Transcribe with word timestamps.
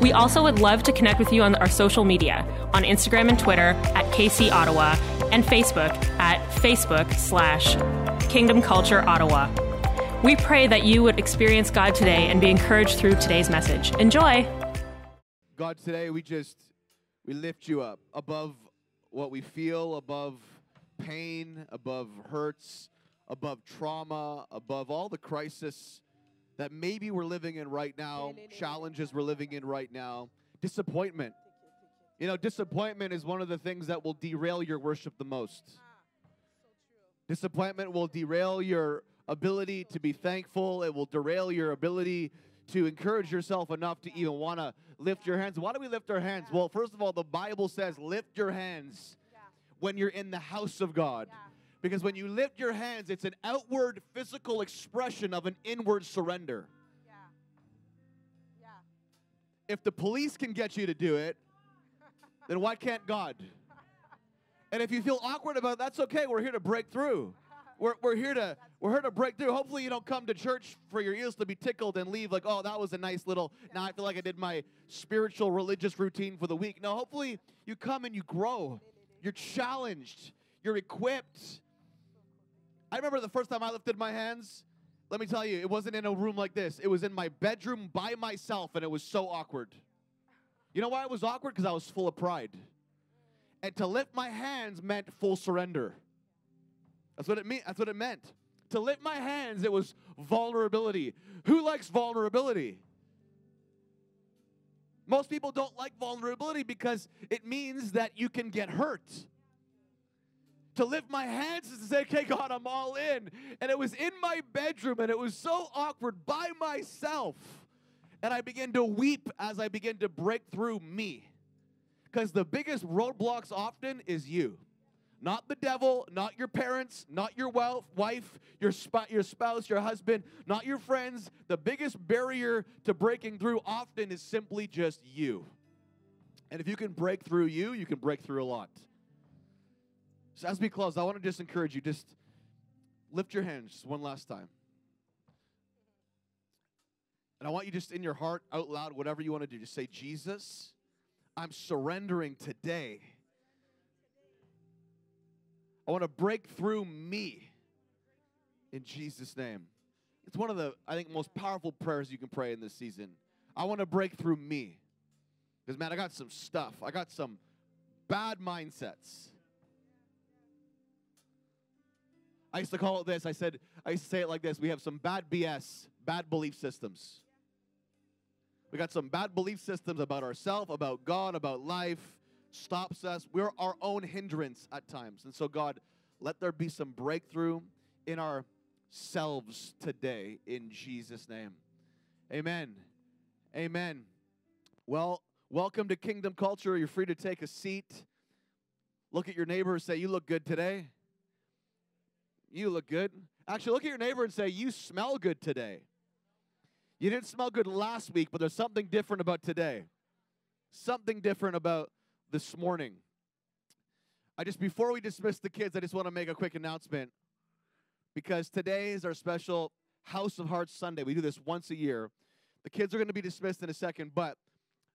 We 0.00 0.12
also 0.12 0.42
would 0.42 0.58
love 0.60 0.82
to 0.84 0.92
connect 0.92 1.18
with 1.18 1.30
you 1.30 1.42
on 1.42 1.54
our 1.56 1.68
social 1.68 2.04
media 2.04 2.46
on 2.72 2.84
Instagram 2.84 3.28
and 3.28 3.38
Twitter 3.38 3.74
at 3.94 4.06
KC 4.14 4.50
Ottawa 4.50 4.96
and 5.30 5.44
Facebook 5.44 5.94
at 6.18 6.40
Facebook 6.52 7.12
slash 7.14 7.76
Kingdom 8.30 8.62
Culture 8.62 9.06
Ottawa. 9.06 9.50
We 10.24 10.36
pray 10.36 10.66
that 10.66 10.84
you 10.84 11.02
would 11.02 11.18
experience 11.18 11.70
God 11.70 11.94
today 11.94 12.28
and 12.28 12.40
be 12.40 12.48
encouraged 12.50 12.98
through 12.98 13.16
today's 13.16 13.50
message. 13.50 13.94
Enjoy. 13.96 14.48
God, 15.56 15.76
today 15.76 16.08
we 16.08 16.22
just 16.22 16.56
we 17.26 17.34
lift 17.34 17.68
you 17.68 17.82
up 17.82 18.00
above 18.14 18.56
what 19.10 19.30
we 19.30 19.42
feel, 19.42 19.96
above 19.96 20.36
pain, 20.96 21.66
above 21.68 22.08
hurts, 22.30 22.88
above 23.28 23.64
trauma, 23.64 24.46
above 24.50 24.90
all 24.90 25.10
the 25.10 25.18
crisis 25.18 26.00
that 26.60 26.72
maybe 26.72 27.10
we're 27.10 27.24
living 27.24 27.56
in 27.56 27.70
right 27.70 27.94
now, 27.96 28.34
challenges 28.50 29.14
we're 29.14 29.22
living 29.22 29.52
in 29.52 29.64
right 29.64 29.90
now, 29.90 30.28
disappointment. 30.60 31.32
You 32.18 32.26
know, 32.26 32.36
disappointment 32.36 33.14
is 33.14 33.24
one 33.24 33.40
of 33.40 33.48
the 33.48 33.56
things 33.56 33.86
that 33.86 34.04
will 34.04 34.12
derail 34.12 34.62
your 34.62 34.78
worship 34.78 35.16
the 35.16 35.24
most. 35.24 35.62
Ah, 35.78 35.80
disappointment 37.28 37.92
will 37.92 38.08
derail 38.08 38.60
your 38.60 39.04
ability 39.26 39.84
to 39.84 40.00
be 40.00 40.12
thankful, 40.12 40.82
it 40.82 40.94
will 40.94 41.06
derail 41.06 41.50
your 41.50 41.72
ability 41.72 42.30
to 42.72 42.84
encourage 42.84 43.32
yourself 43.32 43.70
enough 43.70 44.02
to 44.02 44.14
even 44.14 44.34
want 44.34 44.60
to 44.60 44.74
lift 44.98 45.26
your 45.26 45.38
hands. 45.38 45.58
Why 45.58 45.72
do 45.72 45.80
we 45.80 45.88
lift 45.88 46.10
our 46.10 46.20
hands? 46.20 46.48
Well, 46.52 46.68
first 46.68 46.92
of 46.92 47.00
all, 47.00 47.14
the 47.14 47.24
Bible 47.24 47.68
says 47.68 47.98
lift 47.98 48.36
your 48.36 48.50
hands 48.50 49.16
when 49.78 49.96
you're 49.96 50.10
in 50.10 50.30
the 50.30 50.38
house 50.38 50.82
of 50.82 50.92
God. 50.92 51.28
Because 51.82 52.02
when 52.02 52.14
you 52.14 52.28
lift 52.28 52.58
your 52.58 52.72
hands, 52.72 53.08
it's 53.10 53.24
an 53.24 53.34
outward 53.42 54.02
physical 54.12 54.60
expression 54.60 55.32
of 55.32 55.46
an 55.46 55.56
inward 55.64 56.04
surrender. 56.04 56.66
Yeah. 57.06 57.12
Yeah. 58.60 58.68
If 59.72 59.82
the 59.82 59.92
police 59.92 60.36
can 60.36 60.52
get 60.52 60.76
you 60.76 60.86
to 60.86 60.94
do 60.94 61.16
it, 61.16 61.36
then 62.48 62.60
why 62.60 62.74
can't 62.74 63.06
God? 63.06 63.36
And 64.72 64.82
if 64.82 64.90
you 64.90 65.02
feel 65.02 65.18
awkward 65.22 65.56
about 65.56 65.74
it, 65.74 65.78
that's 65.78 65.98
okay. 66.00 66.26
We're 66.26 66.42
here 66.42 66.52
to 66.52 66.60
break 66.60 66.90
through. 66.90 67.34
We're, 67.78 67.94
we're 68.02 68.14
here 68.14 68.34
to 68.34 68.56
we're 68.78 68.92
here 68.92 69.00
to 69.00 69.10
break 69.10 69.36
through. 69.36 69.52
Hopefully 69.52 69.82
you 69.82 69.90
don't 69.90 70.04
come 70.04 70.26
to 70.26 70.34
church 70.34 70.76
for 70.90 71.00
your 71.00 71.14
ears 71.14 71.34
to 71.36 71.46
be 71.46 71.54
tickled 71.54 71.96
and 71.96 72.10
leave 72.10 72.30
like, 72.30 72.44
oh, 72.46 72.62
that 72.62 72.78
was 72.78 72.92
a 72.92 72.98
nice 72.98 73.26
little. 73.26 73.52
Now 73.74 73.84
I 73.84 73.92
feel 73.92 74.04
like 74.04 74.16
I 74.16 74.20
did 74.20 74.38
my 74.38 74.62
spiritual 74.88 75.50
religious 75.50 75.98
routine 75.98 76.36
for 76.36 76.46
the 76.46 76.56
week. 76.56 76.82
No, 76.82 76.94
hopefully 76.94 77.38
you 77.66 77.74
come 77.74 78.04
and 78.04 78.14
you 78.14 78.22
grow. 78.22 78.80
You're 79.22 79.32
challenged. 79.32 80.32
You're 80.62 80.76
equipped. 80.76 81.60
I 82.92 82.96
remember 82.96 83.20
the 83.20 83.28
first 83.28 83.50
time 83.50 83.62
I 83.62 83.70
lifted 83.70 83.98
my 83.98 84.12
hands. 84.12 84.64
Let 85.10 85.20
me 85.20 85.26
tell 85.26 85.44
you, 85.44 85.58
it 85.58 85.68
wasn't 85.68 85.96
in 85.96 86.06
a 86.06 86.12
room 86.12 86.36
like 86.36 86.54
this. 86.54 86.78
It 86.78 86.86
was 86.86 87.02
in 87.02 87.12
my 87.12 87.28
bedroom 87.28 87.90
by 87.92 88.14
myself, 88.16 88.72
and 88.74 88.84
it 88.84 88.90
was 88.90 89.02
so 89.02 89.28
awkward. 89.28 89.74
You 90.72 90.80
know 90.82 90.88
why 90.88 91.02
it 91.02 91.10
was 91.10 91.24
awkward? 91.24 91.54
Because 91.54 91.64
I 91.64 91.72
was 91.72 91.88
full 91.90 92.06
of 92.06 92.16
pride. 92.16 92.50
And 93.62 93.74
to 93.76 93.86
lift 93.86 94.14
my 94.14 94.28
hands 94.28 94.82
meant 94.82 95.12
full 95.18 95.36
surrender. 95.36 95.94
That's 97.16 97.28
what 97.28 97.38
it 97.38 97.46
meant. 97.46 97.62
That's 97.66 97.78
what 97.78 97.88
it 97.88 97.96
meant. 97.96 98.22
To 98.70 98.80
lift 98.80 99.02
my 99.02 99.16
hands, 99.16 99.64
it 99.64 99.72
was 99.72 99.94
vulnerability. 100.16 101.14
Who 101.46 101.64
likes 101.64 101.88
vulnerability? 101.88 102.78
Most 105.06 105.28
people 105.28 105.50
don't 105.50 105.76
like 105.76 105.92
vulnerability 105.98 106.62
because 106.62 107.08
it 107.30 107.44
means 107.44 107.92
that 107.92 108.12
you 108.14 108.28
can 108.28 108.50
get 108.50 108.70
hurt. 108.70 109.02
To 110.80 110.86
lift 110.86 111.10
my 111.10 111.26
hands 111.26 111.70
and 111.70 111.82
say, 111.82 112.00
okay, 112.00 112.24
God, 112.24 112.50
I'm 112.50 112.66
all 112.66 112.94
in. 112.94 113.30
And 113.60 113.70
it 113.70 113.78
was 113.78 113.92
in 113.92 114.12
my 114.22 114.40
bedroom 114.54 114.98
and 114.98 115.10
it 115.10 115.18
was 115.18 115.36
so 115.36 115.68
awkward 115.74 116.24
by 116.24 116.52
myself. 116.58 117.36
And 118.22 118.32
I 118.32 118.40
began 118.40 118.72
to 118.72 118.82
weep 118.82 119.28
as 119.38 119.58
I 119.58 119.68
began 119.68 119.98
to 119.98 120.08
break 120.08 120.40
through 120.50 120.80
me. 120.80 121.28
Because 122.04 122.32
the 122.32 122.46
biggest 122.46 122.86
roadblocks 122.86 123.52
often 123.52 124.00
is 124.06 124.26
you. 124.26 124.56
Not 125.20 125.48
the 125.48 125.56
devil, 125.56 126.08
not 126.10 126.38
your 126.38 126.48
parents, 126.48 127.04
not 127.10 127.36
your 127.36 127.50
wealth, 127.50 127.84
wife, 127.94 128.38
your, 128.58 128.72
sp- 128.72 129.10
your 129.10 129.22
spouse, 129.22 129.68
your 129.68 129.80
husband, 129.80 130.24
not 130.46 130.64
your 130.64 130.78
friends. 130.78 131.30
The 131.48 131.58
biggest 131.58 131.98
barrier 132.08 132.64
to 132.84 132.94
breaking 132.94 133.38
through 133.38 133.60
often 133.66 134.10
is 134.10 134.22
simply 134.22 134.66
just 134.66 135.02
you. 135.04 135.44
And 136.50 136.58
if 136.58 136.66
you 136.66 136.76
can 136.76 136.92
break 136.92 137.22
through 137.22 137.46
you, 137.48 137.74
you 137.74 137.84
can 137.84 137.98
break 137.98 138.22
through 138.22 138.42
a 138.42 138.46
lot. 138.46 138.70
So 140.40 140.48
as 140.48 140.58
we 140.58 140.70
close, 140.70 140.96
I 140.96 141.02
want 141.02 141.18
to 141.18 141.22
just 141.22 141.38
encourage 141.38 141.74
you, 141.74 141.82
just 141.82 142.06
lift 143.12 143.34
your 143.34 143.42
hands 143.42 143.72
just 143.72 143.86
one 143.86 144.00
last 144.00 144.26
time. 144.26 144.48
And 147.38 147.46
I 147.46 147.50
want 147.50 147.66
you 147.66 147.72
just 147.72 147.92
in 147.92 148.02
your 148.02 148.14
heart, 148.14 148.42
out 148.50 148.70
loud, 148.70 148.94
whatever 148.94 149.20
you 149.20 149.32
want 149.32 149.42
to 149.42 149.46
do, 149.46 149.58
just 149.58 149.74
say, 149.74 149.86
Jesus, 149.86 150.72
I'm 151.36 151.52
surrendering 151.52 152.36
today. 152.42 153.00
I 155.86 155.90
want 155.90 156.04
to 156.04 156.08
break 156.08 156.46
through 156.46 156.86
me 156.86 157.50
in 158.72 158.82
Jesus' 158.82 159.36
name. 159.36 159.66
It's 160.26 160.38
one 160.38 160.48
of 160.48 160.56
the, 160.56 160.72
I 160.88 160.94
think, 160.94 161.10
most 161.10 161.34
powerful 161.34 161.72
prayers 161.72 162.10
you 162.10 162.16
can 162.16 162.28
pray 162.28 162.54
in 162.54 162.60
this 162.60 162.72
season. 162.72 163.10
I 163.54 163.64
want 163.64 163.80
to 163.80 163.86
break 163.86 164.14
through 164.14 164.36
me. 164.36 164.78
Because, 165.66 165.78
man, 165.78 165.92
I 165.92 165.96
got 165.96 166.14
some 166.14 166.30
stuff. 166.30 166.76
I 166.82 166.90
got 166.90 167.10
some 167.10 167.36
bad 168.08 168.38
mindsets. 168.38 169.29
I 172.52 172.58
used 172.58 172.72
to 172.72 172.78
call 172.78 173.00
it 173.00 173.06
this. 173.06 173.26
I 173.26 173.32
said, 173.32 173.58
I 173.86 173.90
used 173.90 174.04
to 174.04 174.08
say 174.10 174.20
it 174.20 174.28
like 174.28 174.42
this. 174.42 174.58
We 174.58 174.68
have 174.70 174.80
some 174.80 174.98
bad 174.98 175.24
BS, 175.30 175.86
bad 176.04 176.28
belief 176.28 176.56
systems. 176.56 177.20
We 178.72 178.78
got 178.78 178.92
some 178.92 179.08
bad 179.08 179.34
belief 179.34 179.60
systems 179.60 180.00
about 180.00 180.22
ourselves, 180.22 180.70
about 180.72 181.04
God, 181.04 181.34
about 181.34 181.60
life, 181.60 182.00
stops 182.50 183.04
us. 183.04 183.26
We're 183.32 183.50
our 183.58 183.74
own 183.80 184.02
hindrance 184.02 184.68
at 184.72 184.88
times. 184.88 185.24
And 185.24 185.34
so, 185.34 185.48
God, 185.48 185.80
let 186.20 186.40
there 186.40 186.52
be 186.52 186.68
some 186.68 186.90
breakthrough 186.90 187.60
in 188.06 188.18
ourselves 188.18 189.74
today 189.80 190.38
in 190.46 190.70
Jesus' 190.70 191.28
name. 191.28 191.52
Amen. 192.32 192.74
Amen. 193.56 194.02
Well, 194.86 195.22
welcome 195.50 195.88
to 195.88 195.96
Kingdom 195.96 196.34
Culture. 196.34 196.76
You're 196.76 196.88
free 196.88 197.06
to 197.06 197.14
take 197.14 197.42
a 197.42 197.46
seat. 197.46 198.04
Look 199.12 199.28
at 199.28 199.36
your 199.36 199.46
neighbor 199.46 199.72
and 199.74 199.82
say, 199.82 199.96
You 199.96 200.08
look 200.08 200.26
good 200.26 200.44
today. 200.44 200.86
You 202.50 202.70
look 202.70 202.88
good. 202.88 203.12
Actually, 203.46 203.72
look 203.74 203.84
at 203.84 203.88
your 203.88 203.98
neighbor 203.98 204.24
and 204.24 204.32
say, 204.32 204.48
You 204.48 204.70
smell 204.70 205.18
good 205.18 205.40
today. 205.40 205.80
You 206.98 207.08
didn't 207.08 207.26
smell 207.26 207.50
good 207.50 207.66
last 207.66 208.12
week, 208.12 208.28
but 208.30 208.40
there's 208.40 208.52
something 208.52 208.86
different 208.86 209.20
about 209.20 209.42
today. 209.42 209.84
Something 210.72 211.20
different 211.20 211.56
about 211.56 211.90
this 212.30 212.56
morning. 212.56 212.94
I 214.36 214.44
just, 214.44 214.60
before 214.60 214.92
we 214.92 215.00
dismiss 215.00 215.38
the 215.38 215.50
kids, 215.50 215.76
I 215.76 215.80
just 215.80 215.94
want 215.94 216.06
to 216.06 216.10
make 216.10 216.28
a 216.28 216.34
quick 216.34 216.54
announcement 216.54 217.10
because 218.14 218.50
today 218.50 218.92
is 218.92 219.04
our 219.04 219.14
special 219.14 219.72
House 220.04 220.38
of 220.38 220.48
Hearts 220.48 220.74
Sunday. 220.74 221.02
We 221.02 221.14
do 221.14 221.20
this 221.20 221.40
once 221.44 221.70
a 221.70 221.76
year. 221.76 222.10
The 222.64 222.70
kids 222.70 222.94
are 222.94 222.98
going 222.98 223.08
to 223.08 223.14
be 223.14 223.22
dismissed 223.22 223.62
in 223.62 223.70
a 223.70 223.74
second, 223.74 224.12
but 224.14 224.36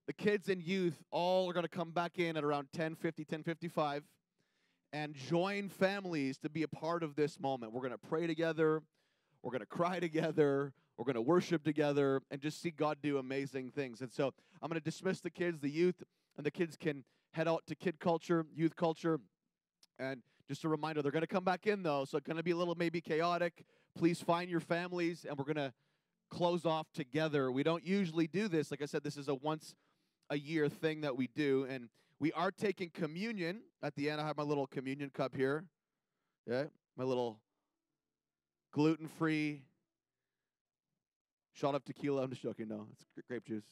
the 0.07 0.13
kids 0.13 0.49
and 0.49 0.61
youth 0.61 1.01
all 1.09 1.49
are 1.49 1.53
going 1.53 1.63
to 1.63 1.69
come 1.69 1.91
back 1.91 2.19
in 2.19 2.37
at 2.37 2.43
around 2.43 2.67
1050, 2.73 3.23
1055 3.23 4.03
and 4.95 5.13
join 5.13 5.67
families 5.67 6.37
to 6.37 6.49
be 6.49 6.63
a 6.63 6.69
part 6.69 7.03
of 7.03 7.17
this 7.17 7.37
moment. 7.37 7.73
We're 7.73 7.81
going 7.81 7.91
to 7.91 7.97
pray 7.97 8.27
together. 8.27 8.81
We're 9.43 9.51
going 9.51 9.59
to 9.59 9.65
cry 9.65 9.99
together. 9.99 10.71
We're 10.97 11.03
going 11.03 11.15
to 11.15 11.21
worship 11.21 11.65
together 11.65 12.21
and 12.31 12.39
just 12.39 12.61
see 12.61 12.71
God 12.71 12.99
do 13.03 13.17
amazing 13.17 13.71
things. 13.71 13.99
And 13.99 14.09
so 14.09 14.33
I'm 14.61 14.69
going 14.69 14.79
to 14.79 14.83
dismiss 14.83 15.19
the 15.19 15.29
kids, 15.29 15.59
the 15.59 15.69
youth, 15.69 16.01
and 16.37 16.45
the 16.45 16.51
kids 16.51 16.77
can 16.77 17.03
head 17.33 17.45
out 17.45 17.63
to 17.67 17.75
kid 17.75 17.99
culture, 17.99 18.45
youth 18.55 18.77
culture. 18.77 19.19
And 19.99 20.21
just 20.47 20.63
a 20.63 20.69
reminder, 20.69 21.01
they're 21.01 21.11
going 21.11 21.23
to 21.23 21.27
come 21.27 21.43
back 21.43 21.67
in 21.67 21.83
though, 21.83 22.05
so 22.05 22.17
it's 22.17 22.25
going 22.25 22.37
to 22.37 22.43
be 22.43 22.51
a 22.51 22.55
little 22.55 22.75
maybe 22.75 23.01
chaotic. 23.01 23.65
Please 23.97 24.21
find 24.21 24.49
your 24.49 24.61
families, 24.61 25.25
and 25.27 25.37
we're 25.37 25.43
going 25.43 25.55
to 25.57 25.73
close 26.31 26.65
off 26.65 26.87
together. 26.93 27.51
We 27.51 27.63
don't 27.63 27.85
usually 27.85 28.27
do 28.27 28.47
this. 28.47 28.71
Like 28.71 28.81
I 28.81 28.85
said, 28.85 29.03
this 29.03 29.17
is 29.17 29.27
a 29.27 29.35
once 29.35 29.75
a 30.29 30.37
year 30.37 30.69
thing 30.69 31.01
that 31.01 31.17
we 31.17 31.27
do. 31.27 31.67
And 31.69 31.89
we 32.19 32.31
are 32.33 32.51
taking 32.51 32.89
communion 32.89 33.61
at 33.83 33.95
the 33.95 34.09
end. 34.09 34.21
I 34.21 34.27
have 34.27 34.37
my 34.37 34.43
little 34.43 34.67
communion 34.67 35.09
cup 35.09 35.35
here. 35.35 35.65
Yeah, 36.47 36.65
my 36.95 37.03
little 37.03 37.39
gluten 38.71 39.07
free 39.07 39.63
shot 41.53 41.75
of 41.75 41.83
tequila. 41.83 42.23
I'm 42.23 42.29
just 42.29 42.41
joking. 42.41 42.67
No, 42.67 42.87
it's 42.91 43.27
grape 43.27 43.45
juice. 43.45 43.63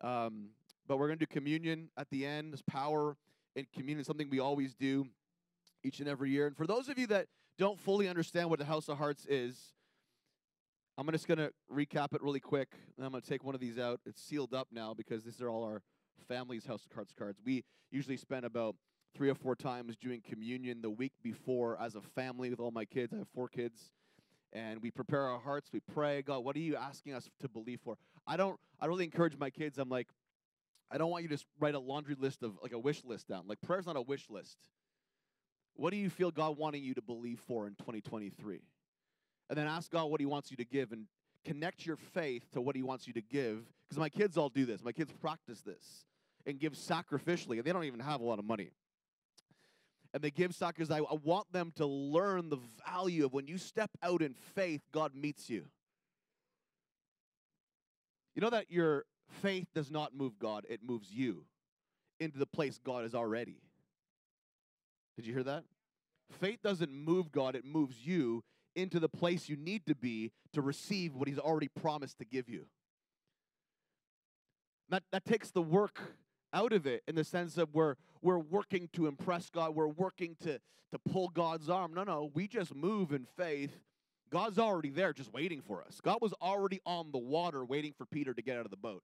Um, 0.00 0.50
but 0.86 0.98
we're 0.98 1.06
going 1.06 1.18
to 1.18 1.26
do 1.26 1.32
communion 1.32 1.88
at 1.96 2.10
the 2.10 2.26
end. 2.26 2.52
There's 2.52 2.62
power 2.62 3.16
in 3.56 3.66
communion, 3.74 4.04
something 4.04 4.28
we 4.28 4.40
always 4.40 4.74
do 4.74 5.06
each 5.82 6.00
and 6.00 6.08
every 6.08 6.30
year. 6.30 6.46
And 6.46 6.56
for 6.56 6.66
those 6.66 6.88
of 6.88 6.98
you 6.98 7.06
that 7.08 7.26
don't 7.58 7.78
fully 7.78 8.08
understand 8.08 8.50
what 8.50 8.58
the 8.58 8.64
House 8.64 8.88
of 8.88 8.98
Hearts 8.98 9.26
is, 9.26 9.72
I'm 10.98 11.10
just 11.10 11.26
going 11.26 11.38
to 11.38 11.52
recap 11.72 12.14
it 12.14 12.22
really 12.22 12.40
quick. 12.40 12.68
And 12.96 13.04
I'm 13.04 13.12
going 13.12 13.22
to 13.22 13.28
take 13.28 13.44
one 13.44 13.54
of 13.54 13.60
these 13.60 13.78
out. 13.78 14.00
It's 14.04 14.22
sealed 14.22 14.54
up 14.54 14.68
now 14.72 14.94
because 14.94 15.24
these 15.24 15.40
are 15.40 15.48
all 15.48 15.64
our 15.64 15.82
family's 16.28 16.66
House 16.66 16.84
of 16.84 16.92
Hearts 16.92 17.12
cards. 17.16 17.40
We 17.44 17.64
usually 17.90 18.16
spend 18.16 18.44
about 18.44 18.76
three 19.14 19.30
or 19.30 19.34
four 19.34 19.54
times 19.54 19.96
doing 19.96 20.20
communion 20.20 20.82
the 20.82 20.90
week 20.90 21.12
before 21.22 21.78
as 21.80 21.94
a 21.94 22.00
family 22.00 22.50
with 22.50 22.60
all 22.60 22.70
my 22.70 22.84
kids. 22.84 23.12
I 23.12 23.18
have 23.18 23.28
four 23.34 23.48
kids. 23.48 23.92
And 24.52 24.80
we 24.82 24.90
prepare 24.90 25.22
our 25.22 25.38
hearts. 25.40 25.70
We 25.72 25.80
pray, 25.80 26.22
God, 26.22 26.44
what 26.44 26.54
are 26.54 26.60
you 26.60 26.76
asking 26.76 27.14
us 27.14 27.28
to 27.40 27.48
believe 27.48 27.80
for? 27.82 27.96
I 28.26 28.36
don't. 28.36 28.58
I 28.80 28.86
really 28.86 29.04
encourage 29.04 29.36
my 29.36 29.50
kids. 29.50 29.78
I'm 29.78 29.88
like, 29.88 30.08
I 30.90 30.98
don't 30.98 31.10
want 31.10 31.22
you 31.24 31.28
to 31.30 31.34
s- 31.34 31.44
write 31.58 31.74
a 31.74 31.80
laundry 31.80 32.14
list 32.16 32.42
of 32.44 32.52
like 32.62 32.72
a 32.72 32.78
wish 32.78 33.04
list 33.04 33.26
down. 33.26 33.44
Like 33.48 33.60
prayer's 33.60 33.86
not 33.86 33.96
a 33.96 34.02
wish 34.02 34.30
list. 34.30 34.56
What 35.74 35.90
do 35.90 35.96
you 35.96 36.08
feel 36.08 36.30
God 36.30 36.56
wanting 36.56 36.84
you 36.84 36.94
to 36.94 37.02
believe 37.02 37.40
for 37.40 37.66
in 37.66 37.74
2023? 37.74 38.60
And 39.50 39.58
then 39.58 39.66
ask 39.66 39.90
God 39.90 40.04
what 40.04 40.20
He 40.20 40.26
wants 40.26 40.52
you 40.52 40.56
to 40.58 40.64
give 40.64 40.92
and 40.92 41.06
connect 41.44 41.86
your 41.86 41.96
faith 41.96 42.42
to 42.52 42.60
what 42.60 42.76
He 42.76 42.82
wants 42.82 43.06
you 43.06 43.12
to 43.14 43.22
give. 43.22 43.64
Because 43.88 43.98
my 43.98 44.08
kids 44.08 44.36
all 44.36 44.48
do 44.48 44.64
this. 44.66 44.82
My 44.82 44.92
kids 44.92 45.12
practice 45.20 45.60
this 45.60 46.06
and 46.46 46.58
give 46.58 46.74
sacrificially. 46.74 47.58
And 47.58 47.64
they 47.64 47.72
don't 47.72 47.84
even 47.84 48.00
have 48.00 48.20
a 48.20 48.24
lot 48.24 48.38
of 48.38 48.44
money. 48.44 48.70
And 50.12 50.22
they 50.22 50.30
give 50.30 50.54
sacrifice. 50.54 50.96
I, 50.96 50.98
I 50.98 51.18
want 51.22 51.52
them 51.52 51.72
to 51.76 51.86
learn 51.86 52.48
the 52.48 52.58
value 52.88 53.24
of 53.24 53.32
when 53.32 53.46
you 53.46 53.58
step 53.58 53.90
out 54.02 54.22
in 54.22 54.34
faith, 54.54 54.82
God 54.92 55.14
meets 55.14 55.50
you. 55.50 55.64
You 58.34 58.42
know 58.42 58.50
that 58.50 58.70
your 58.70 59.04
faith 59.42 59.66
does 59.74 59.90
not 59.90 60.14
move 60.14 60.38
God, 60.38 60.66
it 60.68 60.80
moves 60.84 61.10
you 61.12 61.44
into 62.20 62.38
the 62.38 62.46
place 62.46 62.78
God 62.82 63.04
is 63.04 63.14
already. 63.14 63.58
Did 65.16 65.26
you 65.26 65.34
hear 65.34 65.44
that? 65.44 65.64
Faith 66.40 66.60
doesn't 66.62 66.92
move 66.92 67.30
God, 67.30 67.54
it 67.54 67.64
moves 67.64 67.96
you 68.04 68.42
into 68.74 69.00
the 69.00 69.08
place 69.08 69.48
you 69.48 69.56
need 69.56 69.86
to 69.86 69.94
be 69.94 70.32
to 70.52 70.62
receive 70.62 71.14
what 71.14 71.28
He's 71.28 71.38
already 71.38 71.68
promised 71.68 72.18
to 72.18 72.24
give 72.24 72.48
you. 72.48 72.66
That, 74.90 75.02
that 75.12 75.24
takes 75.24 75.50
the 75.50 75.62
work 75.62 76.00
out 76.52 76.72
of 76.72 76.86
it 76.86 77.02
in 77.08 77.14
the 77.14 77.24
sense 77.24 77.58
of 77.58 77.74
we're, 77.74 77.96
we're 78.22 78.38
working 78.38 78.88
to 78.92 79.06
impress 79.06 79.50
God, 79.50 79.74
we're 79.74 79.88
working 79.88 80.36
to, 80.42 80.60
to 80.92 80.98
pull 81.10 81.28
God's 81.28 81.68
arm. 81.68 81.94
No, 81.94 82.04
no, 82.04 82.30
we 82.34 82.46
just 82.46 82.74
move 82.74 83.12
in 83.12 83.26
faith. 83.36 83.72
God's 84.30 84.58
already 84.58 84.90
there, 84.90 85.12
just 85.12 85.32
waiting 85.32 85.60
for 85.60 85.82
us. 85.82 86.00
God 86.02 86.18
was 86.20 86.32
already 86.42 86.80
on 86.86 87.12
the 87.12 87.18
water, 87.18 87.64
waiting 87.64 87.92
for 87.96 88.06
Peter 88.06 88.34
to 88.34 88.42
get 88.42 88.56
out 88.56 88.64
of 88.64 88.70
the 88.70 88.76
boat. 88.76 89.02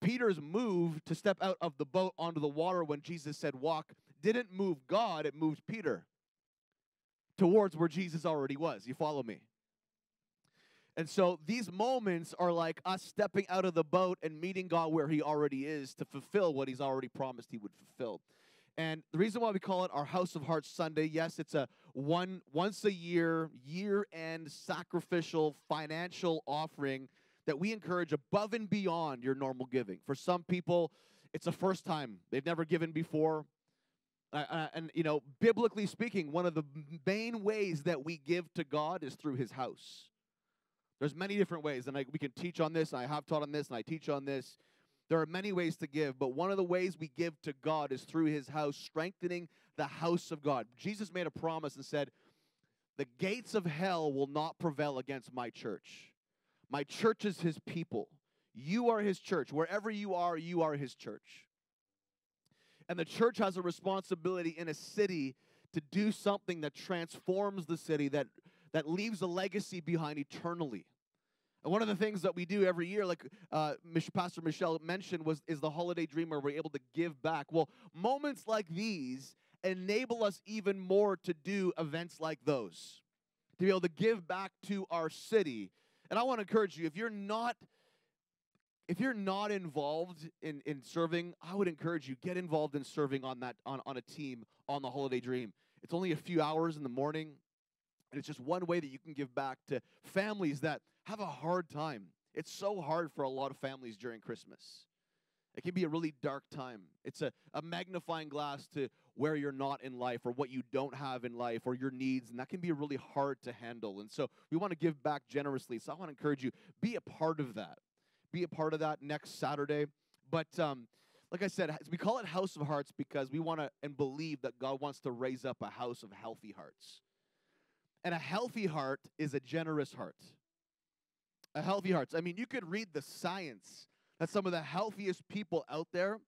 Peter's 0.00 0.40
move 0.40 1.04
to 1.04 1.14
step 1.14 1.36
out 1.42 1.58
of 1.60 1.76
the 1.76 1.84
boat 1.84 2.14
onto 2.18 2.40
the 2.40 2.48
water 2.48 2.82
when 2.82 3.02
Jesus 3.02 3.36
said 3.36 3.54
walk 3.54 3.92
didn't 4.22 4.52
move 4.52 4.86
God, 4.86 5.26
it 5.26 5.34
moved 5.34 5.62
Peter 5.66 6.04
towards 7.40 7.74
where 7.74 7.88
Jesus 7.88 8.26
already 8.26 8.58
was. 8.58 8.86
You 8.86 8.92
follow 8.92 9.22
me? 9.22 9.40
And 10.98 11.08
so 11.08 11.40
these 11.46 11.72
moments 11.72 12.34
are 12.38 12.52
like 12.52 12.82
us 12.84 13.00
stepping 13.00 13.46
out 13.48 13.64
of 13.64 13.72
the 13.72 13.82
boat 13.82 14.18
and 14.22 14.38
meeting 14.38 14.68
God 14.68 14.92
where 14.92 15.08
He 15.08 15.22
already 15.22 15.64
is 15.64 15.94
to 15.94 16.04
fulfill 16.04 16.52
what 16.52 16.68
He's 16.68 16.82
already 16.82 17.08
promised 17.08 17.48
He 17.50 17.56
would 17.56 17.72
fulfill. 17.72 18.20
And 18.76 19.02
the 19.10 19.16
reason 19.16 19.40
why 19.40 19.52
we 19.52 19.58
call 19.58 19.86
it 19.86 19.90
our 19.94 20.04
House 20.04 20.34
of 20.36 20.42
Hearts 20.42 20.68
Sunday, 20.68 21.04
yes, 21.04 21.38
it's 21.38 21.54
a 21.54 21.66
one 21.94 22.42
once 22.52 22.84
a 22.84 22.92
year, 22.92 23.48
year 23.64 24.06
end 24.12 24.52
sacrificial 24.52 25.56
financial 25.66 26.42
offering 26.44 27.08
that 27.46 27.58
we 27.58 27.72
encourage 27.72 28.12
above 28.12 28.52
and 28.52 28.68
beyond 28.68 29.24
your 29.24 29.34
normal 29.34 29.64
giving. 29.64 29.98
For 30.04 30.14
some 30.14 30.42
people, 30.42 30.92
it's 31.32 31.46
a 31.46 31.52
first 31.52 31.86
time. 31.86 32.18
They've 32.30 32.44
never 32.44 32.66
given 32.66 32.92
before. 32.92 33.46
Uh, 34.32 34.44
uh, 34.48 34.68
and 34.74 34.90
you 34.94 35.02
know, 35.02 35.22
biblically 35.40 35.86
speaking, 35.86 36.30
one 36.30 36.46
of 36.46 36.54
the 36.54 36.62
main 37.04 37.42
ways 37.42 37.82
that 37.82 38.04
we 38.04 38.16
give 38.16 38.52
to 38.54 38.62
God 38.62 39.02
is 39.02 39.14
through 39.14 39.34
His 39.34 39.50
house. 39.50 40.04
There's 41.00 41.16
many 41.16 41.36
different 41.36 41.64
ways, 41.64 41.88
and 41.88 41.96
I, 41.96 42.04
we 42.12 42.18
can 42.18 42.30
teach 42.32 42.60
on 42.60 42.72
this. 42.72 42.92
And 42.92 43.00
I 43.00 43.06
have 43.06 43.26
taught 43.26 43.42
on 43.42 43.50
this, 43.50 43.68
and 43.68 43.76
I 43.76 43.82
teach 43.82 44.08
on 44.08 44.24
this. 44.24 44.58
There 45.08 45.20
are 45.20 45.26
many 45.26 45.50
ways 45.50 45.76
to 45.78 45.88
give, 45.88 46.18
but 46.18 46.34
one 46.34 46.52
of 46.52 46.56
the 46.56 46.62
ways 46.62 46.96
we 46.96 47.10
give 47.16 47.40
to 47.42 47.52
God 47.62 47.90
is 47.90 48.02
through 48.02 48.26
His 48.26 48.48
house, 48.48 48.76
strengthening 48.76 49.48
the 49.76 49.86
house 49.86 50.30
of 50.30 50.42
God. 50.42 50.66
Jesus 50.76 51.12
made 51.12 51.26
a 51.26 51.30
promise 51.32 51.74
and 51.74 51.84
said, 51.84 52.12
"The 52.98 53.06
gates 53.18 53.54
of 53.54 53.66
hell 53.66 54.12
will 54.12 54.28
not 54.28 54.60
prevail 54.60 54.98
against 54.98 55.32
my 55.32 55.50
church. 55.50 56.12
My 56.70 56.84
church 56.84 57.24
is 57.24 57.40
His 57.40 57.58
people. 57.66 58.08
You 58.54 58.90
are 58.90 59.00
His 59.00 59.18
church. 59.18 59.52
Wherever 59.52 59.90
you 59.90 60.14
are, 60.14 60.36
you 60.36 60.62
are 60.62 60.74
His 60.74 60.94
church." 60.94 61.48
And 62.90 62.98
the 62.98 63.04
church 63.04 63.38
has 63.38 63.56
a 63.56 63.62
responsibility 63.62 64.50
in 64.50 64.66
a 64.66 64.74
city 64.74 65.36
to 65.72 65.80
do 65.92 66.10
something 66.10 66.62
that 66.62 66.74
transforms 66.74 67.66
the 67.66 67.76
city, 67.76 68.08
that, 68.08 68.26
that 68.72 68.88
leaves 68.88 69.22
a 69.22 69.28
legacy 69.28 69.78
behind 69.78 70.18
eternally. 70.18 70.86
And 71.62 71.72
one 71.72 71.82
of 71.82 71.88
the 71.88 71.94
things 71.94 72.22
that 72.22 72.34
we 72.34 72.44
do 72.44 72.64
every 72.64 72.88
year, 72.88 73.06
like 73.06 73.24
uh, 73.52 73.74
Pastor 74.12 74.40
Michelle 74.42 74.80
mentioned, 74.82 75.24
was 75.24 75.40
is 75.46 75.60
the 75.60 75.70
holiday 75.70 76.04
dream 76.04 76.30
where 76.30 76.40
we're 76.40 76.56
able 76.56 76.70
to 76.70 76.80
give 76.92 77.22
back. 77.22 77.52
Well, 77.52 77.68
moments 77.94 78.48
like 78.48 78.66
these 78.68 79.36
enable 79.62 80.24
us 80.24 80.40
even 80.44 80.80
more 80.80 81.16
to 81.18 81.32
do 81.32 81.72
events 81.78 82.18
like 82.18 82.40
those, 82.44 83.02
to 83.58 83.64
be 83.66 83.70
able 83.70 83.82
to 83.82 83.88
give 83.88 84.26
back 84.26 84.50
to 84.66 84.84
our 84.90 85.10
city. 85.10 85.70
And 86.10 86.18
I 86.18 86.24
want 86.24 86.38
to 86.38 86.42
encourage 86.42 86.76
you, 86.76 86.86
if 86.86 86.96
you're 86.96 87.08
not 87.08 87.54
if 88.90 88.98
you're 88.98 89.14
not 89.14 89.52
involved 89.52 90.28
in, 90.42 90.62
in 90.66 90.82
serving, 90.82 91.34
I 91.40 91.54
would 91.54 91.68
encourage 91.68 92.08
you 92.08 92.16
get 92.20 92.36
involved 92.36 92.74
in 92.74 92.82
serving 92.82 93.22
on 93.22 93.38
that 93.38 93.54
on, 93.64 93.80
on 93.86 93.96
a 93.96 94.00
team 94.00 94.44
on 94.68 94.82
the 94.82 94.90
holiday 94.90 95.20
dream. 95.20 95.52
It's 95.84 95.94
only 95.94 96.10
a 96.10 96.16
few 96.16 96.42
hours 96.42 96.76
in 96.76 96.82
the 96.82 96.88
morning, 96.88 97.34
and 98.10 98.18
it's 98.18 98.26
just 98.26 98.40
one 98.40 98.66
way 98.66 98.80
that 98.80 98.88
you 98.88 98.98
can 98.98 99.12
give 99.12 99.32
back 99.32 99.58
to 99.68 99.80
families 100.02 100.62
that 100.62 100.80
have 101.04 101.20
a 101.20 101.26
hard 101.26 101.70
time. 101.70 102.06
It's 102.34 102.50
so 102.50 102.80
hard 102.80 103.12
for 103.12 103.22
a 103.22 103.28
lot 103.28 103.52
of 103.52 103.58
families 103.58 103.96
during 103.96 104.20
Christmas. 104.20 104.86
It 105.54 105.62
can 105.62 105.72
be 105.72 105.84
a 105.84 105.88
really 105.88 106.14
dark 106.20 106.42
time. 106.50 106.80
It's 107.04 107.22
a, 107.22 107.32
a 107.54 107.62
magnifying 107.62 108.28
glass 108.28 108.66
to 108.74 108.88
where 109.14 109.36
you're 109.36 109.52
not 109.52 109.84
in 109.84 110.00
life 110.00 110.22
or 110.24 110.32
what 110.32 110.50
you 110.50 110.64
don't 110.72 110.96
have 110.96 111.24
in 111.24 111.34
life 111.34 111.60
or 111.64 111.76
your 111.76 111.92
needs, 111.92 112.30
and 112.30 112.40
that 112.40 112.48
can 112.48 112.58
be 112.58 112.72
really 112.72 112.98
hard 113.14 113.40
to 113.44 113.52
handle. 113.52 114.00
And 114.00 114.10
so 114.10 114.30
we 114.50 114.56
want 114.56 114.72
to 114.72 114.76
give 114.76 115.00
back 115.00 115.22
generously. 115.28 115.78
So 115.78 115.92
I 115.92 115.94
want 115.94 116.08
to 116.08 116.16
encourage 116.16 116.42
you, 116.42 116.50
be 116.80 116.96
a 116.96 117.00
part 117.00 117.38
of 117.38 117.54
that 117.54 117.78
be 118.32 118.42
a 118.42 118.48
part 118.48 118.74
of 118.74 118.80
that 118.80 119.02
next 119.02 119.38
Saturday. 119.38 119.86
But 120.30 120.58
um, 120.58 120.86
like 121.32 121.42
I 121.42 121.48
said, 121.48 121.76
we 121.90 121.98
call 121.98 122.18
it 122.18 122.26
House 122.26 122.56
of 122.56 122.66
Hearts 122.66 122.92
because 122.96 123.30
we 123.30 123.38
want 123.38 123.60
to 123.60 123.70
and 123.82 123.96
believe 123.96 124.40
that 124.42 124.58
God 124.58 124.80
wants 124.80 125.00
to 125.00 125.10
raise 125.10 125.44
up 125.44 125.58
a 125.60 125.70
house 125.70 126.02
of 126.02 126.12
healthy 126.12 126.54
hearts. 126.56 127.00
And 128.02 128.14
a 128.14 128.18
healthy 128.18 128.66
heart 128.66 129.00
is 129.18 129.34
a 129.34 129.40
generous 129.40 129.92
heart. 129.92 130.16
A 131.54 131.62
healthy 131.62 131.92
heart. 131.92 132.10
I 132.16 132.20
mean, 132.20 132.36
you 132.36 132.46
could 132.46 132.68
read 132.68 132.88
the 132.92 133.02
science 133.02 133.86
that 134.18 134.30
some 134.30 134.46
of 134.46 134.52
the 134.52 134.60
healthiest 134.60 135.28
people 135.28 135.64
out 135.70 135.88
there, 135.92 136.18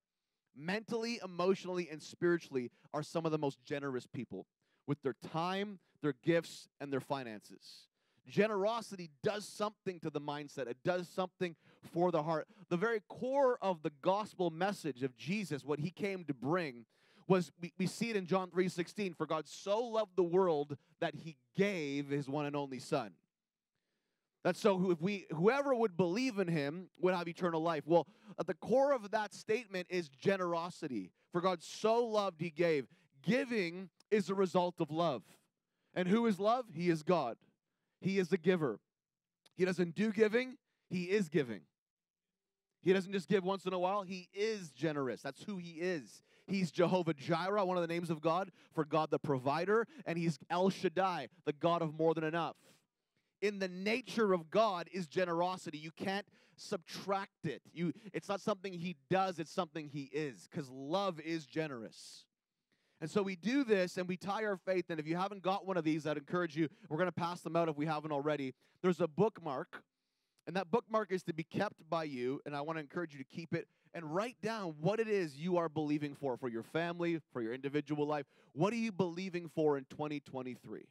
mentally, 0.56 1.20
emotionally, 1.24 1.88
and 1.90 2.02
spiritually, 2.02 2.70
are 2.92 3.02
some 3.02 3.24
of 3.24 3.32
the 3.32 3.38
most 3.38 3.62
generous 3.64 4.06
people 4.06 4.46
with 4.86 5.00
their 5.02 5.14
time, 5.30 5.78
their 6.02 6.14
gifts, 6.24 6.68
and 6.80 6.92
their 6.92 7.00
finances. 7.00 7.86
Generosity 8.28 9.10
does 9.22 9.46
something 9.46 9.98
to 10.00 10.10
the 10.10 10.20
mindset, 10.20 10.68
it 10.68 10.78
does 10.84 11.08
something 11.08 11.56
for 11.92 12.10
the 12.10 12.22
heart. 12.22 12.46
The 12.68 12.76
very 12.76 13.00
core 13.08 13.58
of 13.60 13.82
the 13.82 13.92
gospel 14.02 14.50
message 14.50 15.02
of 15.02 15.16
Jesus, 15.16 15.64
what 15.64 15.80
he 15.80 15.90
came 15.90 16.24
to 16.24 16.34
bring, 16.34 16.84
was 17.28 17.50
we, 17.60 17.72
we 17.78 17.86
see 17.86 18.10
it 18.10 18.16
in 18.16 18.26
John 18.26 18.50
3:16, 18.50 19.16
for 19.16 19.26
God 19.26 19.48
so 19.48 19.80
loved 19.80 20.16
the 20.16 20.22
world 20.22 20.76
that 21.00 21.14
he 21.14 21.36
gave 21.56 22.08
his 22.08 22.28
one 22.28 22.46
and 22.46 22.56
only 22.56 22.78
son. 22.78 23.12
That 24.44 24.56
so 24.56 24.90
if 24.90 25.00
we 25.00 25.26
whoever 25.30 25.74
would 25.74 25.96
believe 25.96 26.38
in 26.38 26.48
him 26.48 26.88
would 27.00 27.14
have 27.14 27.28
eternal 27.28 27.62
life. 27.62 27.84
Well, 27.86 28.06
at 28.38 28.46
the 28.46 28.54
core 28.54 28.92
of 28.92 29.10
that 29.12 29.34
statement 29.34 29.86
is 29.88 30.08
generosity. 30.08 31.10
For 31.30 31.40
God 31.40 31.62
so 31.62 32.04
loved 32.04 32.40
he 32.40 32.50
gave. 32.50 32.86
Giving 33.22 33.88
is 34.10 34.28
a 34.28 34.34
result 34.34 34.80
of 34.80 34.90
love. 34.90 35.22
And 35.94 36.08
who 36.08 36.26
is 36.26 36.40
love? 36.40 36.66
He 36.74 36.90
is 36.90 37.02
God. 37.02 37.36
He 38.02 38.18
is 38.18 38.28
the 38.28 38.36
giver. 38.36 38.80
He 39.54 39.64
doesn't 39.64 39.94
do 39.94 40.12
giving, 40.12 40.56
he 40.88 41.04
is 41.04 41.28
giving. 41.28 41.60
He 42.82 42.92
doesn't 42.92 43.12
just 43.12 43.28
give 43.28 43.44
once 43.44 43.64
in 43.64 43.72
a 43.72 43.78
while, 43.78 44.02
he 44.02 44.28
is 44.34 44.70
generous. 44.70 45.22
That's 45.22 45.44
who 45.44 45.56
he 45.56 45.70
is. 45.80 46.22
He's 46.48 46.72
Jehovah 46.72 47.14
Jireh, 47.14 47.64
one 47.64 47.76
of 47.76 47.82
the 47.82 47.92
names 47.92 48.10
of 48.10 48.20
God, 48.20 48.50
for 48.74 48.84
God 48.84 49.10
the 49.12 49.20
provider, 49.20 49.86
and 50.04 50.18
he's 50.18 50.38
El 50.50 50.70
Shaddai, 50.70 51.28
the 51.46 51.52
God 51.52 51.80
of 51.80 51.96
more 51.96 52.12
than 52.12 52.24
enough. 52.24 52.56
In 53.40 53.60
the 53.60 53.68
nature 53.68 54.32
of 54.32 54.50
God 54.50 54.88
is 54.92 55.06
generosity. 55.06 55.78
You 55.78 55.92
can't 55.92 56.26
subtract 56.56 57.46
it. 57.46 57.62
You 57.72 57.92
it's 58.12 58.28
not 58.28 58.40
something 58.40 58.72
he 58.72 58.96
does, 59.08 59.38
it's 59.38 59.52
something 59.52 59.88
he 59.88 60.10
is 60.12 60.48
cuz 60.52 60.68
love 60.68 61.20
is 61.20 61.46
generous. 61.46 62.24
And 63.02 63.10
so 63.10 63.20
we 63.20 63.34
do 63.34 63.64
this 63.64 63.96
and 63.96 64.06
we 64.06 64.16
tie 64.16 64.44
our 64.44 64.56
faith. 64.56 64.84
And 64.88 65.00
if 65.00 65.08
you 65.08 65.16
haven't 65.16 65.42
got 65.42 65.66
one 65.66 65.76
of 65.76 65.82
these, 65.82 66.06
I'd 66.06 66.16
encourage 66.16 66.56
you, 66.56 66.68
we're 66.88 66.98
going 66.98 67.08
to 67.08 67.12
pass 67.12 67.40
them 67.40 67.56
out 67.56 67.68
if 67.68 67.76
we 67.76 67.84
haven't 67.84 68.12
already. 68.12 68.54
There's 68.80 69.00
a 69.00 69.08
bookmark, 69.08 69.82
and 70.46 70.54
that 70.54 70.70
bookmark 70.70 71.10
is 71.10 71.24
to 71.24 71.34
be 71.34 71.42
kept 71.42 71.90
by 71.90 72.04
you. 72.04 72.40
And 72.46 72.54
I 72.54 72.60
want 72.60 72.76
to 72.76 72.80
encourage 72.80 73.12
you 73.12 73.18
to 73.18 73.24
keep 73.24 73.54
it 73.54 73.66
and 73.92 74.14
write 74.14 74.36
down 74.40 74.76
what 74.80 75.00
it 75.00 75.08
is 75.08 75.36
you 75.36 75.56
are 75.56 75.68
believing 75.68 76.14
for 76.14 76.36
for 76.36 76.48
your 76.48 76.62
family, 76.62 77.18
for 77.32 77.42
your 77.42 77.52
individual 77.52 78.06
life. 78.06 78.24
What 78.52 78.72
are 78.72 78.76
you 78.76 78.92
believing 78.92 79.50
for 79.52 79.76
in 79.76 79.84
2023? 79.90 80.84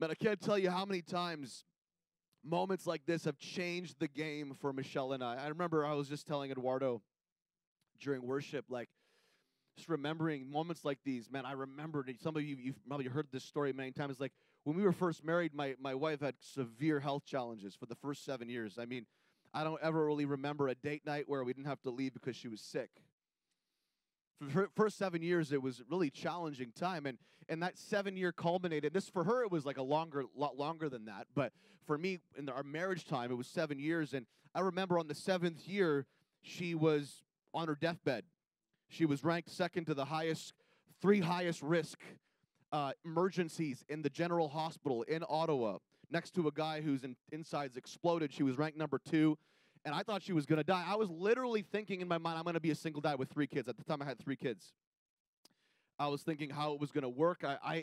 Man, 0.00 0.10
I 0.12 0.14
can't 0.14 0.40
tell 0.40 0.56
you 0.56 0.70
how 0.70 0.84
many 0.84 1.02
times 1.02 1.64
moments 2.44 2.86
like 2.86 3.04
this 3.04 3.24
have 3.24 3.36
changed 3.36 3.96
the 3.98 4.06
game 4.06 4.54
for 4.60 4.72
Michelle 4.72 5.12
and 5.12 5.24
I. 5.24 5.44
I 5.44 5.48
remember 5.48 5.84
I 5.84 5.94
was 5.94 6.08
just 6.08 6.24
telling 6.24 6.52
Eduardo 6.52 7.02
during 8.00 8.22
worship, 8.22 8.66
like, 8.68 8.88
just 9.78 9.88
remembering 9.88 10.50
moments 10.50 10.84
like 10.84 10.98
these, 11.04 11.30
man, 11.30 11.46
I 11.46 11.52
remembered. 11.52 12.12
Some 12.20 12.36
of 12.36 12.42
you, 12.42 12.56
you've 12.60 12.84
probably 12.86 13.06
heard 13.06 13.28
this 13.32 13.44
story 13.44 13.72
many 13.72 13.92
times. 13.92 14.18
Like 14.18 14.32
when 14.64 14.76
we 14.76 14.82
were 14.82 14.92
first 14.92 15.24
married, 15.24 15.54
my, 15.54 15.76
my 15.80 15.94
wife 15.94 16.20
had 16.20 16.34
severe 16.40 17.00
health 17.00 17.24
challenges 17.24 17.76
for 17.76 17.86
the 17.86 17.94
first 17.94 18.24
seven 18.24 18.48
years. 18.48 18.76
I 18.78 18.86
mean, 18.86 19.06
I 19.54 19.64
don't 19.64 19.80
ever 19.80 20.04
really 20.04 20.24
remember 20.24 20.68
a 20.68 20.74
date 20.74 21.06
night 21.06 21.24
where 21.28 21.44
we 21.44 21.52
didn't 21.52 21.68
have 21.68 21.80
to 21.82 21.90
leave 21.90 22.12
because 22.12 22.36
she 22.36 22.48
was 22.48 22.60
sick. 22.60 22.90
For 24.50 24.62
the 24.62 24.68
first 24.76 24.98
seven 24.98 25.22
years, 25.22 25.52
it 25.52 25.62
was 25.62 25.80
a 25.80 25.82
really 25.90 26.10
challenging 26.10 26.70
time, 26.70 27.06
and 27.06 27.18
and 27.48 27.60
that 27.62 27.76
seven 27.76 28.16
year 28.16 28.30
culminated. 28.30 28.92
This 28.92 29.08
for 29.08 29.24
her, 29.24 29.42
it 29.42 29.50
was 29.50 29.66
like 29.66 29.78
a 29.78 29.82
longer, 29.82 30.24
lot 30.36 30.56
longer 30.56 30.88
than 30.88 31.06
that. 31.06 31.26
But 31.34 31.52
for 31.86 31.98
me, 31.98 32.18
in 32.36 32.48
our 32.48 32.62
marriage 32.62 33.04
time, 33.04 33.32
it 33.32 33.34
was 33.34 33.48
seven 33.48 33.80
years, 33.80 34.14
and 34.14 34.26
I 34.54 34.60
remember 34.60 34.96
on 34.96 35.08
the 35.08 35.14
seventh 35.14 35.66
year, 35.66 36.06
she 36.40 36.76
was 36.76 37.24
on 37.52 37.66
her 37.66 37.74
deathbed. 37.74 38.24
She 38.88 39.04
was 39.04 39.24
ranked 39.24 39.50
second 39.50 39.86
to 39.86 39.94
the 39.94 40.04
highest, 40.04 40.54
three 41.00 41.20
highest 41.20 41.62
risk 41.62 42.00
uh, 42.72 42.92
emergencies 43.04 43.84
in 43.88 44.02
the 44.02 44.10
general 44.10 44.48
hospital 44.48 45.02
in 45.02 45.24
Ottawa, 45.28 45.78
next 46.10 46.34
to 46.34 46.48
a 46.48 46.52
guy 46.52 46.80
whose 46.80 47.04
in, 47.04 47.16
insides 47.32 47.76
exploded. 47.76 48.32
She 48.32 48.42
was 48.42 48.58
ranked 48.58 48.78
number 48.78 48.98
two 48.98 49.38
and 49.84 49.94
I 49.94 50.02
thought 50.02 50.22
she 50.22 50.32
was 50.32 50.46
going 50.46 50.58
to 50.58 50.64
die. 50.64 50.84
I 50.86 50.96
was 50.96 51.08
literally 51.10 51.62
thinking 51.62 52.00
in 52.00 52.08
my 52.08 52.18
mind, 52.18 52.36
I'm 52.36 52.44
going 52.44 52.54
to 52.54 52.60
be 52.60 52.70
a 52.70 52.74
single 52.74 53.00
dad 53.00 53.18
with 53.18 53.30
three 53.30 53.46
kids. 53.46 53.68
At 53.68 53.76
the 53.76 53.84
time, 53.84 54.02
I 54.02 54.04
had 54.04 54.18
three 54.18 54.36
kids. 54.36 54.72
I 55.98 56.08
was 56.08 56.22
thinking 56.22 56.50
how 56.50 56.74
it 56.74 56.80
was 56.80 56.90
going 56.90 57.02
to 57.02 57.08
work. 57.08 57.42
I, 57.44 57.58
I 57.64 57.74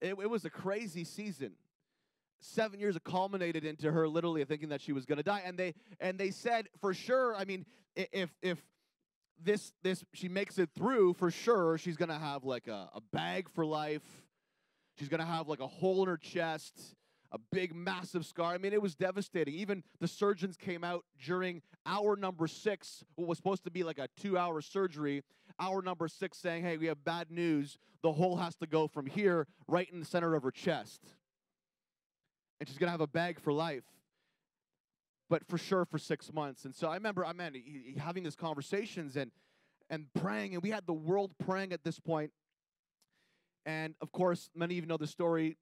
it, 0.00 0.10
it, 0.10 0.30
was 0.30 0.44
a 0.44 0.50
crazy 0.50 1.04
season. 1.04 1.52
Seven 2.40 2.78
years 2.78 2.96
culminated 3.04 3.64
into 3.64 3.90
her 3.90 4.08
literally 4.08 4.44
thinking 4.44 4.68
that 4.68 4.80
she 4.80 4.92
was 4.92 5.04
going 5.04 5.16
to 5.16 5.24
die, 5.24 5.42
and 5.44 5.58
they 5.58 5.74
and 5.98 6.16
they 6.16 6.30
said 6.30 6.68
for 6.80 6.94
sure. 6.94 7.34
I 7.34 7.44
mean, 7.44 7.66
if 7.96 8.30
if 8.40 8.62
this 9.42 9.72
this 9.82 10.04
she 10.12 10.28
makes 10.28 10.58
it 10.58 10.70
through 10.76 11.14
for 11.14 11.30
sure, 11.30 11.78
she's 11.78 11.96
to 12.08 12.18
have 12.18 12.44
like 12.44 12.66
a, 12.66 12.90
a 12.94 13.00
bag 13.12 13.48
for 13.50 13.64
life. 13.64 14.02
She's 14.98 15.08
to 15.20 15.26
have 15.26 15.48
like 15.48 15.60
a 15.60 15.66
hole 15.66 16.02
in 16.02 16.08
her 16.08 16.16
chest 16.16 16.96
a 17.32 17.38
big, 17.52 17.74
massive 17.74 18.24
scar. 18.24 18.54
I 18.54 18.58
mean, 18.58 18.72
it 18.72 18.82
was 18.82 18.94
devastating. 18.94 19.54
Even 19.54 19.82
the 20.00 20.08
surgeons 20.08 20.56
came 20.56 20.84
out 20.84 21.04
during 21.24 21.62
hour 21.84 22.16
number 22.16 22.46
six, 22.46 23.04
what 23.16 23.28
was 23.28 23.38
supposed 23.38 23.64
to 23.64 23.70
be 23.70 23.82
like 23.82 23.98
a 23.98 24.08
two 24.16 24.38
hour 24.38 24.60
surgery, 24.60 25.22
hour 25.60 25.82
number 25.82 26.08
six 26.08 26.38
saying, 26.38 26.62
hey, 26.62 26.76
we 26.76 26.86
have 26.86 27.04
bad 27.04 27.30
news. 27.30 27.78
The 28.02 28.12
hole 28.12 28.36
has 28.36 28.54
to 28.56 28.66
go 28.66 28.86
from 28.86 29.06
here 29.06 29.46
right 29.66 29.88
in 29.92 30.00
the 30.00 30.06
center 30.06 30.34
of 30.34 30.42
her 30.42 30.50
chest. 30.50 31.02
And 32.60 32.68
she's 32.68 32.78
to 32.78 32.90
have 32.90 33.00
a 33.00 33.06
bag 33.06 33.40
for 33.40 33.52
life. 33.52 33.84
But 35.30 35.46
for 35.46 35.58
sure 35.58 35.84
for 35.84 35.98
six 35.98 36.32
months. 36.32 36.64
And 36.64 36.74
so 36.74 36.88
I 36.88 36.94
remember, 36.94 37.24
I 37.24 37.32
mean, 37.32 37.96
having 37.98 38.24
these 38.24 38.36
conversations 38.36 39.16
and 39.16 39.30
and 39.90 40.06
praying, 40.14 40.54
and 40.54 40.62
we 40.62 40.70
had 40.70 40.86
the 40.86 40.92
world 40.92 41.32
praying 41.38 41.72
at 41.72 41.82
this 41.82 41.98
point. 41.98 42.30
And 43.64 43.94
of 44.00 44.12
course, 44.12 44.50
many 44.54 44.76
of 44.78 44.84
you 44.84 44.88
know 44.88 44.96
the 44.96 45.06
story 45.06 45.56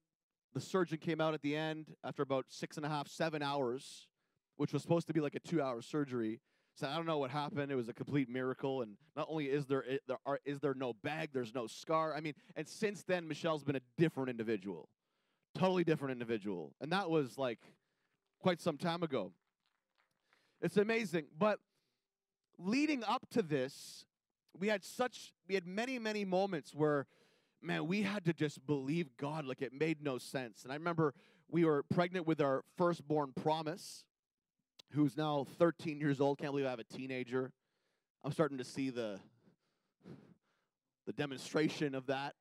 the 0.56 0.61
surgeon 0.61 0.96
came 0.96 1.20
out 1.20 1.35
at 1.35 1.42
the 1.42 1.54
end 1.54 1.94
after 2.02 2.23
about 2.23 2.46
six 2.49 2.78
and 2.78 2.87
a 2.87 2.88
half, 2.88 3.08
seven 3.08 3.42
hours, 3.42 4.08
which 4.56 4.73
was 4.73 4.80
supposed 4.80 5.06
to 5.06 5.12
be 5.12 5.20
like 5.20 5.35
a 5.35 5.40
two 5.40 5.61
hour 5.61 5.82
surgery. 5.82 6.40
So 6.76 6.88
I 6.88 6.96
don't 6.96 7.04
know 7.04 7.18
what 7.18 7.30
happened. 7.30 7.70
It 7.70 7.75
was 7.75 7.90
a 7.90 7.92
complete 7.92 8.28
miracle. 8.28 8.80
And 8.80 8.96
not 9.16 9.26
only 9.30 9.46
is 9.46 9.66
there, 9.66 9.85
there 10.08 10.16
are, 10.25 10.40
is 10.46 10.61
there 10.61 10.73
no 10.73 10.94
bag, 10.94 11.30
there's 11.35 11.54
no 11.54 11.66
scar. 11.66 12.14
I 12.14 12.20
mean, 12.20 12.32
and 12.54 12.66
since 12.66 13.02
then, 13.02 13.28
Michelle's 13.28 13.64
been 13.64 13.76
a 13.76 13.82
different 13.99 14.30
individual, 14.30 14.88
totally 15.54 15.85
different 15.85 16.12
individual. 16.12 16.73
And 16.80 16.90
that 16.90 17.11
was 17.11 17.37
like 17.37 17.61
quite 18.40 18.61
some 18.62 18.78
time 18.78 19.02
ago. 19.02 19.32
It's 20.61 20.77
amazing. 20.77 21.27
But 21.39 21.59
leading 22.59 23.05
up 23.05 23.29
to 23.31 23.43
this, 23.43 24.05
we 24.59 24.69
had 24.69 24.85
such, 24.85 25.33
we 25.49 25.55
had 25.55 25.67
many, 25.67 25.99
many 25.99 26.25
moments 26.25 26.75
where 26.75 27.07
man, 27.63 27.87
we 27.87 28.03
had 28.03 28.25
to 28.25 28.33
just 28.33 28.65
believe 28.67 29.17
God 29.17 29.45
like 29.45 29.63
it 29.63 29.73
made 29.73 30.03
no 30.03 30.19
sense. 30.19 30.63
And 30.63 30.73
I 30.73 30.77
remember 30.77 31.15
we 31.51 31.65
were 31.65 31.83
pregnant 31.83 32.27
with 32.27 32.41
our 32.41 32.63
firstborn 32.77 33.33
Promise, 33.33 34.05
who's 34.93 35.17
now 35.17 35.47
13 35.59 35.99
years 35.99 36.21
old. 36.21 36.39
Can't 36.39 36.53
believe 36.53 36.67
I 36.67 36.71
have 36.71 36.79
a 36.79 36.85
teenager. 36.85 37.53
I'm 38.25 38.33
starting 38.33 38.59
to 38.59 38.65
see 38.65 38.91
the 38.91 39.21
the 41.07 41.13
demonstration 41.13 41.95
of 41.95 42.07
that. 42.07 42.35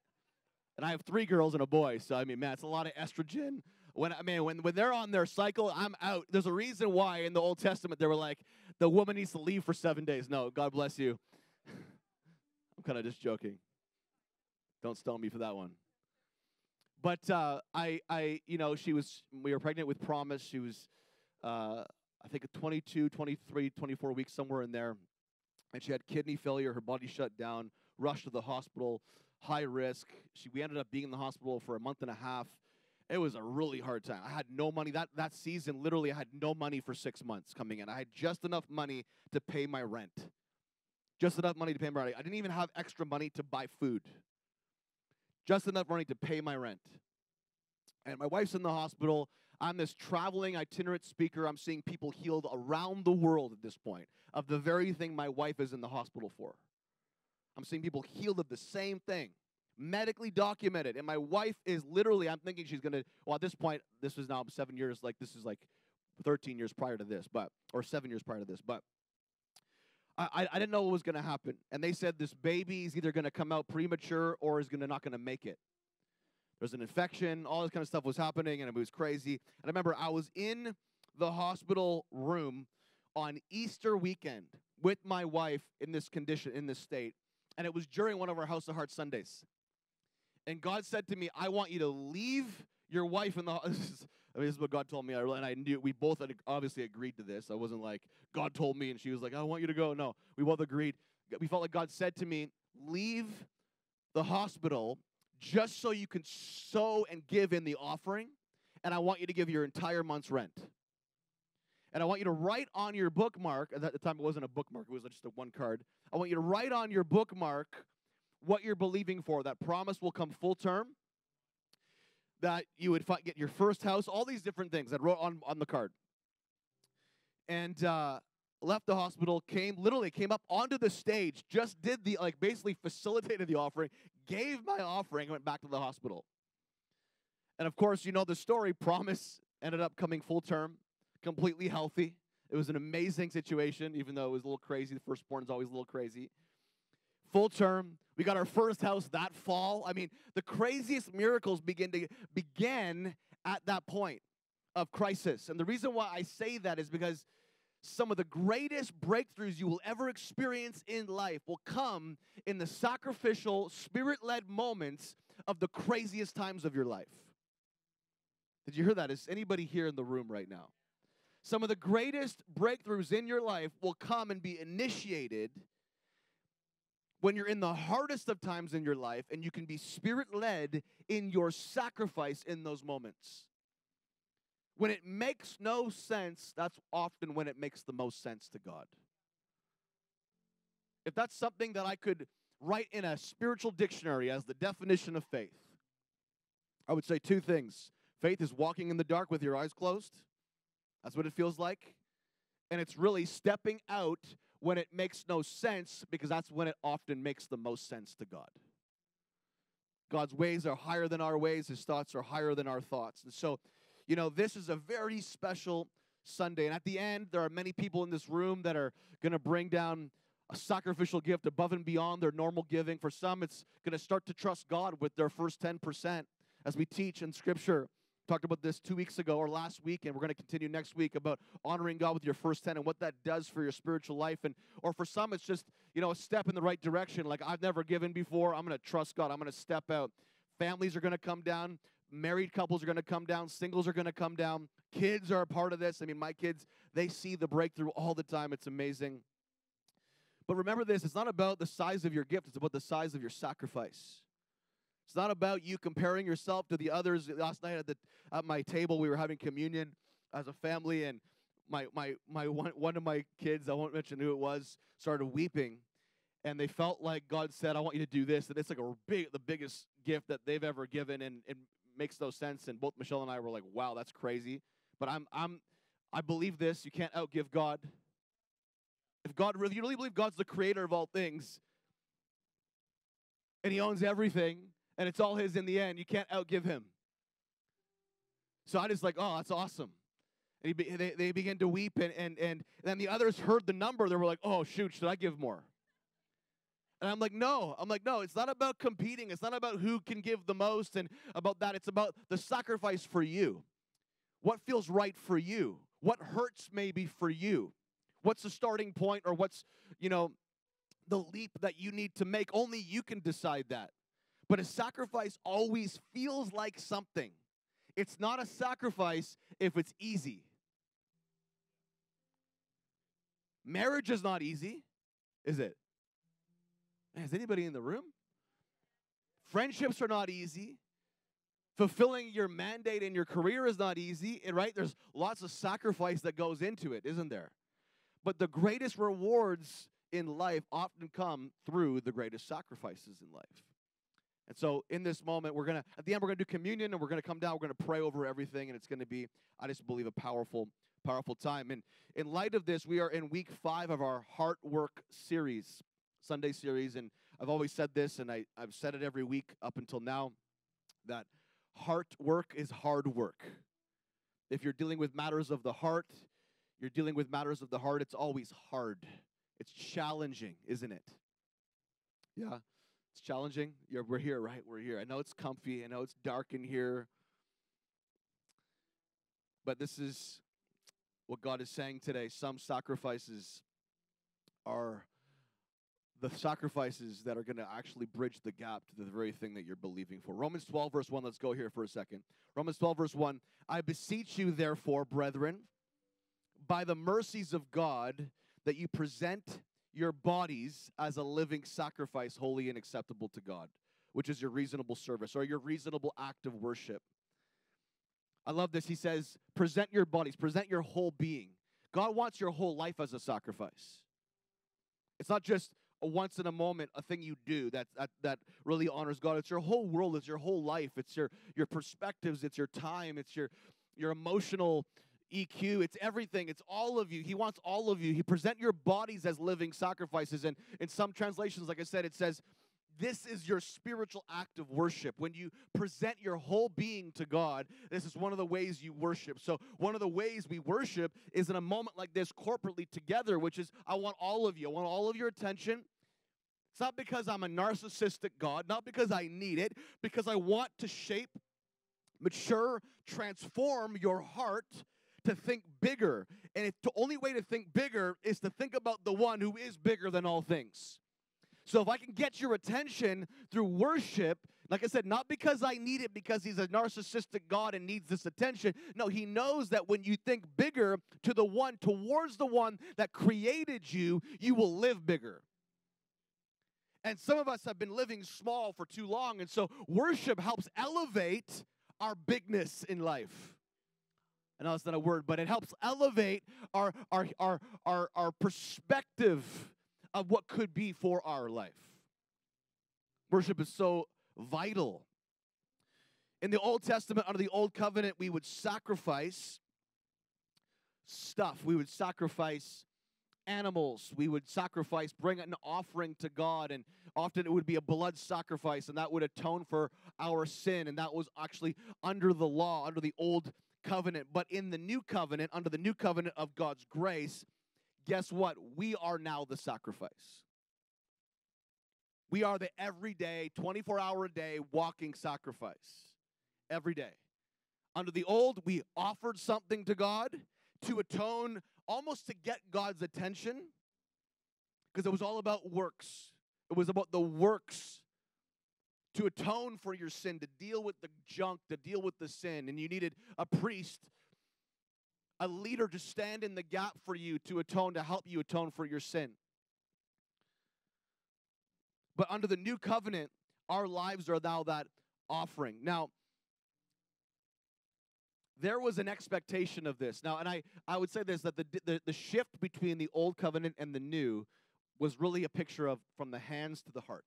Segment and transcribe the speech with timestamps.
[0.78, 2.88] And I have three girls and a boy, so I mean, man, it's a lot
[2.88, 3.62] of estrogen.
[3.96, 6.26] When I mean, when when they're on their cycle, I'm out.
[6.30, 8.40] There's a reason why in the Old Testament they were like,
[8.80, 10.30] the woman needs to leave for seven days.
[10.30, 11.18] No, God bless you.
[11.68, 13.58] I'm kind of just joking.
[14.84, 15.72] Don't stone me for that one.
[17.02, 20.42] But uh, I, I, you know, she was, we were pregnant with Promise.
[20.42, 20.90] She was,
[21.44, 21.84] uh,
[22.24, 24.96] I think, 22, 23, 24 weeks, somewhere in there.
[25.74, 26.74] And she had kidney failure.
[26.74, 29.02] Her body shut down, rushed to the hospital,
[29.40, 30.08] high risk.
[30.34, 32.48] She, we ended up being in the hospital for a month and a half.
[33.10, 34.22] It was a really hard time.
[34.26, 34.92] I had no money.
[34.92, 37.90] That, that season, literally, I had no money for six months coming in.
[37.90, 40.30] I had just enough money to pay my rent.
[41.20, 42.16] Just enough money to pay my rent.
[42.18, 44.02] I didn't even have extra money to buy food
[45.46, 46.80] just enough money to pay my rent.
[48.06, 49.30] And my wife's in the hospital.
[49.62, 51.46] I'm this traveling itinerant speaker.
[51.46, 55.30] I'm seeing people healed around the world at this point of the very thing my
[55.30, 56.56] wife is in the hospital for.
[57.58, 59.30] I'm seeing people healed of the same thing,
[59.78, 60.98] medically documented.
[60.98, 64.18] And my wife is literally, I'm thinking she's going to, well, at this point, this
[64.18, 65.60] is now seven years, like this is like
[66.24, 68.82] 13 years prior to this, but, or seven years prior to this, but
[70.18, 71.56] I, I didn't know what was going to happen.
[71.72, 74.88] And they said this baby is either going to come out premature or is gonna,
[74.88, 75.58] not going to make it.
[76.60, 79.42] There's an infection, all this kind of stuff was happening, and it was crazy.
[79.62, 80.74] And I remember I was in
[81.18, 82.68] the hospital room
[83.14, 84.46] on Easter weekend
[84.82, 87.14] with my wife in this condition, in this state.
[87.58, 89.46] And it was during one of our House of Heart Sundays.
[90.48, 92.46] And God said to me, I want you to leave
[92.90, 93.52] your wife in the
[94.36, 95.14] I mean, this is what God told me.
[95.14, 97.50] And I knew we both had obviously agreed to this.
[97.50, 98.02] I wasn't like,
[98.34, 99.94] God told me, and she was like, I want you to go.
[99.94, 100.96] No, we both agreed.
[101.40, 102.50] We felt like God said to me,
[102.86, 103.28] leave
[104.14, 105.00] the hospital
[105.40, 108.28] just so you can sow and give in the offering.
[108.84, 110.52] And I want you to give your entire month's rent.
[111.94, 114.50] And I want you to write on your bookmark, at the time it wasn't a
[114.50, 115.82] bookmark, it was just a one card.
[116.12, 117.86] I want you to write on your bookmark
[118.46, 119.44] what you're believing for.
[119.44, 120.88] That promise will come full term
[122.42, 125.40] that you would fi- get your first house, all these different things that wrote on,
[125.48, 125.92] on the card.
[127.48, 128.20] And uh,
[128.62, 132.74] left the hospital, came, literally came up onto the stage, just did the, like, basically
[132.74, 133.90] facilitated the offering,
[134.28, 136.26] gave my offering, went back to the hospital.
[137.58, 138.74] And of course, you know the story.
[138.74, 140.78] Promise ended up coming full term,
[141.24, 142.16] completely healthy.
[142.50, 144.94] It was an amazing situation, even though it was a little crazy.
[144.94, 146.30] The firstborn is always a little crazy.
[147.32, 147.98] Full term.
[148.18, 149.84] We got our first house that fall.
[149.86, 154.22] I mean, the craziest miracles begin to begin at that point
[154.76, 155.50] of crisis.
[155.50, 157.26] And the reason why I say that is because
[157.82, 162.68] some of the greatest breakthroughs you will ever experience in life will come in the
[162.68, 165.16] sacrificial, spirit led moments
[165.48, 167.08] of the craziest times of your life.
[168.66, 169.12] Did you hear that?
[169.12, 170.70] Is anybody here in the room right now?
[171.44, 175.52] Some of the greatest breakthroughs in your life will come and be initiated
[177.22, 180.34] when you're in the hardest of times in your life and you can be spirit
[180.34, 183.46] led in your sacrifice in those moments.
[184.78, 188.86] When it makes no sense, that's often when it makes the most sense to God.
[191.06, 192.28] If that's something that I could
[192.60, 195.58] write in a spiritual dictionary as the definition of faith,
[196.88, 197.92] I would say two things.
[198.22, 200.22] Faith is walking in the dark with your eyes closed.
[201.04, 201.96] That's what it feels like.
[202.72, 204.20] And it's really stepping out
[204.66, 208.26] when it makes no sense because that's when it often makes the most sense to
[208.26, 208.50] God.
[210.12, 213.24] God's ways are higher than our ways, His thoughts are higher than our thoughts.
[213.24, 213.60] And so
[214.08, 215.88] you know, this is a very special
[216.24, 216.66] Sunday.
[216.66, 219.40] And at the end, there are many people in this room that are going to
[219.40, 220.12] bring down
[220.52, 222.98] a sacrificial gift above and beyond their normal giving.
[222.98, 226.24] For some, it's going to start to trust God with their first 10%
[226.66, 227.88] as we teach in Scripture.
[228.28, 230.96] Talked about this two weeks ago or last week, and we're going to continue next
[230.96, 234.18] week about honoring God with your first 10 and what that does for your spiritual
[234.18, 234.40] life.
[234.44, 237.26] And or for some, it's just, you know, a step in the right direction.
[237.26, 238.56] Like I've never given before.
[238.56, 239.30] I'm going to trust God.
[239.30, 240.12] I'm going to step out.
[240.58, 241.78] Families are going to come down
[242.12, 245.42] married couples are going to come down, singles are going to come down, kids are
[245.42, 246.02] a part of this.
[246.02, 248.54] I mean, my kids, they see the breakthrough all the time.
[248.54, 249.22] It's amazing.
[250.48, 253.14] But remember this it's not about the size of your gift, it's about the size
[253.16, 254.22] of your sacrifice.
[255.06, 257.30] It's not about you comparing yourself to the others.
[257.30, 257.96] Last night at, the,
[258.32, 259.92] at my table, we were having communion
[260.34, 261.20] as a family, and
[261.70, 265.26] my, my, my one, one of my kids, I won't mention who it was, started
[265.28, 265.78] weeping.
[266.44, 268.50] And they felt like God said, I want you to do this.
[268.50, 271.24] And it's like a big, the biggest gift that they've ever given.
[271.24, 271.58] And, and
[271.98, 272.68] makes no sense.
[272.68, 274.62] And both Michelle and I were like, wow, that's crazy.
[275.00, 275.60] But I'm, I'm,
[276.14, 276.86] I believe this.
[276.86, 277.80] You can't outgive God.
[279.24, 281.60] If God really, you really believe God's the creator of all things,
[283.64, 284.60] and He owns everything,
[284.98, 286.86] and it's all His in the end, you can't outgive Him.
[288.66, 289.92] So I just like, oh, that's awesome.
[290.64, 293.74] And he, they, they began to weep, and, and, and then the others heard the
[293.74, 294.10] number.
[294.10, 295.64] They were like, oh, shoot, should I give more?
[297.02, 297.76] And I'm like, no.
[297.78, 299.30] I'm like, no, it's not about competing.
[299.30, 301.76] It's not about who can give the most and about that.
[301.76, 303.64] It's about the sacrifice for you.
[304.42, 305.78] What feels right for you?
[306.00, 307.74] What hurts maybe for you?
[308.24, 309.66] What's the starting point or what's,
[310.00, 310.32] you know,
[311.08, 312.50] the leap that you need to make?
[312.54, 313.92] Only you can decide that.
[314.48, 317.32] But a sacrifice always feels like something.
[317.96, 320.44] It's not a sacrifice if it's easy.
[323.66, 324.84] Marriage is not easy,
[325.44, 325.76] is it?
[327.16, 328.04] Is anybody in the room?
[329.50, 330.78] Friendships are not easy.
[331.78, 334.74] Fulfilling your mandate in your career is not easy, right?
[334.76, 337.52] There's lots of sacrifice that goes into it, isn't there?
[338.24, 343.46] But the greatest rewards in life often come through the greatest sacrifices in life.
[344.48, 347.02] And so, in this moment, we're gonna at the end we're gonna do communion, and
[347.02, 347.54] we're gonna come down.
[347.54, 349.28] We're gonna pray over everything, and it's gonna be,
[349.60, 350.70] I just believe, a powerful,
[351.06, 351.72] powerful time.
[351.72, 351.82] And
[352.16, 355.84] in light of this, we are in week five of our Heart Work series.
[356.22, 359.78] Sunday series, and I've always said this, and I, I've said it every week up
[359.78, 360.32] until now
[361.08, 361.26] that
[361.76, 363.44] heart work is hard work.
[364.50, 366.08] If you're dealing with matters of the heart,
[366.80, 369.06] you're dealing with matters of the heart, it's always hard.
[369.60, 371.04] It's challenging, isn't it?
[372.36, 372.58] Yeah,
[373.16, 373.72] it's challenging.
[373.90, 374.62] You're, we're here, right?
[374.70, 375.00] We're here.
[375.00, 377.08] I know it's comfy, I know it's dark in here.
[379.64, 380.42] But this is
[381.28, 382.28] what God is saying today.
[382.28, 383.62] Some sacrifices
[384.66, 385.06] are
[386.20, 389.64] the sacrifices that are going to actually bridge the gap to the very thing that
[389.64, 390.36] you're believing for.
[390.36, 392.20] Romans 12, verse 1, let's go here for a second.
[392.54, 395.60] Romans 12, verse 1 I beseech you, therefore, brethren,
[396.68, 398.28] by the mercies of God,
[398.66, 399.62] that you present
[399.96, 403.70] your bodies as a living sacrifice, holy and acceptable to God,
[404.14, 407.02] which is your reasonable service or your reasonable act of worship.
[408.46, 408.86] I love this.
[408.86, 411.50] He says, present your bodies, present your whole being.
[411.94, 414.02] God wants your whole life as a sacrifice.
[415.20, 418.40] It's not just a once in a moment a thing you do that, that that
[418.66, 419.38] really honors God.
[419.38, 423.18] It's your whole world, it's your whole life, it's your your perspectives, it's your time,
[423.18, 423.50] it's your
[423.96, 424.86] your emotional
[425.34, 427.22] EQ, it's everything, it's all of you.
[427.22, 428.14] He wants all of you.
[428.14, 430.46] He present your bodies as living sacrifices.
[430.46, 432.42] And in some translations, like I said, it says,
[432.98, 435.16] this is your spiritual act of worship.
[435.18, 438.94] When you present your whole being to God, this is one of the ways you
[438.94, 439.40] worship.
[439.40, 443.38] So, one of the ways we worship is in a moment like this, corporately together,
[443.38, 445.84] which is I want all of you, I want all of your attention.
[446.72, 450.72] It's not because I'm a narcissistic God, not because I need it, because I want
[450.80, 451.30] to shape,
[452.20, 454.66] mature, transform your heart
[455.26, 456.28] to think bigger.
[456.56, 459.78] And the only way to think bigger is to think about the one who is
[459.78, 461.00] bigger than all things.
[461.66, 464.38] So if I can get your attention through worship,
[464.70, 468.08] like I said, not because I need it because he's a narcissistic God and needs
[468.08, 468.74] this attention.
[468.96, 473.12] No, he knows that when you think bigger to the one, towards the one that
[473.12, 475.42] created you, you will live bigger.
[477.04, 479.40] And some of us have been living small for too long.
[479.40, 481.64] And so worship helps elevate
[482.00, 483.55] our bigness in life.
[484.60, 488.32] I know it's not a word, but it helps elevate our, our, our, our, our
[488.32, 489.44] perspective
[490.14, 491.74] of what could be for our life.
[493.30, 495.06] Worship is so vital.
[496.42, 499.60] In the Old Testament, under the Old Covenant, we would sacrifice
[501.06, 501.64] stuff.
[501.66, 502.86] We would sacrifice
[503.48, 504.14] animals.
[504.16, 506.84] We would sacrifice, bring an offering to God, and
[507.16, 510.88] often it would be a blood sacrifice, and that would atone for our sin.
[510.88, 513.52] And that was actually under the law, under the Old
[513.86, 514.28] Covenant.
[514.34, 517.46] But in the New Covenant, under the New Covenant of God's grace,
[518.08, 518.58] guess what?
[518.76, 520.44] We are now the sacrifice.
[522.30, 526.12] We are the everyday, 24 hour a day walking sacrifice.
[526.70, 527.14] Every day.
[527.96, 530.36] Under the old, we offered something to God
[530.82, 533.62] to atone, almost to get God's attention,
[534.94, 536.32] because it was all about works.
[536.70, 538.02] It was about the works
[539.16, 542.70] to atone for your sin, to deal with the junk, to deal with the sin.
[542.70, 544.02] And you needed a priest,
[545.40, 548.72] a leader to stand in the gap for you to atone, to help you atone
[548.72, 549.32] for your sin.
[552.16, 553.30] But under the new covenant,
[553.68, 554.88] our lives are now that
[555.30, 555.76] offering.
[555.82, 556.10] Now,
[558.62, 560.24] there was an expectation of this.
[560.24, 563.38] Now, and I, I would say this that the, the, the shift between the old
[563.38, 564.46] covenant and the new
[564.98, 567.26] was really a picture of from the hands to the heart.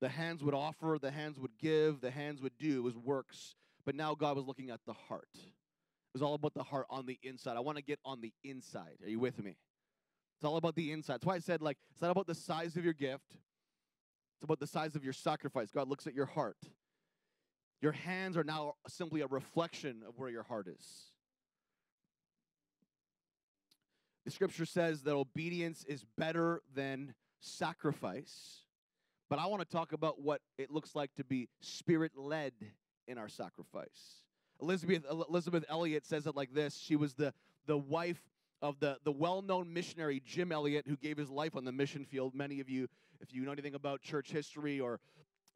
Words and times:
The 0.00 0.08
hands 0.08 0.42
would 0.42 0.54
offer, 0.54 0.98
the 1.00 1.10
hands 1.10 1.38
would 1.38 1.58
give, 1.58 2.00
the 2.00 2.10
hands 2.10 2.40
would 2.40 2.56
do. 2.58 2.78
It 2.78 2.82
was 2.82 2.96
works. 2.96 3.54
But 3.84 3.94
now 3.94 4.14
God 4.14 4.36
was 4.36 4.46
looking 4.46 4.70
at 4.70 4.80
the 4.86 4.92
heart. 4.92 5.28
It 5.34 6.14
was 6.14 6.22
all 6.22 6.34
about 6.34 6.54
the 6.54 6.62
heart 6.62 6.86
on 6.90 7.06
the 7.06 7.18
inside. 7.22 7.56
I 7.56 7.60
want 7.60 7.76
to 7.76 7.84
get 7.84 7.98
on 8.04 8.20
the 8.20 8.32
inside. 8.42 8.98
Are 9.02 9.08
you 9.08 9.18
with 9.18 9.42
me? 9.42 9.56
It's 10.36 10.44
all 10.44 10.56
about 10.56 10.74
the 10.74 10.90
inside. 10.90 11.14
That's 11.14 11.26
why 11.26 11.34
I 11.34 11.38
said, 11.38 11.60
like, 11.60 11.76
it's 11.92 12.00
not 12.00 12.10
about 12.10 12.26
the 12.26 12.34
size 12.34 12.76
of 12.76 12.84
your 12.84 12.94
gift. 12.94 13.36
It's 14.36 14.44
about 14.44 14.58
the 14.58 14.66
size 14.66 14.96
of 14.96 15.04
your 15.04 15.12
sacrifice. 15.12 15.70
God 15.70 15.88
looks 15.88 16.06
at 16.06 16.14
your 16.14 16.26
heart. 16.26 16.56
Your 17.82 17.92
hands 17.92 18.36
are 18.38 18.44
now 18.44 18.74
simply 18.88 19.20
a 19.20 19.26
reflection 19.26 20.02
of 20.08 20.18
where 20.18 20.30
your 20.30 20.42
heart 20.42 20.66
is. 20.66 21.10
The 24.24 24.30
scripture 24.30 24.66
says 24.66 25.02
that 25.02 25.14
obedience 25.14 25.84
is 25.84 26.04
better 26.16 26.62
than 26.74 27.14
sacrifice. 27.40 28.62
But 29.30 29.38
I 29.38 29.46
want 29.46 29.62
to 29.62 29.68
talk 29.68 29.92
about 29.92 30.20
what 30.20 30.42
it 30.58 30.72
looks 30.72 30.96
like 30.96 31.14
to 31.14 31.24
be 31.24 31.48
spirit 31.60 32.12
led 32.16 32.52
in 33.06 33.16
our 33.16 33.28
sacrifice. 33.28 34.24
Elisabeth, 34.60 35.04
Elisabeth 35.08 35.64
Elliot 35.68 36.04
says 36.04 36.26
it 36.26 36.34
like 36.36 36.52
this 36.52 36.76
She 36.76 36.96
was 36.96 37.14
the, 37.14 37.32
the 37.66 37.78
wife 37.78 38.20
of 38.60 38.78
the, 38.80 38.98
the 39.04 39.12
well 39.12 39.40
known 39.40 39.72
missionary 39.72 40.20
Jim 40.26 40.50
Elliot, 40.50 40.84
who 40.86 40.96
gave 40.96 41.16
his 41.16 41.30
life 41.30 41.54
on 41.54 41.64
the 41.64 41.72
mission 41.72 42.04
field. 42.04 42.34
Many 42.34 42.58
of 42.58 42.68
you, 42.68 42.88
if 43.20 43.32
you 43.32 43.42
know 43.42 43.52
anything 43.52 43.76
about 43.76 44.02
church 44.02 44.32
history 44.32 44.80
or 44.80 44.98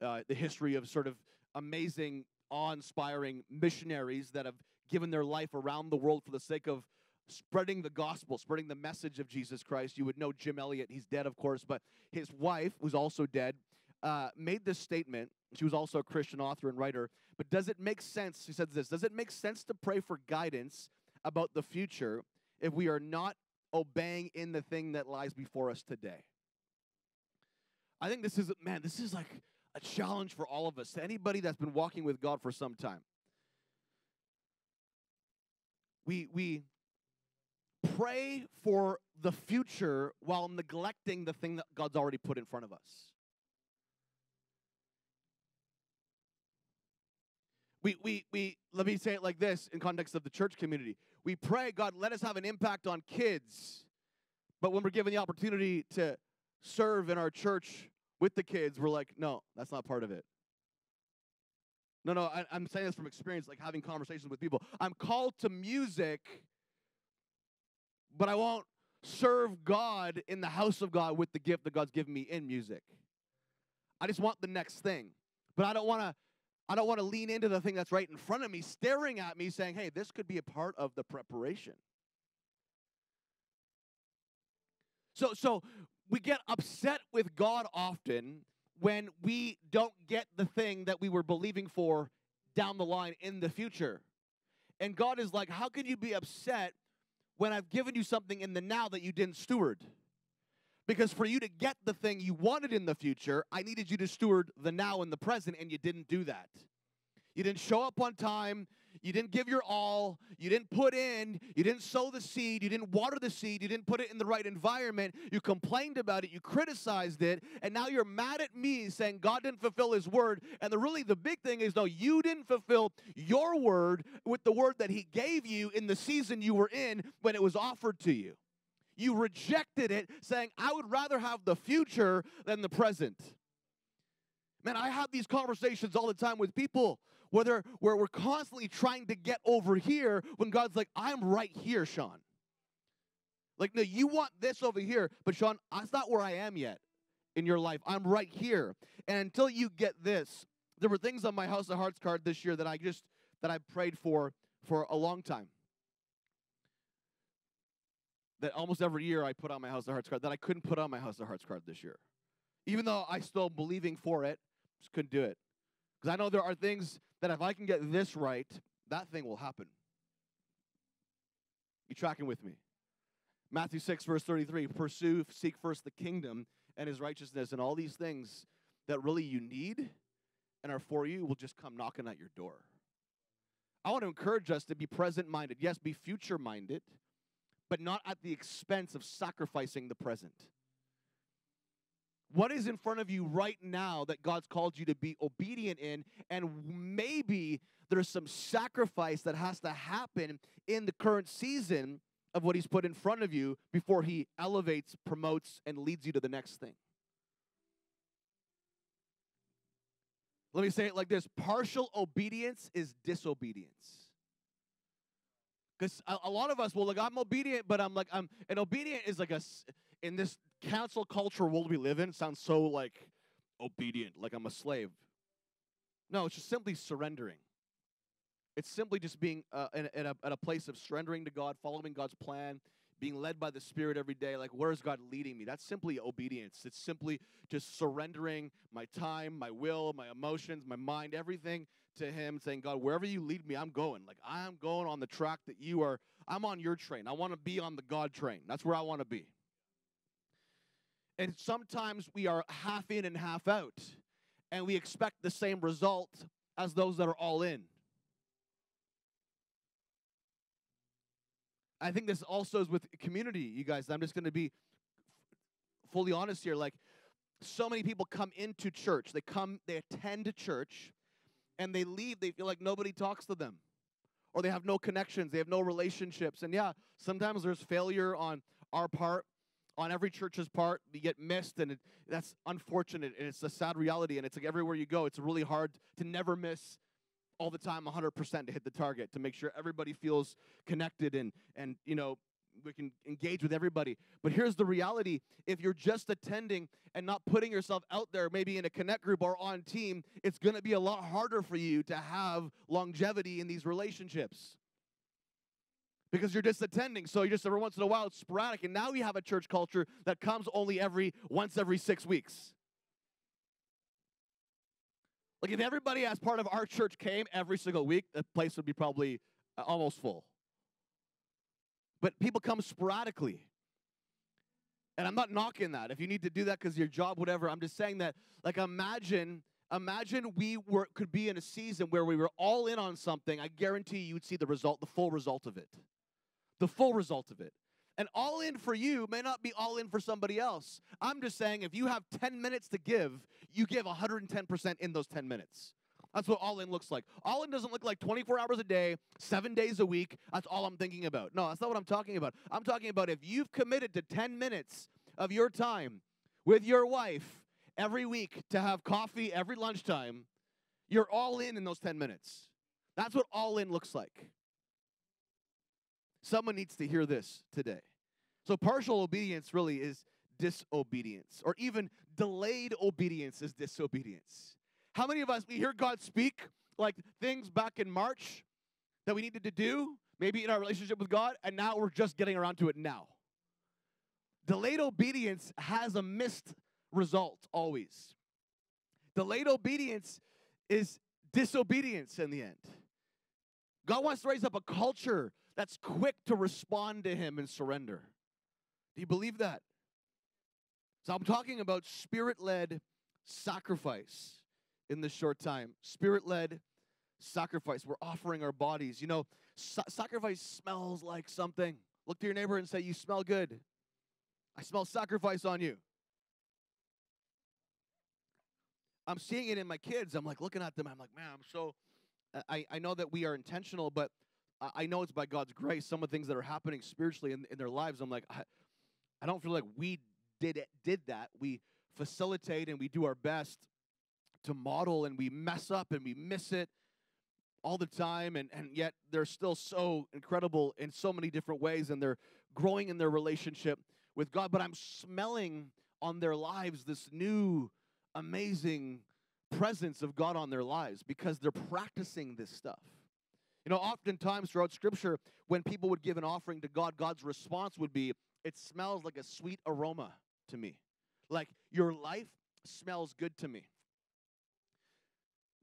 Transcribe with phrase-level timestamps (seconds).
[0.01, 1.17] uh, the history of sort of
[1.57, 4.55] amazing, awe inspiring missionaries that have
[4.89, 6.85] given their life around the world for the sake of
[7.29, 9.99] spreading the gospel, spreading the message of Jesus Christ.
[9.99, 10.89] You would know Jim Elliot.
[10.91, 13.57] He's dead, of course, but his wife, who's also dead,
[14.03, 15.31] uh, made this statement.
[15.55, 17.11] She was also a Christian author and writer.
[17.37, 18.45] But does it make sense?
[18.45, 20.89] She said this Does it make sense to pray for guidance
[21.25, 22.23] about the future
[22.61, 23.37] if we are not
[23.73, 26.25] obeying in the thing that lies before us today?
[28.01, 29.27] I think this is, man, this is like
[29.75, 32.75] a challenge for all of us, to anybody that's been walking with God for some
[32.75, 33.01] time.
[36.07, 36.63] We, we
[37.97, 42.73] pray for the future while neglecting the thing that God's already put in front of
[42.73, 43.13] us.
[47.83, 50.97] We, we, we, let me say it like this in context of the church community.
[51.25, 53.85] We pray, God, let us have an impact on kids.
[54.63, 56.17] But when we're given the opportunity to
[56.63, 60.25] serve in our church with the kids, we're like, no, that's not part of it.
[62.07, 64.63] No, no, I, am saying this from experience, like having conversations with people.
[64.81, 66.43] I'm called to music,
[68.17, 68.65] but I won't
[69.03, 72.47] serve God in the house of God with the gift that God's given me in
[72.47, 72.83] music.
[74.01, 75.09] I just want the next thing.
[75.57, 76.15] But I don't want to
[76.69, 79.21] I don't want to lean into the thing that's right in front of me, staring
[79.21, 81.75] at me, saying, hey, this could be a part of the preparation.
[85.13, 85.63] So, so
[86.09, 88.41] we get upset with God often
[88.81, 92.11] when we don't get the thing that we were believing for
[92.57, 94.01] down the line in the future.
[94.81, 96.73] And God is like, how can you be upset
[97.39, 99.81] when I've given you something in the now that you didn't steward?
[100.87, 103.97] Because for you to get the thing you wanted in the future, I needed you
[103.99, 106.49] to steward the now and the present, and you didn't do that.
[107.35, 108.67] You didn't show up on time.
[109.03, 112.69] You didn't give your all, you didn't put in, you didn't sow the seed, you
[112.69, 116.25] didn't water the seed, you didn't put it in the right environment, you complained about
[116.25, 120.09] it, you criticized it, and now you're mad at me saying God didn't fulfill his
[120.09, 120.43] word.
[120.61, 124.53] And the really the big thing is no, you didn't fulfill your word with the
[124.53, 127.99] word that he gave you in the season you were in when it was offered
[128.01, 128.35] to you.
[128.97, 133.17] You rejected it, saying, I would rather have the future than the present.
[134.65, 136.99] Man, I have these conversations all the time with people
[137.35, 141.85] where, where we're constantly trying to get over here when God's like, I'm right here,
[141.85, 142.19] Sean.
[143.59, 146.79] Like, no, you want this over here, but Sean, that's not where I am yet
[147.35, 147.81] in your life.
[147.87, 148.77] I'm right here.
[149.09, 150.47] And until you get this,
[150.81, 153.03] there were things on my House of Hearts card this year that I just
[153.43, 154.33] that I prayed for
[154.67, 155.49] for a long time.
[158.41, 160.63] That almost every year I put on my House of Hearts card that I couldn't
[160.63, 161.97] put on my House of Hearts card this year.
[162.67, 164.39] Even though I still believing for it,
[164.81, 165.37] just couldn't do it.
[166.05, 168.47] Because I know there are things that if I can get this right,
[168.91, 169.65] that thing will happen.
[171.89, 172.59] You tracking with me?
[173.51, 176.45] Matthew 6, verse 33 Pursue, seek first the kingdom
[176.77, 178.45] and his righteousness, and all these things
[178.87, 179.89] that really you need
[180.63, 182.57] and are for you will just come knocking at your door.
[183.83, 185.57] I want to encourage us to be present minded.
[185.61, 186.83] Yes, be future minded,
[187.71, 190.35] but not at the expense of sacrificing the present.
[192.35, 195.79] What is in front of you right now that God's called you to be obedient
[195.79, 196.05] in?
[196.31, 202.01] And maybe there's some sacrifice that has to happen in the current season
[202.35, 206.13] of what He's put in front of you before He elevates, promotes, and leads you
[206.13, 206.75] to the next thing.
[210.53, 214.09] Let me say it like this partial obedience is disobedience.
[215.79, 219.03] Because a, lot of us, well, like, I'm obedient, but I'm like, I'm, and obedient
[219.07, 219.41] is like a,
[220.03, 223.09] in this cancel culture world we live in, sounds so like
[223.61, 224.91] obedient, like I'm a slave.
[226.11, 227.37] No, it's just simply surrendering.
[228.57, 231.57] It's simply just being uh, in, in a, at a place of surrendering to God,
[231.63, 232.61] following God's plan,
[233.01, 234.37] being led by the Spirit every day.
[234.37, 235.45] Like, where is God leading me?
[235.45, 236.63] That's simply obedience.
[236.65, 241.67] It's simply just surrendering my time, my will, my emotions, my mind, everything
[241.99, 244.03] to Him, saying, God, wherever you lead me, I'm going.
[244.07, 245.99] Like, I'm going on the track that you are,
[246.29, 247.09] I'm on your train.
[247.09, 248.41] I want to be on the God train.
[248.47, 249.27] That's where I want to be.
[251.19, 253.79] And sometimes we are half in and half out,
[254.51, 256.11] and we expect the same result
[256.59, 257.63] as those that are all in.
[261.81, 263.89] I think this also is with community, you guys.
[263.91, 264.51] I'm just going to be
[265.93, 266.57] fully honest here.
[266.57, 266.75] Like,
[267.43, 270.93] so many people come into church, they come, they attend church,
[271.59, 272.19] and they leave.
[272.21, 273.59] They feel like nobody talks to them,
[274.33, 276.43] or they have no connections, they have no relationships.
[276.43, 279.27] And yeah, sometimes there's failure on our part,
[279.77, 280.81] on every church's part.
[280.93, 284.17] you get missed, and it, that's unfortunate, and it's a sad reality.
[284.17, 286.79] And it's like everywhere you go, it's really hard to never miss
[287.39, 291.33] all the time 100% to hit the target to make sure everybody feels connected and
[291.57, 292.17] and you know
[292.65, 297.21] we can engage with everybody but here's the reality if you're just attending and not
[297.27, 300.63] putting yourself out there maybe in a connect group or on team it's going to
[300.63, 304.57] be a lot harder for you to have longevity in these relationships
[306.21, 308.73] because you're just attending so you just every once in a while it's sporadic and
[308.73, 312.55] now we have a church culture that comes only every once every six weeks
[315.45, 318.65] like if everybody as part of our church came every single week, the place would
[318.65, 319.21] be probably
[319.59, 320.25] uh, almost full.
[322.01, 323.41] But people come sporadically.
[324.97, 325.91] And I'm not knocking that.
[325.91, 328.57] If you need to do that because your job, whatever, I'm just saying that, like,
[328.57, 332.97] imagine, imagine we were could be in a season where we were all in on
[332.97, 333.39] something.
[333.39, 335.69] I guarantee you would see the result, the full result of it.
[336.61, 337.53] The full result of it.
[337.97, 340.81] And all in for you may not be all in for somebody else.
[341.01, 343.13] I'm just saying if you have 10 minutes to give,
[343.53, 345.75] you give 110% in those 10 minutes.
[346.13, 347.05] That's what all in looks like.
[347.25, 350.17] All in doesn't look like 24 hours a day, seven days a week.
[350.33, 351.35] That's all I'm thinking about.
[351.35, 352.35] No, that's not what I'm talking about.
[352.53, 354.89] I'm talking about if you've committed to 10 minutes
[355.19, 356.01] of your time
[356.45, 357.41] with your wife
[357.77, 360.25] every week to have coffee every lunchtime,
[360.89, 362.49] you're all in in those 10 minutes.
[362.97, 364.29] That's what all in looks like.
[366.25, 367.81] Someone needs to hear this today.
[368.47, 370.07] So, partial obedience really is
[370.39, 374.57] disobedience, or even delayed obedience is disobedience.
[374.95, 378.43] How many of us, we hear God speak like things back in March
[379.05, 382.17] that we needed to do, maybe in our relationship with God, and now we're just
[382.17, 383.09] getting around to it now?
[384.47, 386.55] Delayed obedience has a missed
[386.91, 388.15] result always.
[389.15, 390.21] Delayed obedience
[390.71, 390.99] is
[391.35, 392.57] disobedience in the end.
[393.87, 398.03] God wants to raise up a culture that's quick to respond to Him and surrender.
[398.95, 399.63] Do you believe that?
[401.05, 402.81] So I'm talking about spirit led
[403.25, 404.39] sacrifice
[404.89, 405.71] in this short time.
[405.83, 406.61] Spirit led
[407.19, 407.85] sacrifice.
[407.85, 409.01] We're offering our bodies.
[409.03, 411.77] You know, sa- sacrifice smells like something.
[412.07, 413.61] Look to your neighbor and say, You smell good.
[414.59, 415.77] I smell sacrifice on you.
[419.07, 420.15] I'm seeing it in my kids.
[420.15, 420.87] I'm like looking at them.
[420.87, 421.75] I'm like, man, I'm so.
[422.49, 424.11] I, I know that we are intentional, but
[424.75, 425.87] I, know it's by God's grace.
[425.87, 428.43] Some of the things that are happening spiritually in, in their lives, I'm like, I,
[429.21, 430.01] I don't feel like we
[430.41, 431.31] did it, did that.
[431.41, 431.61] We
[431.97, 433.59] facilitate and we do our best
[434.45, 436.69] to model, and we mess up and we miss it
[437.63, 441.89] all the time, and, and yet they're still so incredible in so many different ways,
[441.89, 442.19] and they're
[442.55, 443.79] growing in their relationship
[444.15, 444.51] with God.
[444.51, 445.71] But I'm smelling
[446.03, 447.71] on their lives this new,
[448.15, 449.01] amazing
[449.51, 452.81] presence of God on their lives because they're practicing this stuff.
[453.65, 457.79] You know, oftentimes throughout Scripture, when people would give an offering to God, God's response
[457.79, 458.13] would be,
[458.45, 460.13] It smells like a sweet aroma
[460.49, 460.77] to me.
[461.31, 462.29] Like your life
[462.65, 463.63] smells good to me.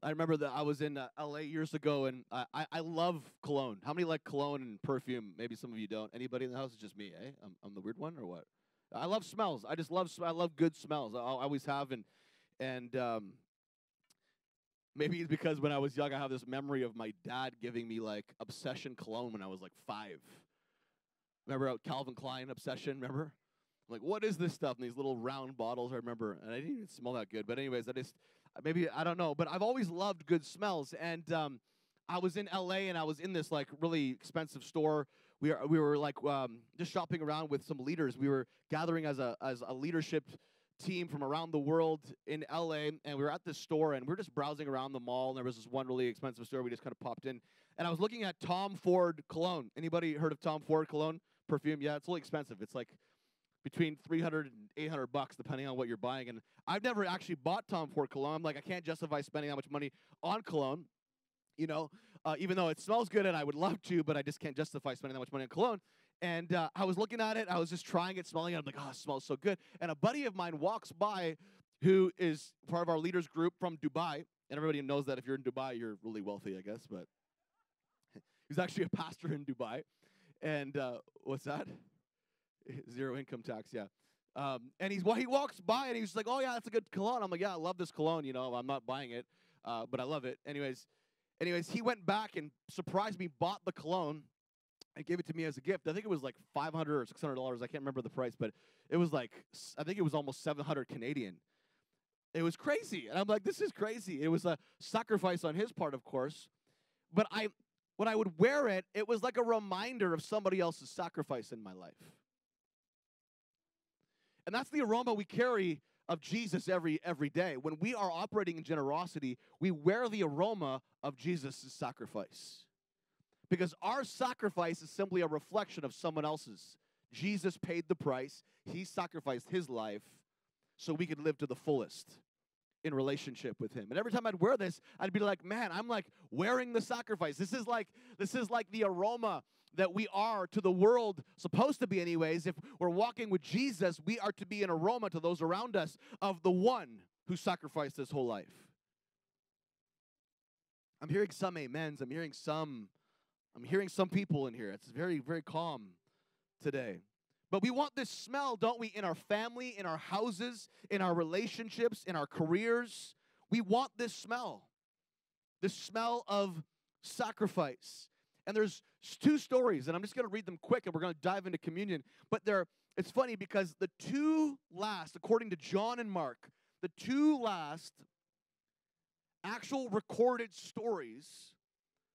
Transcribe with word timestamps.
I 0.02 0.10
remember 0.10 0.36
that 0.38 0.50
I 0.52 0.62
was 0.62 0.80
in 0.80 0.98
uh, 0.98 1.06
LA 1.16 1.38
years 1.38 1.74
ago, 1.74 2.06
and 2.06 2.24
I, 2.32 2.44
I, 2.52 2.66
I 2.72 2.80
love 2.80 3.22
cologne. 3.40 3.78
How 3.84 3.92
many 3.92 4.04
like 4.04 4.24
cologne 4.24 4.60
and 4.60 4.82
perfume? 4.82 5.32
Maybe 5.38 5.54
some 5.54 5.72
of 5.72 5.78
you 5.78 5.86
don't. 5.86 6.10
Anybody 6.12 6.44
in 6.44 6.50
the 6.50 6.58
house? 6.58 6.72
It's 6.72 6.82
just 6.82 6.98
me, 6.98 7.12
eh? 7.16 7.30
I'm, 7.44 7.54
I'm 7.64 7.72
the 7.72 7.80
weird 7.80 7.98
one, 7.98 8.18
or 8.18 8.26
what? 8.26 8.44
I 8.92 9.06
love 9.06 9.24
smells. 9.24 9.64
I 9.66 9.76
just 9.76 9.92
love 9.92 10.10
I 10.20 10.32
love 10.32 10.56
good 10.56 10.74
smells. 10.74 11.14
I, 11.14 11.18
I 11.18 11.22
always 11.22 11.64
have, 11.66 11.92
and 11.92 12.04
and 12.58 12.96
um, 12.96 13.34
maybe 14.96 15.18
it's 15.18 15.28
because 15.28 15.60
when 15.60 15.72
I 15.72 15.78
was 15.78 15.96
young, 15.96 16.12
I 16.12 16.18
have 16.18 16.30
this 16.30 16.46
memory 16.46 16.82
of 16.82 16.96
my 16.96 17.12
dad 17.24 17.54
giving 17.60 17.88
me 17.88 18.00
like 18.00 18.26
obsession 18.40 18.94
cologne 18.94 19.32
when 19.32 19.42
I 19.42 19.46
was 19.46 19.60
like 19.60 19.72
five. 19.86 20.20
Remember 21.46 21.76
Calvin 21.84 22.14
Klein 22.14 22.50
obsession? 22.50 23.00
Remember? 23.00 23.32
I'm 23.88 23.92
like, 23.92 24.02
what 24.02 24.24
is 24.24 24.36
this 24.36 24.52
stuff? 24.52 24.78
And 24.78 24.86
these 24.86 24.96
little 24.96 25.16
round 25.16 25.56
bottles. 25.56 25.92
I 25.92 25.96
remember, 25.96 26.38
and 26.42 26.52
I 26.52 26.56
didn't 26.56 26.72
even 26.72 26.88
smell 26.88 27.14
that 27.14 27.30
good. 27.30 27.46
But 27.46 27.58
anyways, 27.58 27.88
I 27.88 27.92
just 27.92 28.14
maybe 28.64 28.88
I 28.88 29.04
don't 29.04 29.18
know, 29.18 29.34
but 29.34 29.48
I've 29.50 29.62
always 29.62 29.88
loved 29.88 30.26
good 30.26 30.44
smells. 30.44 30.94
And 31.00 31.30
um, 31.32 31.60
I 32.08 32.18
was 32.18 32.36
in 32.36 32.48
LA 32.54 32.88
and 32.88 32.98
I 32.98 33.04
was 33.04 33.18
in 33.18 33.32
this 33.32 33.50
like 33.50 33.68
really 33.80 34.10
expensive 34.10 34.62
store. 34.62 35.06
We 35.40 35.50
are, 35.50 35.66
we 35.66 35.80
were 35.80 35.98
like 35.98 36.22
um, 36.24 36.58
just 36.78 36.92
shopping 36.92 37.20
around 37.20 37.50
with 37.50 37.64
some 37.64 37.78
leaders. 37.78 38.16
We 38.16 38.28
were 38.28 38.46
gathering 38.70 39.06
as 39.06 39.18
a 39.18 39.36
as 39.42 39.62
a 39.66 39.74
leadership 39.74 40.24
team 40.82 41.08
from 41.08 41.22
around 41.22 41.52
the 41.52 41.58
world 41.58 42.00
in 42.26 42.44
LA, 42.52 42.90
and 43.04 43.16
we 43.16 43.22
were 43.22 43.30
at 43.30 43.44
this 43.44 43.58
store 43.58 43.94
and 43.94 44.06
we 44.06 44.12
are 44.12 44.16
just 44.16 44.34
browsing 44.34 44.68
around 44.68 44.92
the 44.92 45.00
mall. 45.00 45.30
And 45.30 45.36
there 45.36 45.44
was 45.44 45.56
this 45.56 45.66
one 45.66 45.86
really 45.86 46.06
expensive 46.06 46.46
store. 46.46 46.62
We 46.62 46.70
just 46.70 46.82
kind 46.82 46.92
of 46.92 47.00
popped 47.00 47.26
in, 47.26 47.40
and 47.78 47.86
I 47.86 47.90
was 47.90 48.00
looking 48.00 48.24
at 48.24 48.40
Tom 48.40 48.76
Ford 48.82 49.22
cologne. 49.28 49.70
Anybody 49.76 50.14
heard 50.14 50.32
of 50.32 50.40
Tom 50.40 50.62
Ford 50.62 50.88
cologne 50.88 51.20
perfume? 51.48 51.80
Yeah, 51.80 51.96
it's 51.96 52.08
really 52.08 52.20
expensive. 52.20 52.58
It's 52.60 52.74
like 52.74 52.88
between 53.64 53.96
300 54.06 54.46
and 54.46 54.54
800 54.76 55.06
bucks 55.08 55.36
depending 55.36 55.66
on 55.68 55.76
what 55.76 55.86
you're 55.88 55.96
buying 55.96 56.28
and 56.28 56.40
i've 56.66 56.82
never 56.82 57.04
actually 57.04 57.36
bought 57.36 57.64
tom 57.68 57.88
ford 57.88 58.10
cologne 58.10 58.36
I'm 58.36 58.42
like 58.42 58.56
i 58.56 58.60
can't 58.60 58.84
justify 58.84 59.20
spending 59.20 59.50
that 59.50 59.56
much 59.56 59.70
money 59.70 59.92
on 60.22 60.42
cologne 60.42 60.84
you 61.56 61.66
know 61.66 61.90
uh, 62.24 62.34
even 62.38 62.56
though 62.56 62.68
it 62.68 62.80
smells 62.80 63.08
good 63.08 63.26
and 63.26 63.36
i 63.36 63.44
would 63.44 63.54
love 63.54 63.80
to 63.82 64.02
but 64.02 64.16
i 64.16 64.22
just 64.22 64.40
can't 64.40 64.56
justify 64.56 64.94
spending 64.94 65.14
that 65.14 65.20
much 65.20 65.32
money 65.32 65.44
on 65.44 65.48
cologne 65.48 65.80
and 66.22 66.54
uh, 66.54 66.68
i 66.74 66.84
was 66.84 66.96
looking 66.96 67.20
at 67.20 67.36
it 67.36 67.46
i 67.50 67.58
was 67.58 67.68
just 67.68 67.84
trying 67.84 68.16
it 68.16 68.26
smelling 68.26 68.54
it 68.54 68.56
i'm 68.56 68.64
like 68.64 68.76
oh 68.78 68.90
it 68.90 68.96
smells 68.96 69.24
so 69.24 69.36
good 69.36 69.58
and 69.80 69.90
a 69.90 69.94
buddy 69.94 70.24
of 70.24 70.34
mine 70.34 70.58
walks 70.58 70.90
by 70.92 71.36
who 71.82 72.10
is 72.16 72.54
part 72.68 72.82
of 72.82 72.88
our 72.88 72.98
leaders 72.98 73.28
group 73.28 73.52
from 73.58 73.76
dubai 73.76 74.24
and 74.48 74.56
everybody 74.56 74.80
knows 74.80 75.04
that 75.04 75.18
if 75.18 75.26
you're 75.26 75.36
in 75.36 75.42
dubai 75.42 75.78
you're 75.78 75.96
really 76.02 76.22
wealthy 76.22 76.56
i 76.56 76.62
guess 76.62 76.86
but 76.90 77.04
he's 78.48 78.58
actually 78.58 78.84
a 78.84 78.96
pastor 78.96 79.32
in 79.34 79.44
dubai 79.44 79.82
and 80.40 80.76
uh, 80.76 80.94
what's 81.24 81.44
that 81.44 81.68
Zero 82.90 83.16
income 83.16 83.42
tax, 83.42 83.72
yeah. 83.72 83.86
Um, 84.34 84.70
and 84.80 84.92
he's 84.92 85.02
he 85.02 85.26
walks 85.26 85.60
by 85.60 85.88
and 85.88 85.96
he's 85.96 86.16
like, 86.16 86.26
"Oh 86.28 86.40
yeah, 86.40 86.54
that's 86.54 86.66
a 86.66 86.70
good 86.70 86.90
cologne." 86.90 87.22
I'm 87.22 87.30
like, 87.30 87.40
"Yeah, 87.40 87.52
I 87.52 87.56
love 87.56 87.76
this 87.76 87.90
cologne. 87.90 88.24
You 88.24 88.32
know, 88.32 88.54
I'm 88.54 88.66
not 88.66 88.86
buying 88.86 89.10
it, 89.10 89.26
uh, 89.64 89.84
but 89.90 90.00
I 90.00 90.04
love 90.04 90.24
it." 90.24 90.38
Anyways, 90.46 90.86
anyways, 91.40 91.68
he 91.68 91.82
went 91.82 92.06
back 92.06 92.36
and 92.36 92.50
surprised 92.70 93.18
me, 93.18 93.28
bought 93.38 93.60
the 93.66 93.72
cologne, 93.72 94.22
and 94.96 95.06
gave 95.06 95.18
it 95.18 95.26
to 95.26 95.34
me 95.34 95.44
as 95.44 95.56
a 95.56 95.60
gift. 95.60 95.88
I 95.88 95.92
think 95.92 96.04
it 96.04 96.08
was 96.08 96.22
like 96.22 96.36
500 96.54 97.00
or 97.00 97.06
600 97.06 97.34
dollars. 97.34 97.62
I 97.62 97.66
can't 97.66 97.82
remember 97.82 98.02
the 98.02 98.10
price, 98.10 98.34
but 98.38 98.52
it 98.90 98.96
was 98.96 99.12
like 99.12 99.30
I 99.78 99.84
think 99.84 99.98
it 99.98 100.02
was 100.02 100.14
almost 100.14 100.42
700 100.42 100.88
Canadian. 100.88 101.36
It 102.34 102.42
was 102.42 102.56
crazy, 102.56 103.08
and 103.08 103.18
I'm 103.18 103.26
like, 103.26 103.44
"This 103.44 103.60
is 103.60 103.72
crazy." 103.72 104.22
It 104.22 104.28
was 104.28 104.46
a 104.46 104.56
sacrifice 104.80 105.44
on 105.44 105.54
his 105.54 105.70
part, 105.72 105.92
of 105.92 106.02
course, 106.04 106.48
but 107.12 107.26
I 107.30 107.48
when 107.96 108.08
I 108.08 108.16
would 108.16 108.38
wear 108.38 108.68
it, 108.68 108.86
it 108.94 109.06
was 109.06 109.22
like 109.22 109.36
a 109.36 109.42
reminder 109.42 110.14
of 110.14 110.22
somebody 110.22 110.60
else's 110.60 110.90
sacrifice 110.90 111.52
in 111.52 111.62
my 111.62 111.74
life. 111.74 111.92
And 114.46 114.54
that's 114.54 114.70
the 114.70 114.80
aroma 114.80 115.14
we 115.14 115.24
carry 115.24 115.82
of 116.08 116.20
Jesus 116.20 116.68
every 116.68 117.00
every 117.04 117.30
day. 117.30 117.56
When 117.56 117.78
we 117.78 117.94
are 117.94 118.10
operating 118.10 118.56
in 118.56 118.64
generosity, 118.64 119.38
we 119.60 119.70
wear 119.70 120.08
the 120.08 120.22
aroma 120.22 120.82
of 121.02 121.16
Jesus' 121.16 121.64
sacrifice. 121.68 122.64
Because 123.52 123.74
our 123.82 124.02
sacrifice 124.02 124.80
is 124.80 124.88
simply 124.88 125.20
a 125.20 125.26
reflection 125.26 125.84
of 125.84 125.92
someone 125.92 126.24
else's. 126.24 126.78
Jesus 127.12 127.58
paid 127.58 127.84
the 127.86 127.94
price. 127.94 128.44
He 128.64 128.86
sacrificed 128.86 129.50
his 129.50 129.68
life 129.68 130.00
so 130.78 130.94
we 130.94 131.04
could 131.04 131.20
live 131.20 131.36
to 131.36 131.46
the 131.46 131.54
fullest 131.54 132.12
in 132.82 132.94
relationship 132.94 133.60
with 133.60 133.74
him. 133.74 133.88
And 133.90 133.98
every 133.98 134.10
time 134.10 134.24
I'd 134.24 134.40
wear 134.40 134.56
this, 134.56 134.80
I'd 134.98 135.12
be 135.12 135.20
like, 135.20 135.44
"Man, 135.44 135.68
I'm 135.70 135.86
like 135.86 136.06
wearing 136.30 136.72
the 136.72 136.80
sacrifice. 136.80 137.36
This 137.36 137.52
is 137.52 137.66
like 137.66 137.88
this 138.16 138.34
is 138.34 138.48
like 138.48 138.70
the 138.70 138.84
aroma 138.84 139.42
that 139.74 139.92
we 139.92 140.08
are 140.14 140.46
to 140.46 140.62
the 140.62 140.72
world, 140.72 141.22
supposed 141.36 141.80
to 141.80 141.86
be, 141.86 142.00
anyways. 142.00 142.46
If 142.46 142.54
we're 142.78 142.88
walking 142.88 143.28
with 143.28 143.42
Jesus, 143.42 144.00
we 144.06 144.18
are 144.18 144.32
to 144.32 144.46
be 144.46 144.62
an 144.62 144.70
aroma 144.70 145.10
to 145.10 145.20
those 145.20 145.42
around 145.42 145.76
us 145.76 145.98
of 146.22 146.42
the 146.42 146.50
one 146.50 147.00
who 147.28 147.36
sacrificed 147.36 147.98
his 147.98 148.10
whole 148.10 148.26
life. 148.26 148.64
I'm 151.02 151.10
hearing 151.10 151.32
some 151.32 151.58
amens. 151.58 152.00
I'm 152.00 152.10
hearing 152.10 152.32
some. 152.32 152.88
I'm 153.56 153.64
hearing 153.64 153.88
some 153.88 154.08
people 154.08 154.46
in 154.46 154.54
here. 154.54 154.70
It's 154.70 154.88
very, 154.88 155.18
very 155.18 155.42
calm 155.42 155.88
today. 156.62 157.02
But 157.50 157.62
we 157.62 157.70
want 157.70 157.94
this 157.94 158.08
smell, 158.08 158.56
don't 158.56 158.80
we, 158.80 158.88
in 158.88 159.04
our 159.04 159.14
family, 159.14 159.74
in 159.78 159.84
our 159.84 159.98
houses, 159.98 160.70
in 160.90 161.02
our 161.02 161.12
relationships, 161.12 162.02
in 162.06 162.16
our 162.16 162.26
careers. 162.26 163.14
We 163.50 163.60
want 163.60 163.92
this 163.98 164.14
smell, 164.14 164.68
the 165.60 165.68
smell 165.68 166.24
of 166.28 166.62
sacrifice. 167.02 168.08
And 168.46 168.56
there's 168.56 168.80
two 169.20 169.36
stories, 169.36 169.86
and 169.86 169.96
I'm 169.96 170.02
just 170.02 170.14
going 170.14 170.26
to 170.26 170.32
read 170.32 170.46
them 170.46 170.58
quick, 170.62 170.86
and 170.86 170.94
we're 170.94 171.02
going 171.02 171.12
to 171.12 171.20
dive 171.20 171.44
into 171.44 171.58
communion. 171.58 172.02
But 172.30 172.44
they're 172.44 172.66
it's 172.96 173.10
funny 173.10 173.36
because 173.36 173.74
the 173.80 173.88
two 173.98 174.58
last, 174.70 175.16
according 175.16 175.50
to 175.50 175.56
John 175.56 175.98
and 175.98 176.10
Mark, 176.10 176.50
the 176.82 176.90
two 176.98 177.38
last 177.38 177.94
actual 179.44 179.88
recorded 179.88 180.54
stories 180.54 181.51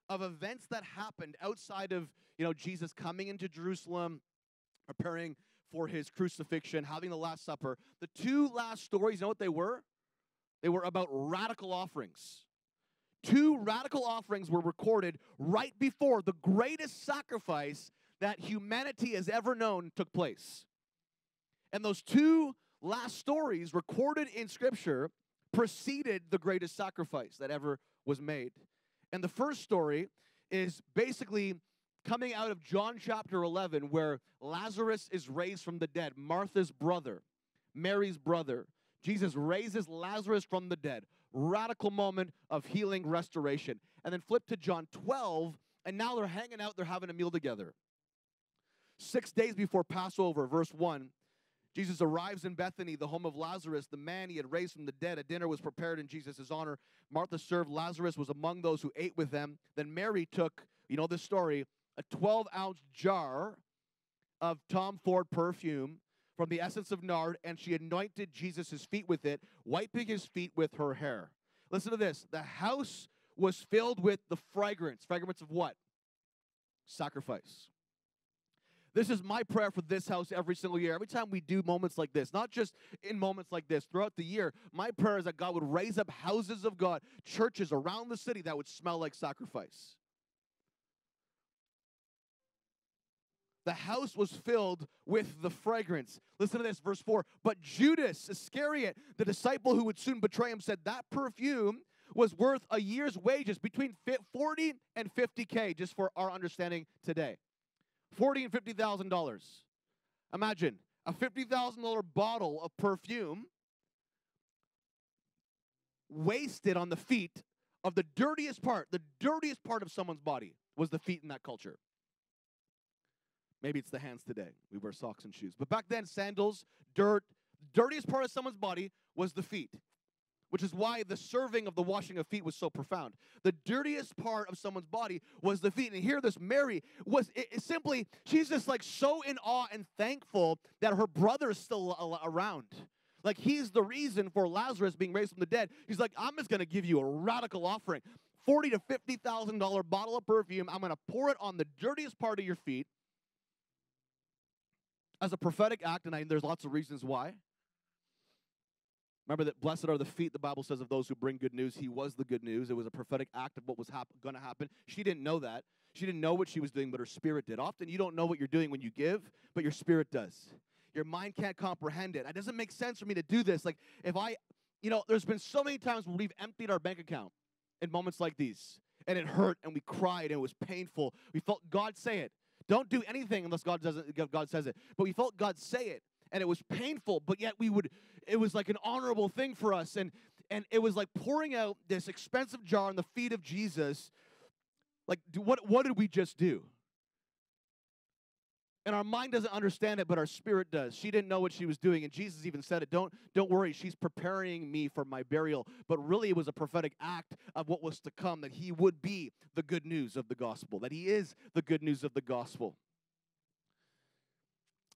of 0.09 0.21
events 0.21 0.65
that 0.71 0.83
happened 0.83 1.35
outside 1.41 1.91
of 1.91 2.09
you 2.37 2.45
know 2.45 2.53
Jesus 2.53 2.93
coming 2.93 3.27
into 3.27 3.47
Jerusalem, 3.47 4.21
preparing 4.85 5.35
for 5.71 5.87
his 5.87 6.09
crucifixion, 6.09 6.83
having 6.83 7.09
the 7.09 7.17
Last 7.17 7.45
Supper. 7.45 7.77
The 7.99 8.07
two 8.07 8.47
last 8.49 8.83
stories, 8.83 9.19
you 9.19 9.25
know 9.25 9.29
what 9.29 9.39
they 9.39 9.49
were? 9.49 9.83
They 10.63 10.69
were 10.69 10.83
about 10.83 11.07
radical 11.11 11.73
offerings. 11.73 12.45
Two 13.23 13.57
radical 13.57 14.05
offerings 14.05 14.49
were 14.49 14.61
recorded 14.61 15.19
right 15.37 15.73
before 15.79 16.21
the 16.21 16.35
greatest 16.41 17.05
sacrifice 17.05 17.91
that 18.21 18.39
humanity 18.39 19.15
has 19.15 19.27
ever 19.27 19.55
known 19.55 19.91
took 19.95 20.11
place. 20.13 20.65
And 21.73 21.83
those 21.83 22.01
two 22.01 22.55
last 22.81 23.17
stories 23.17 23.73
recorded 23.73 24.27
in 24.29 24.47
Scripture 24.47 25.11
preceded 25.51 26.23
the 26.29 26.37
greatest 26.37 26.75
sacrifice 26.75 27.37
that 27.37 27.51
ever 27.51 27.79
was 28.05 28.21
made. 28.21 28.51
And 29.11 29.23
the 29.23 29.29
first 29.29 29.61
story 29.61 30.09
is 30.51 30.81
basically 30.95 31.55
coming 32.05 32.33
out 32.33 32.51
of 32.51 32.63
John 32.63 32.97
chapter 32.99 33.43
11, 33.43 33.89
where 33.89 34.19
Lazarus 34.41 35.09
is 35.11 35.29
raised 35.29 35.63
from 35.63 35.79
the 35.79 35.87
dead, 35.87 36.13
Martha's 36.15 36.71
brother, 36.71 37.23
Mary's 37.73 38.17
brother. 38.17 38.65
Jesus 39.03 39.35
raises 39.35 39.87
Lazarus 39.87 40.43
from 40.43 40.69
the 40.69 40.75
dead 40.75 41.03
radical 41.33 41.91
moment 41.91 42.33
of 42.49 42.65
healing, 42.65 43.05
restoration. 43.05 43.79
And 44.03 44.13
then 44.13 44.21
flip 44.21 44.43
to 44.47 44.57
John 44.57 44.87
12, 44.91 45.57
and 45.85 45.97
now 45.97 46.15
they're 46.15 46.27
hanging 46.27 46.61
out, 46.61 46.75
they're 46.75 46.85
having 46.85 47.09
a 47.09 47.13
meal 47.13 47.31
together. 47.31 47.73
Six 48.97 49.31
days 49.31 49.53
before 49.53 49.83
Passover, 49.83 50.47
verse 50.47 50.73
1, 50.73 51.09
Jesus 51.77 52.01
arrives 52.01 52.43
in 52.43 52.55
Bethany, 52.55 52.95
the 52.95 53.05
home 53.05 53.23
of 53.23 53.35
Lazarus, 53.35 53.85
the 53.85 53.97
man 53.97 54.31
he 54.31 54.37
had 54.37 54.51
raised 54.51 54.73
from 54.73 54.87
the 54.87 54.93
dead. 54.93 55.19
A 55.19 55.23
dinner 55.23 55.47
was 55.47 55.61
prepared 55.61 55.99
in 55.99 56.07
Jesus' 56.07 56.49
honor. 56.49 56.79
Martha 57.11 57.37
served. 57.37 57.69
Lazarus 57.69 58.17
was 58.17 58.29
among 58.29 58.63
those 58.63 58.81
who 58.81 58.91
ate 58.95 59.13
with 59.15 59.29
them. 59.29 59.59
Then 59.75 59.93
Mary 59.93 60.27
took, 60.31 60.65
you 60.89 60.97
know 60.97 61.05
this 61.05 61.21
story, 61.21 61.67
a 61.95 62.03
12 62.09 62.47
ounce 62.57 62.79
jar 62.95 63.59
of 64.41 64.57
Tom 64.67 64.99
Ford 65.03 65.29
perfume 65.29 65.99
from 66.35 66.49
the 66.49 66.61
essence 66.61 66.91
of 66.91 67.03
nard, 67.03 67.37
and 67.43 67.59
she 67.59 67.75
anointed 67.75 68.33
Jesus' 68.33 68.83
feet 68.83 69.07
with 69.07 69.23
it, 69.23 69.43
wiping 69.63 70.07
his 70.07 70.25
feet 70.25 70.53
with 70.55 70.73
her 70.77 70.95
hair. 70.95 71.29
Listen 71.69 71.91
to 71.91 71.97
this 71.97 72.25
the 72.31 72.41
house 72.41 73.07
was 73.35 73.67
filled 73.69 74.01
with 74.01 74.19
the 74.29 74.37
fragrance. 74.51 75.05
Fragrance 75.07 75.41
of 75.41 75.51
what? 75.51 75.75
Sacrifice. 76.87 77.69
This 78.97 79.11
is 79.11 79.21
my 79.21 79.43
prayer 79.43 79.69
for 79.69 79.83
this 79.83 80.07
house 80.07 80.31
every 80.31 80.55
single 80.55 80.79
year. 80.79 80.95
Every 80.95 81.05
time 81.05 81.29
we 81.29 81.39
do 81.39 81.61
moments 81.63 81.99
like 81.99 82.13
this, 82.13 82.33
not 82.33 82.49
just 82.49 82.73
in 83.03 83.19
moments 83.19 83.51
like 83.51 83.67
this, 83.67 83.85
throughout 83.85 84.13
the 84.17 84.23
year, 84.23 84.55
my 84.73 84.89
prayer 84.89 85.19
is 85.19 85.25
that 85.25 85.37
God 85.37 85.53
would 85.53 85.71
raise 85.71 85.99
up 85.99 86.09
houses 86.09 86.65
of 86.65 86.79
God, 86.79 87.03
churches 87.23 87.71
around 87.71 88.09
the 88.09 88.17
city 88.17 88.41
that 88.41 88.57
would 88.57 88.67
smell 88.67 88.97
like 88.97 89.13
sacrifice. 89.13 89.97
The 93.67 93.73
house 93.73 94.15
was 94.15 94.31
filled 94.31 94.87
with 95.05 95.43
the 95.43 95.51
fragrance. 95.51 96.19
Listen 96.39 96.57
to 96.57 96.63
this, 96.63 96.79
verse 96.79 96.99
4. 96.99 97.23
But 97.43 97.61
Judas 97.61 98.29
Iscariot, 98.29 98.97
the 99.17 99.25
disciple 99.25 99.75
who 99.75 99.83
would 99.83 99.99
soon 99.99 100.19
betray 100.19 100.49
him, 100.49 100.59
said 100.59 100.79
that 100.85 101.05
perfume 101.11 101.81
was 102.15 102.33
worth 102.33 102.63
a 102.71 102.81
year's 102.81 103.15
wages 103.15 103.59
between 103.59 103.95
40 104.33 104.73
and 104.95 105.13
50K, 105.13 105.77
just 105.77 105.95
for 105.95 106.09
our 106.15 106.31
understanding 106.31 106.87
today. 107.05 107.37
Forty 108.13 108.43
and 108.43 108.51
fifty 108.51 108.73
thousand 108.73 109.09
dollars. 109.09 109.43
Imagine 110.33 110.77
a 111.05 111.13
fifty 111.13 111.43
thousand 111.43 111.83
dollar 111.83 112.01
bottle 112.01 112.61
of 112.63 112.75
perfume 112.77 113.45
wasted 116.09 116.77
on 116.77 116.89
the 116.89 116.95
feet 116.95 117.43
of 117.83 117.95
the 117.95 118.05
dirtiest 118.15 118.61
part. 118.61 118.87
The 118.91 119.01
dirtiest 119.19 119.63
part 119.63 119.83
of 119.83 119.91
someone's 119.91 120.21
body 120.21 120.55
was 120.75 120.89
the 120.89 120.99
feet 120.99 121.21
in 121.21 121.29
that 121.29 121.43
culture. 121.43 121.77
Maybe 123.61 123.79
it's 123.79 123.89
the 123.89 123.99
hands 123.99 124.23
today. 124.23 124.49
We 124.71 124.77
wear 124.77 124.91
socks 124.91 125.25
and 125.25 125.33
shoes. 125.33 125.53
But 125.57 125.69
back 125.69 125.85
then, 125.89 126.05
sandals, 126.05 126.63
dirt, 126.95 127.23
dirtiest 127.73 128.07
part 128.07 128.23
of 128.23 128.31
someone's 128.31 128.57
body 128.57 128.91
was 129.15 129.33
the 129.33 129.41
feet 129.41 129.71
which 130.49 130.63
is 130.63 130.73
why 130.73 131.03
the 131.03 131.17
serving 131.17 131.67
of 131.67 131.75
the 131.75 131.81
washing 131.81 132.17
of 132.17 132.27
feet 132.27 132.43
was 132.43 132.55
so 132.55 132.69
profound. 132.69 133.13
The 133.43 133.53
dirtiest 133.65 134.15
part 134.17 134.49
of 134.49 134.57
someone's 134.57 134.87
body 134.87 135.21
was 135.41 135.61
the 135.61 135.71
feet. 135.71 135.93
And 135.93 136.03
here, 136.03 136.21
this 136.21 136.39
Mary 136.39 136.83
was 137.05 137.29
it, 137.35 137.47
it 137.51 137.61
simply, 137.61 138.07
she's 138.25 138.49
just 138.49 138.67
like 138.67 138.83
so 138.83 139.21
in 139.21 139.37
awe 139.43 139.67
and 139.71 139.85
thankful 139.97 140.59
that 140.81 140.93
her 140.93 141.07
brother 141.07 141.51
is 141.51 141.57
still 141.57 142.19
around. 142.23 142.65
Like 143.23 143.37
he's 143.37 143.71
the 143.71 143.83
reason 143.83 144.29
for 144.29 144.47
Lazarus 144.47 144.95
being 144.95 145.13
raised 145.13 145.31
from 145.31 145.39
the 145.39 145.45
dead. 145.45 145.69
He's 145.87 145.99
like, 145.99 146.11
I'm 146.17 146.35
just 146.37 146.49
gonna 146.49 146.65
give 146.65 146.85
you 146.85 146.99
a 146.99 147.05
radical 147.05 147.65
offering. 147.65 148.01
Forty 148.45 148.69
to 148.69 148.79
fifty 148.79 149.17
thousand 149.17 149.59
dollar 149.59 149.83
bottle 149.83 150.15
of 150.17 150.25
perfume. 150.25 150.69
I'm 150.71 150.79
gonna 150.79 150.95
pour 151.09 151.29
it 151.29 151.37
on 151.41 151.57
the 151.57 151.65
dirtiest 151.79 152.17
part 152.19 152.39
of 152.39 152.45
your 152.45 152.55
feet 152.55 152.87
as 155.19 155.33
a 155.33 155.37
prophetic 155.37 155.81
act, 155.83 156.05
and 156.05 156.15
I, 156.15 156.23
there's 156.23 156.43
lots 156.43 156.63
of 156.63 156.71
reasons 156.71 157.03
why. 157.03 157.33
Remember 159.27 159.43
that 159.43 159.59
blessed 159.59 159.89
are 159.89 159.97
the 159.97 160.05
feet, 160.05 160.31
the 160.31 160.39
Bible 160.39 160.63
says, 160.63 160.79
of 160.79 160.87
those 160.87 161.07
who 161.07 161.15
bring 161.15 161.37
good 161.37 161.53
news. 161.53 161.75
He 161.75 161.89
was 161.89 162.15
the 162.15 162.23
good 162.23 162.43
news. 162.43 162.69
It 162.69 162.77
was 162.77 162.87
a 162.87 162.91
prophetic 162.91 163.27
act 163.35 163.57
of 163.57 163.63
what 163.65 163.77
was 163.77 163.89
hap- 163.89 164.07
going 164.23 164.35
to 164.35 164.41
happen. 164.41 164.69
She 164.85 165.03
didn't 165.03 165.21
know 165.21 165.39
that. 165.39 165.63
She 165.93 166.05
didn't 166.05 166.21
know 166.21 166.33
what 166.33 166.47
she 166.47 166.59
was 166.59 166.71
doing, 166.71 166.91
but 166.91 166.99
her 166.99 167.05
spirit 167.05 167.45
did. 167.45 167.59
Often 167.59 167.89
you 167.89 167.97
don't 167.97 168.15
know 168.15 168.25
what 168.25 168.39
you're 168.39 168.47
doing 168.47 168.71
when 168.71 168.81
you 168.81 168.91
give, 168.91 169.29
but 169.53 169.63
your 169.63 169.71
spirit 169.71 170.11
does. 170.11 170.35
Your 170.93 171.03
mind 171.03 171.35
can't 171.35 171.57
comprehend 171.57 172.15
it. 172.15 172.25
It 172.27 172.35
doesn't 172.35 172.55
make 172.55 172.71
sense 172.71 172.99
for 172.99 173.05
me 173.05 173.15
to 173.15 173.23
do 173.23 173.43
this. 173.43 173.65
Like, 173.65 173.77
if 174.03 174.15
I, 174.15 174.37
you 174.81 174.89
know, 174.89 175.03
there's 175.07 175.25
been 175.25 175.39
so 175.39 175.63
many 175.63 175.77
times 175.77 176.07
where 176.07 176.15
we've 176.15 176.31
emptied 176.39 176.71
our 176.71 176.79
bank 176.79 176.99
account 176.99 177.31
in 177.81 177.91
moments 177.91 178.19
like 178.19 178.37
these, 178.37 178.79
and 179.07 179.17
it 179.17 179.25
hurt, 179.25 179.57
and 179.63 179.73
we 179.73 179.81
cried, 179.81 180.25
and 180.25 180.33
it 180.33 180.41
was 180.41 180.53
painful. 180.53 181.13
We 181.33 181.39
felt 181.41 181.61
God 181.69 181.97
say 181.97 182.19
it. 182.19 182.31
Don't 182.67 182.89
do 182.89 183.03
anything 183.07 183.45
unless 183.45 183.63
God 183.63 183.81
doesn't. 183.81 184.31
God 184.31 184.49
says 184.49 184.67
it. 184.67 184.75
But 184.97 185.03
we 185.03 185.13
felt 185.13 185.37
God 185.37 185.57
say 185.57 185.85
it, 185.87 186.03
and 186.31 186.41
it 186.41 186.47
was 186.47 186.61
painful. 186.69 187.21
But 187.25 187.39
yet 187.39 187.53
we 187.57 187.69
would 187.69 187.89
it 188.27 188.39
was 188.39 188.53
like 188.53 188.69
an 188.69 188.77
honorable 188.83 189.29
thing 189.29 189.55
for 189.55 189.73
us. 189.73 189.95
And 189.95 190.11
and 190.49 190.65
it 190.71 190.79
was 190.79 190.95
like 190.95 191.09
pouring 191.13 191.55
out 191.55 191.77
this 191.87 192.07
expensive 192.07 192.63
jar 192.63 192.89
on 192.89 192.95
the 192.95 193.03
feet 193.03 193.33
of 193.33 193.41
Jesus. 193.41 194.11
Like, 195.07 195.19
what, 195.35 195.67
what 195.67 195.85
did 195.85 195.97
we 195.97 196.07
just 196.07 196.37
do? 196.37 196.63
And 198.85 198.95
our 198.95 199.03
mind 199.03 199.33
doesn't 199.33 199.51
understand 199.51 199.99
it, 199.99 200.07
but 200.07 200.17
our 200.17 200.25
spirit 200.25 200.71
does. 200.71 200.95
She 200.95 201.11
didn't 201.11 201.27
know 201.27 201.41
what 201.41 201.51
she 201.51 201.65
was 201.65 201.77
doing, 201.77 202.05
and 202.05 202.13
Jesus 202.13 202.45
even 202.45 202.61
said 202.61 202.83
it. 202.83 202.89
Don't, 202.89 203.11
don't 203.35 203.51
worry, 203.51 203.73
she's 203.73 203.95
preparing 203.95 204.71
me 204.71 204.87
for 204.87 205.03
my 205.03 205.23
burial. 205.23 205.67
But 205.89 205.97
really, 205.97 206.29
it 206.29 206.37
was 206.37 206.47
a 206.47 206.53
prophetic 206.53 206.93
act 207.01 207.35
of 207.53 207.67
what 207.67 207.83
was 207.83 207.99
to 208.01 208.11
come, 208.11 208.39
that 208.41 208.53
he 208.53 208.71
would 208.71 209.01
be 209.01 209.33
the 209.55 209.63
good 209.63 209.85
news 209.85 210.15
of 210.15 210.29
the 210.29 210.35
gospel, 210.35 210.79
that 210.79 210.93
he 210.93 211.07
is 211.07 211.35
the 211.53 211.61
good 211.61 211.83
news 211.83 212.05
of 212.05 212.13
the 212.13 212.21
gospel. 212.21 212.75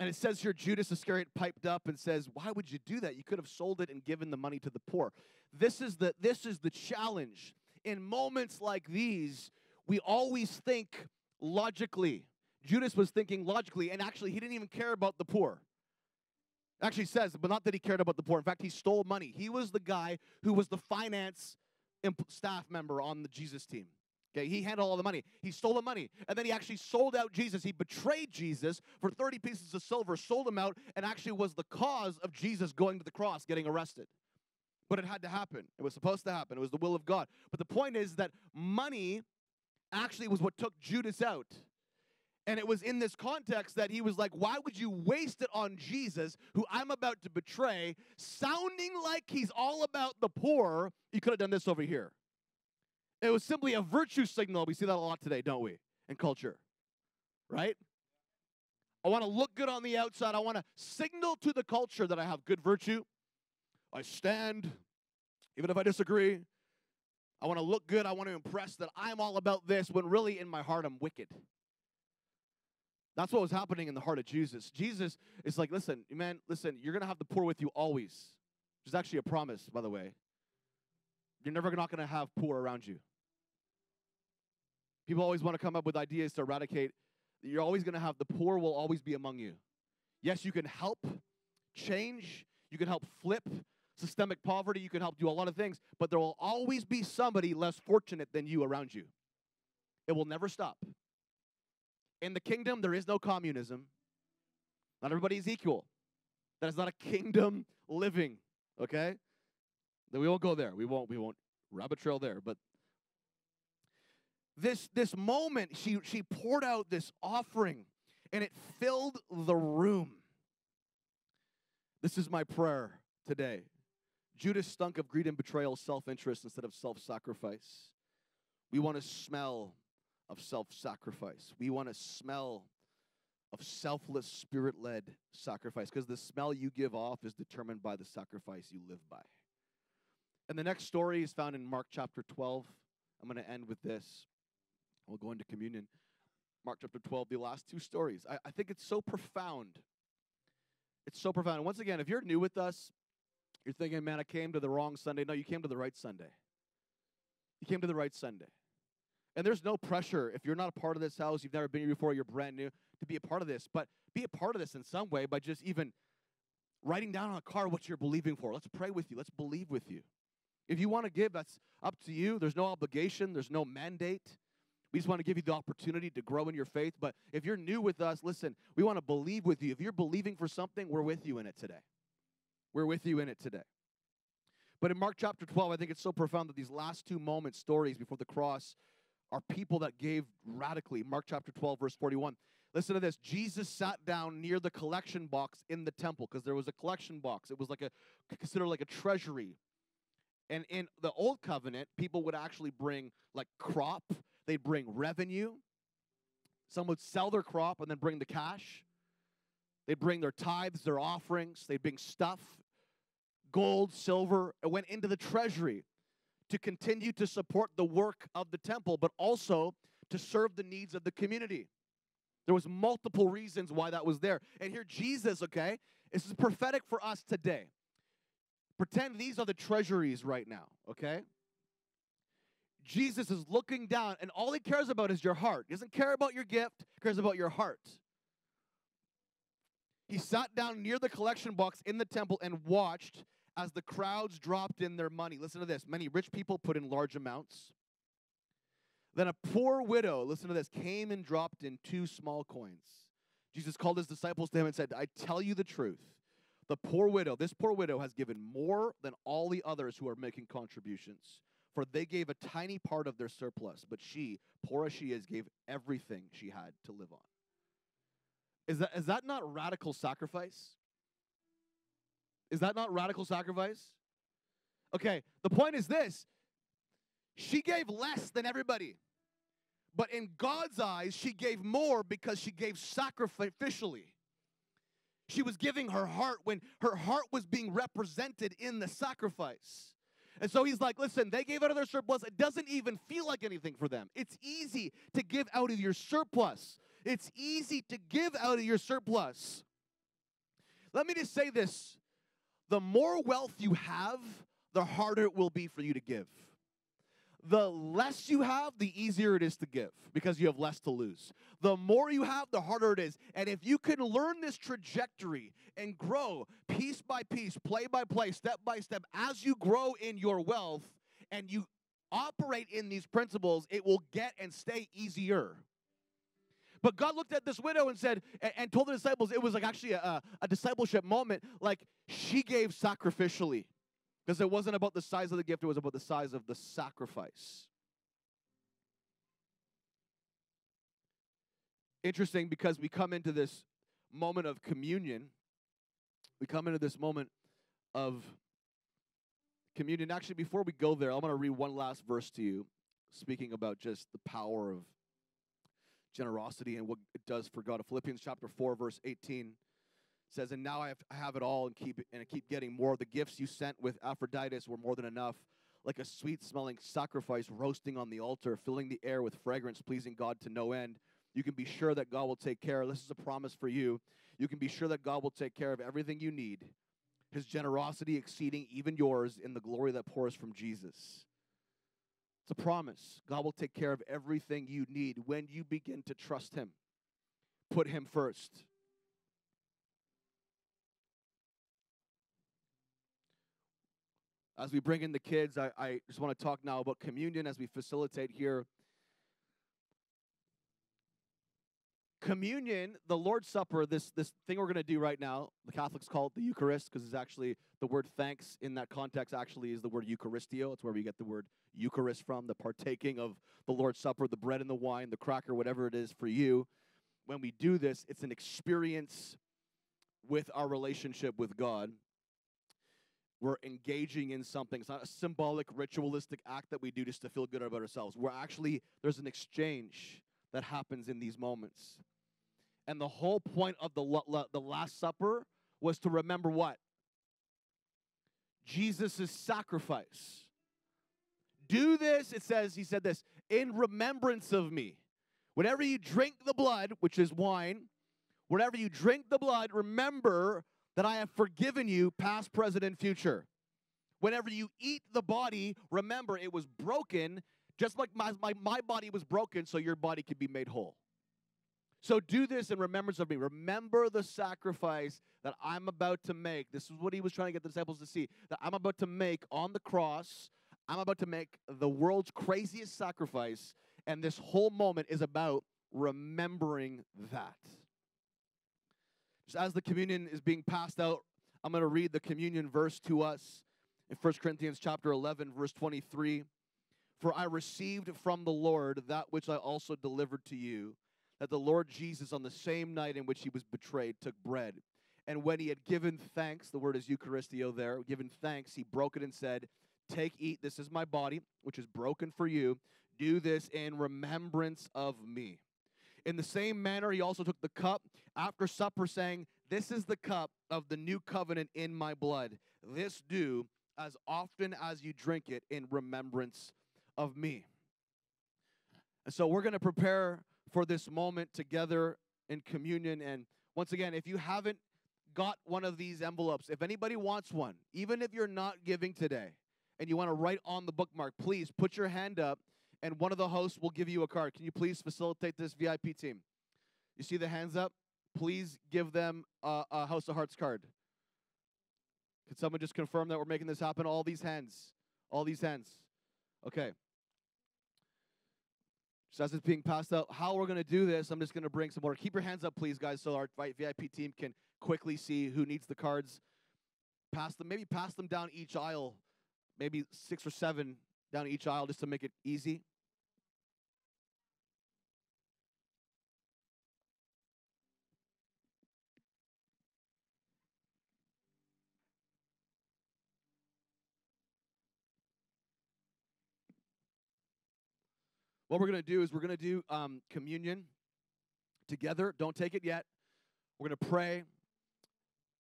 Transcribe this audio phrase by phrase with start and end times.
[0.02, 3.16] And it says here Judas Iscariot piped up and says, "Why would you do that?
[3.16, 5.14] You could have sold it and given the money to the poor."
[5.54, 7.54] This is the this is the challenge.
[7.84, 9.52] In moments like these,
[9.86, 11.08] we always think
[11.40, 12.26] logically.
[12.66, 15.62] Judas was thinking logically, and actually, he didn't even care about the poor.
[16.82, 18.40] Actually, says, but not that he cared about the poor.
[18.40, 19.32] In fact, he stole money.
[19.38, 21.58] He was the guy who was the finance
[22.28, 23.86] staff member on the Jesus team.
[24.36, 25.24] Okay, he handled all the money.
[25.42, 26.10] He stole the money.
[26.28, 27.64] And then he actually sold out Jesus.
[27.64, 31.64] He betrayed Jesus for 30 pieces of silver, sold him out, and actually was the
[31.64, 34.08] cause of Jesus going to the cross, getting arrested.
[34.90, 35.66] But it had to happen.
[35.78, 36.58] It was supposed to happen.
[36.58, 37.28] It was the will of God.
[37.50, 39.22] But the point is that money
[39.92, 41.48] actually was what took Judas out.
[42.48, 45.50] And it was in this context that he was like, Why would you waste it
[45.54, 50.92] on Jesus, who I'm about to betray, sounding like he's all about the poor?
[51.12, 52.12] You could have done this over here.
[53.22, 54.66] It was simply a virtue signal.
[54.66, 55.78] We see that a lot today, don't we,
[56.10, 56.58] in culture?
[57.50, 57.76] Right?
[59.04, 60.36] I want to look good on the outside.
[60.36, 63.04] I want to signal to the culture that I have good virtue.
[63.94, 64.72] I stand,
[65.58, 66.40] even if I disagree.
[67.42, 68.06] I want to look good.
[68.06, 70.98] I want to impress that I'm all about this when really in my heart I'm
[71.00, 71.28] wicked.
[73.18, 74.70] That's what was happening in the heart of Jesus.
[74.70, 78.34] Jesus is like, listen, man, listen, you're going to have the poor with you always.
[78.84, 80.12] Which is actually a promise, by the way.
[81.44, 83.00] You're never not going to have poor around you.
[85.12, 86.92] People always want to come up with ideas to eradicate.
[87.42, 89.56] You're always going to have the poor will always be among you.
[90.22, 91.06] Yes, you can help
[91.76, 93.44] change, you can help flip
[93.98, 97.04] systemic poverty, you can help do a lot of things, but there will always be
[97.04, 99.04] somebody less fortunate than you around you.
[100.08, 100.78] It will never stop.
[102.22, 103.88] In the kingdom, there is no communism.
[105.02, 105.84] Not everybody is equal.
[106.62, 108.38] That is not a kingdom living,
[108.80, 109.16] okay?
[110.14, 110.74] Then we won't go there.
[110.74, 111.36] We won't we won't
[111.70, 112.56] rabbit trail there, but
[114.58, 117.86] this this moment she she poured out this offering
[118.34, 120.12] and it filled the room
[122.02, 123.62] this is my prayer today
[124.38, 127.90] judas stunk of greed and betrayal self-interest instead of self-sacrifice
[128.72, 129.74] we want to smell
[130.30, 132.66] of self-sacrifice we want to smell
[133.54, 138.06] of selfless, spirit led sacrifice because the smell you give off is determined by the
[138.06, 139.22] sacrifice you live by.
[140.50, 142.66] And the next story is found in Mark chapter 12.
[143.22, 144.28] I'm going to end with this.
[145.12, 145.88] We'll go into communion.
[146.66, 148.26] Mark chapter 12, the last two stories.
[148.30, 149.78] I, I think it's so profound.
[151.06, 151.58] It's so profound.
[151.58, 152.94] And once again, if you're new with us,
[153.66, 155.26] you're thinking, man, I came to the wrong Sunday.
[155.28, 156.30] No, you came to the right Sunday.
[157.60, 158.46] You came to the right Sunday.
[159.36, 161.82] And there's no pressure if you're not a part of this house, you've never been
[161.82, 162.70] here before, you're brand new,
[163.02, 163.68] to be a part of this.
[163.74, 165.92] But be a part of this in some way by just even
[166.86, 168.54] writing down on a card what you're believing for.
[168.54, 169.18] Let's pray with you.
[169.18, 170.04] Let's believe with you.
[170.70, 172.40] If you want to give, that's up to you.
[172.40, 174.38] There's no obligation, there's no mandate.
[174.94, 176.94] We just want to give you the opportunity to grow in your faith.
[177.00, 179.72] But if you're new with us, listen, we want to believe with you.
[179.72, 181.80] If you're believing for something, we're with you in it today.
[182.74, 183.62] We're with you in it today.
[184.82, 187.60] But in Mark chapter 12, I think it's so profound that these last two moments,
[187.60, 188.76] stories before the cross,
[189.32, 191.04] are people that gave radically.
[191.04, 192.36] Mark chapter 12, verse 41.
[192.74, 193.18] Listen to this.
[193.18, 197.20] Jesus sat down near the collection box in the temple because there was a collection
[197.20, 197.52] box.
[197.52, 197.92] It was like a
[198.38, 199.58] considered like a treasury.
[200.50, 204.04] And in the old covenant, people would actually bring like crop
[204.52, 205.54] They'd bring revenue.
[206.68, 208.84] Some would sell their crop and then bring the cash.
[209.88, 211.64] They'd bring their tithes, their offerings.
[211.70, 212.42] They'd bring stuff,
[213.54, 214.54] gold, silver.
[214.62, 215.86] It went into the treasury
[216.50, 219.74] to continue to support the work of the temple, but also
[220.10, 221.70] to serve the needs of the community.
[222.46, 224.42] There was multiple reasons why that was there.
[224.60, 225.80] And here Jesus, okay,
[226.12, 227.68] this is prophetic for us today.
[228.78, 231.22] Pretend these are the treasuries right now, okay?
[232.84, 235.66] Jesus is looking down, and all he cares about is your heart.
[235.68, 237.80] He doesn't care about your gift, cares about your heart.
[240.08, 243.24] He sat down near the collection box in the temple and watched
[243.56, 245.38] as the crowds dropped in their money.
[245.40, 247.72] Listen to this many rich people put in large amounts.
[249.16, 252.84] Then a poor widow, listen to this, came and dropped in two small coins.
[253.54, 256.00] Jesus called his disciples to him and said, I tell you the truth.
[256.70, 260.16] The poor widow, this poor widow has given more than all the others who are
[260.16, 261.42] making contributions
[261.74, 265.26] for they gave a tiny part of their surplus, but she, poor as she is,
[265.26, 267.20] gave everything she had to live on.
[268.68, 270.76] Is that, is that not radical sacrifice?
[272.50, 273.80] Is that not radical sacrifice?
[274.94, 276.26] Okay, the point is this
[277.36, 278.98] she gave less than everybody.
[279.94, 284.14] But in God's eyes, she gave more because she gave sacrificially.
[285.28, 289.96] She was giving her heart when her heart was being represented in the sacrifice.
[290.42, 292.24] And so he's like, listen, they gave out of their surplus.
[292.24, 294.10] It doesn't even feel like anything for them.
[294.16, 296.80] It's easy to give out of your surplus.
[297.06, 299.64] It's easy to give out of your surplus.
[300.94, 301.96] Let me just say this
[302.70, 304.20] the more wealth you have,
[304.74, 306.26] the harder it will be for you to give
[307.48, 310.92] the less you have, the easier it is to give because you have less to
[310.92, 311.34] lose.
[311.62, 313.18] The more you have, the harder it is.
[313.36, 318.32] And if you can learn this trajectory and grow piece by piece, play by play,
[318.32, 320.84] step by step, as you grow in your wealth
[321.32, 321.66] and you
[322.12, 325.56] operate in these principles, it will get and stay easier.
[326.82, 328.22] But God looked at this widow and said,
[328.58, 332.72] and told the disciples, it was like actually a, a discipleship moment, like she gave
[332.72, 333.66] sacrificially.
[334.26, 336.46] Because it wasn't about the size of the gift, it was about the size of
[336.48, 337.66] the sacrifice.
[342.04, 343.64] Interesting because we come into this
[344.14, 345.28] moment of communion,
[346.40, 347.30] we come into this moment
[347.94, 348.24] of
[349.76, 350.12] communion.
[350.12, 352.66] Actually, before we go there, I'm going to read one last verse to you,
[353.14, 354.84] speaking about just the power of
[356.16, 357.82] generosity and what it does for God.
[357.88, 359.52] Philippians chapter 4, verse 18
[360.34, 362.76] says, And now I have, I have it all and keep and I keep getting
[362.76, 362.96] more.
[362.98, 365.36] The gifts you sent with Epaphroditus were more than enough,
[365.84, 370.16] like a sweet smelling sacrifice roasting on the altar, filling the air with fragrance, pleasing
[370.18, 370.98] God to no end.
[371.34, 372.82] You can be sure that God will take care.
[372.82, 374.02] Of this is a promise for you.
[374.38, 376.66] You can be sure that God will take care of everything you need.
[377.32, 381.26] His generosity exceeding even yours in the glory that pours from Jesus.
[382.44, 383.22] It's a promise.
[383.30, 386.72] God will take care of everything you need when you begin to trust Him.
[387.70, 388.64] Put Him first.
[394.62, 397.48] As we bring in the kids, I, I just want to talk now about communion
[397.48, 398.68] as we facilitate here.
[402.22, 406.08] Communion, the Lord's Supper, this, this thing we're going to do right now, the Catholics
[406.08, 409.82] call it the Eucharist because it's actually the word thanks in that context actually is
[409.82, 410.74] the word Eucharistio.
[410.74, 414.38] It's where we get the word Eucharist from, the partaking of the Lord's Supper, the
[414.38, 416.68] bread and the wine, the cracker, whatever it is for you.
[417.26, 419.38] When we do this, it's an experience
[420.28, 421.90] with our relationship with God
[423.42, 424.80] we're engaging in something.
[424.80, 428.16] It's not a symbolic, ritualistic act that we do just to feel good about ourselves.
[428.16, 430.22] We're actually, there's an exchange
[430.54, 431.98] that happens in these moments.
[432.88, 435.46] And the whole point of the, the Last Supper
[435.82, 436.78] was to remember what?
[438.64, 440.46] Jesus' sacrifice.
[441.68, 444.98] Do this, it says, he said this, in remembrance of me.
[445.56, 447.88] Whenever you drink the blood, which is wine,
[448.50, 450.64] whenever you drink the blood, remember
[450.96, 453.48] that I have forgiven you, past, present, and future.
[454.20, 457.42] Whenever you eat the body, remember it was broken,
[457.78, 460.96] just like my, my, my body was broken, so your body could be made whole.
[462.02, 463.36] So do this in remembrance of me.
[463.36, 466.72] Remember the sacrifice that I'm about to make.
[466.72, 468.98] This is what he was trying to get the disciples to see that I'm about
[469.00, 470.50] to make on the cross.
[470.88, 473.76] I'm about to make the world's craziest sacrifice.
[474.08, 475.64] And this whole moment is about
[475.94, 477.56] remembering that.
[479.52, 481.24] Just as the communion is being passed out,
[481.62, 483.64] I'm going to read the communion verse to us
[484.10, 486.46] in 1 Corinthians chapter 11 verse 23.
[487.20, 490.96] For I received from the Lord that which I also delivered to you
[491.42, 494.76] that the Lord Jesus, on the same night in which he was betrayed, took bread.
[495.28, 499.18] And when he had given thanks, the word is Eucharistio there, given thanks, he broke
[499.18, 499.68] it and said,
[500.10, 502.78] Take, eat, this is my body, which is broken for you.
[503.20, 505.60] Do this in remembrance of me.
[506.26, 508.04] In the same manner, he also took the cup
[508.36, 512.58] after supper, saying, This is the cup of the new covenant in my blood.
[512.84, 513.68] This do
[513.98, 516.74] as often as you drink it in remembrance
[517.18, 517.66] of me.
[519.26, 520.40] And so we're going to prepare
[520.72, 522.18] for this moment together
[522.50, 523.22] in communion.
[523.22, 523.46] And
[523.76, 524.78] once again, if you haven't
[525.34, 529.50] got one of these envelopes, if anybody wants one, even if you're not giving today
[530.00, 532.60] and you want to write on the bookmark, please put your hand up
[533.04, 534.54] and one of the hosts will give you a card.
[534.54, 536.40] Can you please facilitate this VIP team?
[537.18, 537.94] You see the hands up?
[538.38, 540.84] Please give them a, a House of Hearts card.
[542.48, 544.06] Could someone just confirm that we're making this happen?
[544.06, 544.94] All these hands.
[545.30, 545.88] All these hands.
[546.68, 546.92] Okay.
[549.32, 551.64] So as it's being passed out, how we're going to do this, I'm just going
[551.64, 552.16] to bring some more.
[552.16, 555.86] Keep your hands up, please, guys, so our VIP team can quickly see who needs
[555.88, 556.42] the cards.
[557.32, 559.16] Pass them, maybe pass them down each aisle,
[559.80, 560.98] maybe six or seven
[561.32, 562.84] down each aisle, just to make it easy.
[578.72, 580.86] What we're going to do is we're going to do um, communion
[581.90, 582.34] together.
[582.40, 583.04] Don't take it yet.
[583.78, 584.44] We're going to pray.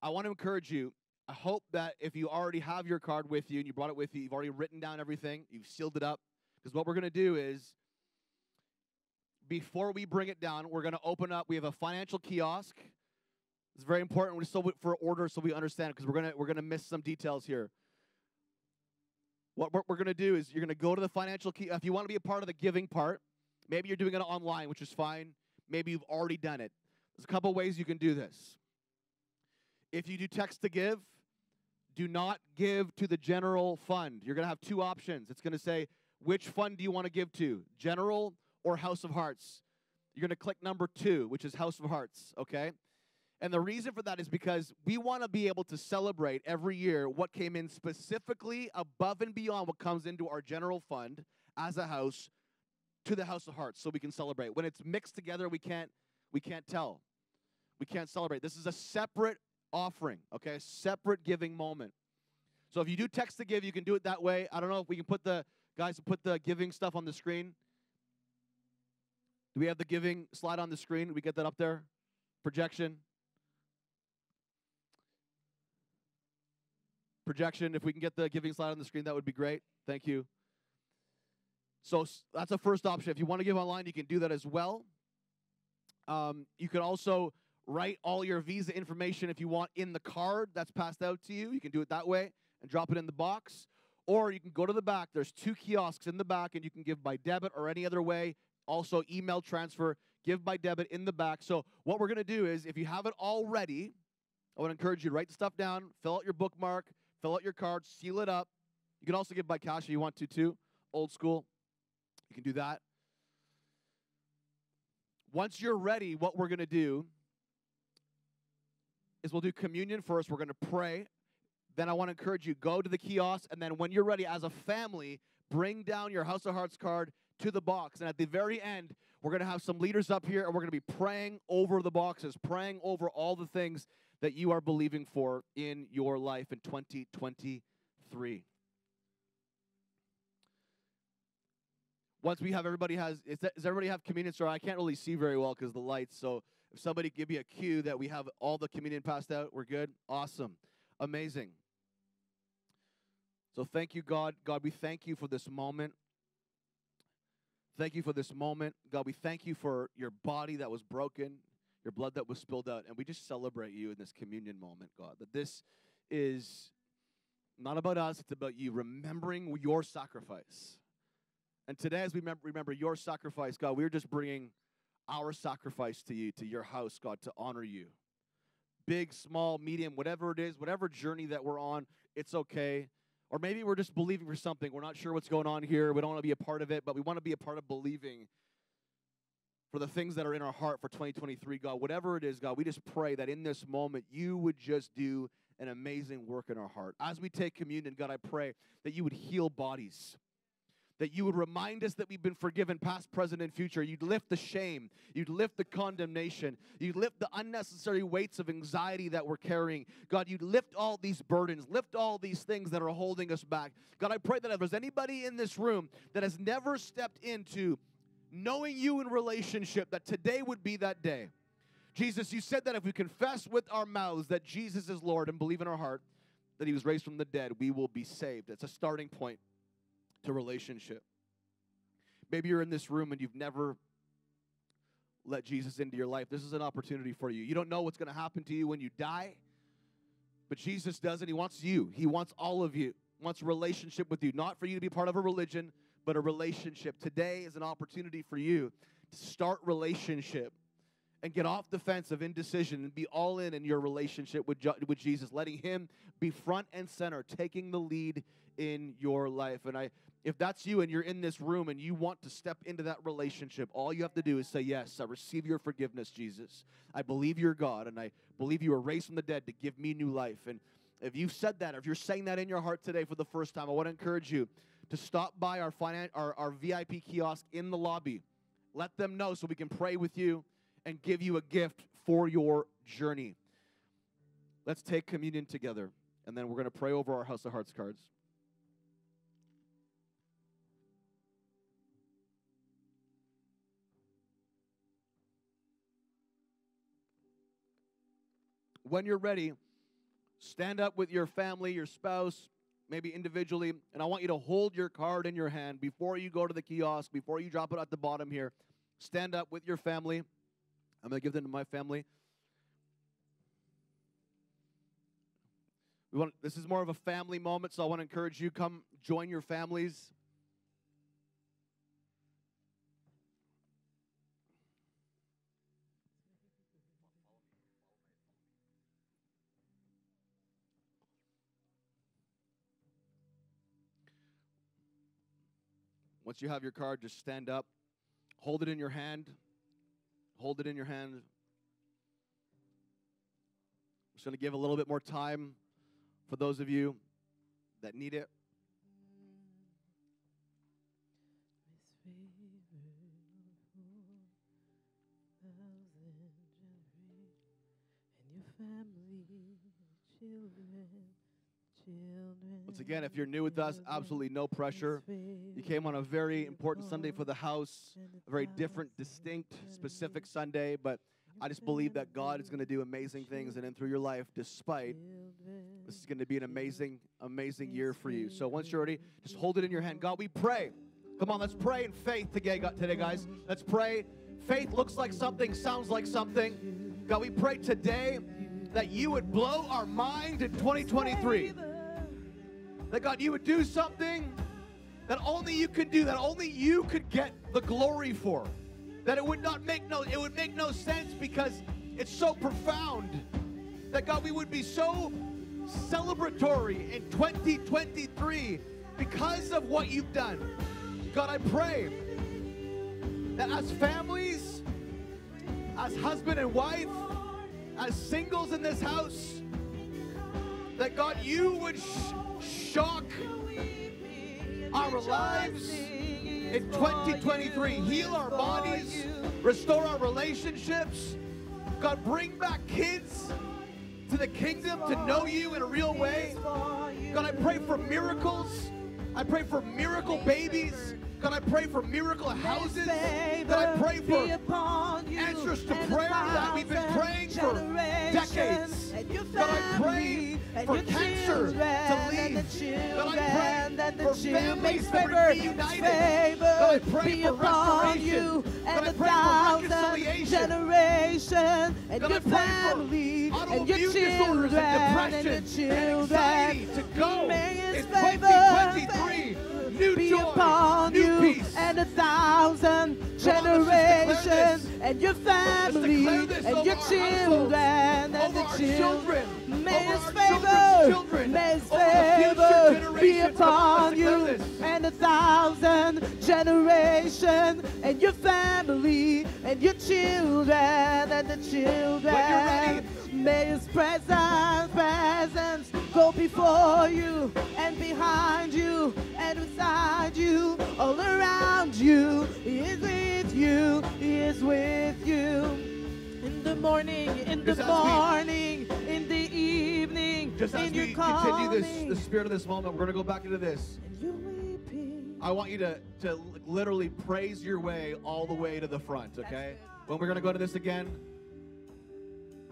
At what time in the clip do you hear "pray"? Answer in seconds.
120.69-121.07, 192.83-193.15, 198.17-198.53, 214.19-214.37, 279.69-279.95, 286.71-286.91, 380.27-380.71, 381.53-381.83, 383.63-384.05, 387.29-387.57, 411.49-411.91, 437.31-437.59, 439.23-439.43, 441.39-441.67, 443.77-443.97, 449.79-450.39, 453.29-453.61, 456.79-457.21, 458.93-459.09, 462.21-462.31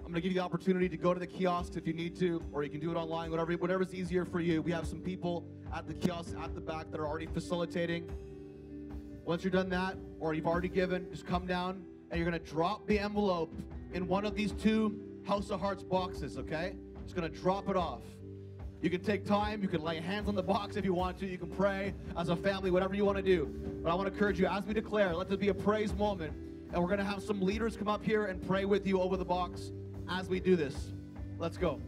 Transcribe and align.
I'm 0.09 0.13
going 0.13 0.23
to 0.23 0.27
give 0.27 0.33
you 0.33 0.39
the 0.39 0.43
opportunity 0.45 0.89
to 0.89 0.97
go 0.97 1.13
to 1.13 1.19
the 1.19 1.27
kiosks 1.27 1.75
if 1.75 1.85
you 1.85 1.93
need 1.93 2.17
to, 2.17 2.41
or 2.51 2.63
you 2.63 2.69
can 2.71 2.79
do 2.79 2.89
it 2.89 2.95
online, 2.95 3.29
whatever, 3.29 3.53
whatever's 3.53 3.93
easier 3.93 4.25
for 4.25 4.39
you. 4.39 4.59
We 4.59 4.71
have 4.71 4.87
some 4.87 5.01
people 5.01 5.45
at 5.71 5.87
the 5.87 5.93
kiosks 5.93 6.33
at 6.43 6.55
the 6.55 6.61
back 6.61 6.89
that 6.89 6.99
are 6.99 7.05
already 7.05 7.27
facilitating. 7.27 8.09
Once 9.23 9.43
you're 9.43 9.51
done 9.51 9.69
that, 9.69 9.97
or 10.19 10.33
you've 10.33 10.47
already 10.47 10.67
given, 10.67 11.05
just 11.11 11.27
come 11.27 11.45
down 11.45 11.83
and 12.09 12.19
you're 12.19 12.27
going 12.27 12.43
to 12.43 12.49
drop 12.49 12.87
the 12.87 12.97
envelope 12.97 13.53
in 13.93 14.07
one 14.07 14.25
of 14.25 14.33
these 14.33 14.51
two 14.53 14.99
House 15.27 15.51
of 15.51 15.59
Hearts 15.59 15.83
boxes, 15.83 16.39
okay? 16.39 16.73
Just 17.03 17.15
going 17.15 17.31
to 17.31 17.39
drop 17.39 17.69
it 17.69 17.75
off. 17.75 18.01
You 18.81 18.89
can 18.89 19.01
take 19.01 19.27
time, 19.27 19.61
you 19.61 19.67
can 19.67 19.83
lay 19.83 19.99
hands 19.99 20.27
on 20.27 20.33
the 20.33 20.41
box 20.41 20.75
if 20.75 20.85
you 20.85 20.95
want 20.95 21.19
to, 21.19 21.27
you 21.27 21.37
can 21.37 21.51
pray 21.51 21.93
as 22.17 22.29
a 22.29 22.35
family, 22.35 22.71
whatever 22.71 22.95
you 22.95 23.05
want 23.05 23.17
to 23.17 23.23
do. 23.23 23.45
But 23.83 23.91
I 23.91 23.93
want 23.93 24.07
to 24.07 24.13
encourage 24.13 24.39
you, 24.39 24.47
as 24.47 24.65
we 24.65 24.73
declare, 24.73 25.15
let 25.15 25.29
this 25.29 25.37
be 25.37 25.49
a 25.49 25.53
praise 25.53 25.93
moment. 25.93 26.33
And 26.73 26.81
we're 26.81 26.87
going 26.89 26.97
to 26.97 27.05
have 27.05 27.21
some 27.21 27.39
leaders 27.41 27.77
come 27.77 27.87
up 27.87 28.03
here 28.03 28.25
and 28.25 28.41
pray 28.47 28.65
with 28.65 28.87
you 28.87 29.01
over 29.01 29.15
the 29.15 29.25
box 29.25 29.71
as 30.09 30.27
we 30.27 30.39
do 30.39 30.55
this. 30.55 30.91
Let's 31.37 31.57
go. 31.57 31.79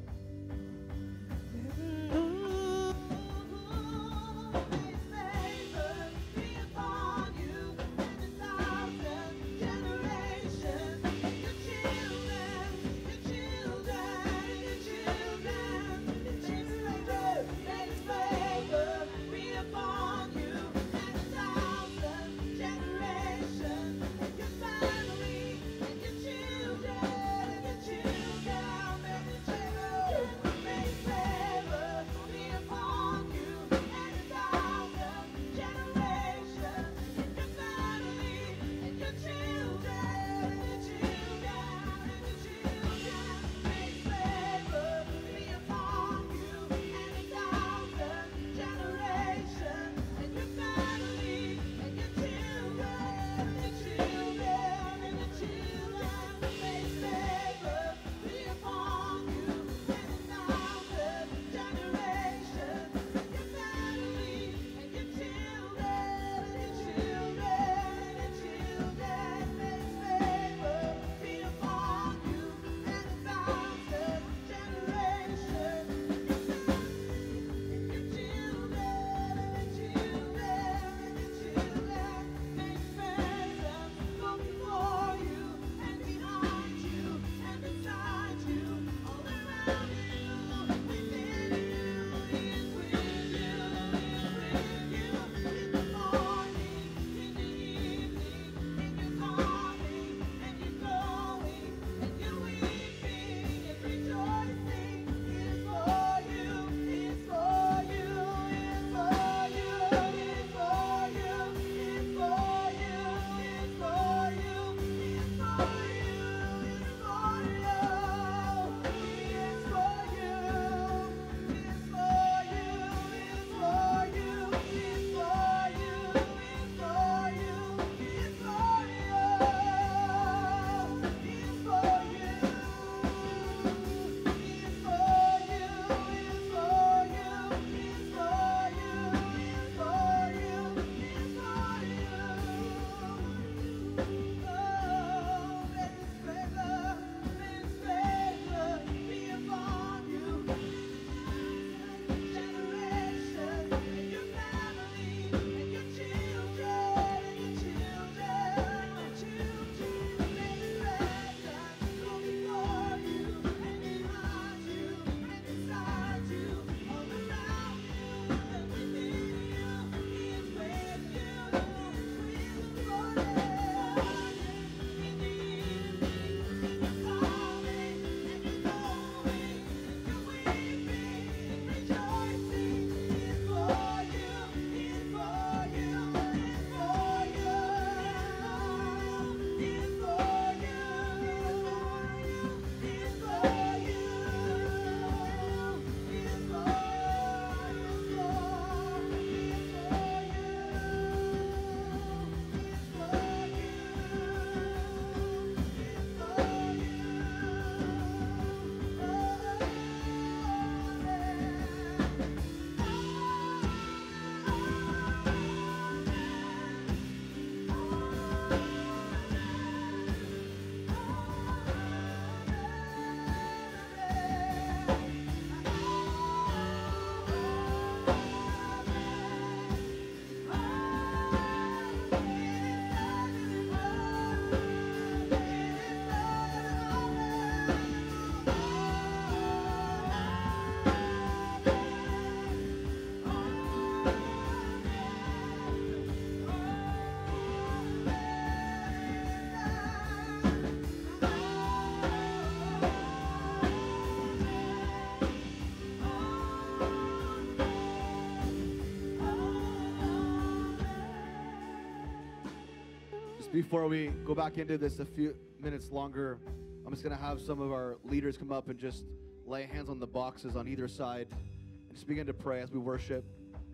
Before 263.52 263.86
we 263.88 264.08
go 264.26 264.34
back 264.34 264.58
into 264.58 264.78
this 264.78 265.00
a 265.00 265.06
few 265.06 265.36
minutes 265.62 265.92
longer, 265.92 266.40
I'm 266.86 266.92
just 266.94 267.04
going 267.04 267.16
to 267.16 267.22
have 267.22 267.42
some 267.42 267.60
of 267.60 267.72
our 267.72 267.98
leaders 268.06 268.38
come 268.38 268.52
up 268.52 268.70
and 268.70 268.80
just 268.80 269.04
lay 269.46 269.64
hands 269.64 269.90
on 269.90 270.00
the 270.00 270.08
boxes 270.08 270.56
on 270.56 270.70
either 270.70 270.88
side 270.88 271.28
and 271.32 271.94
just 271.94 272.08
begin 272.08 272.26
to 272.28 272.34
pray 272.34 272.62
as 272.62 272.72
we 272.72 272.80
worship 272.80 273.26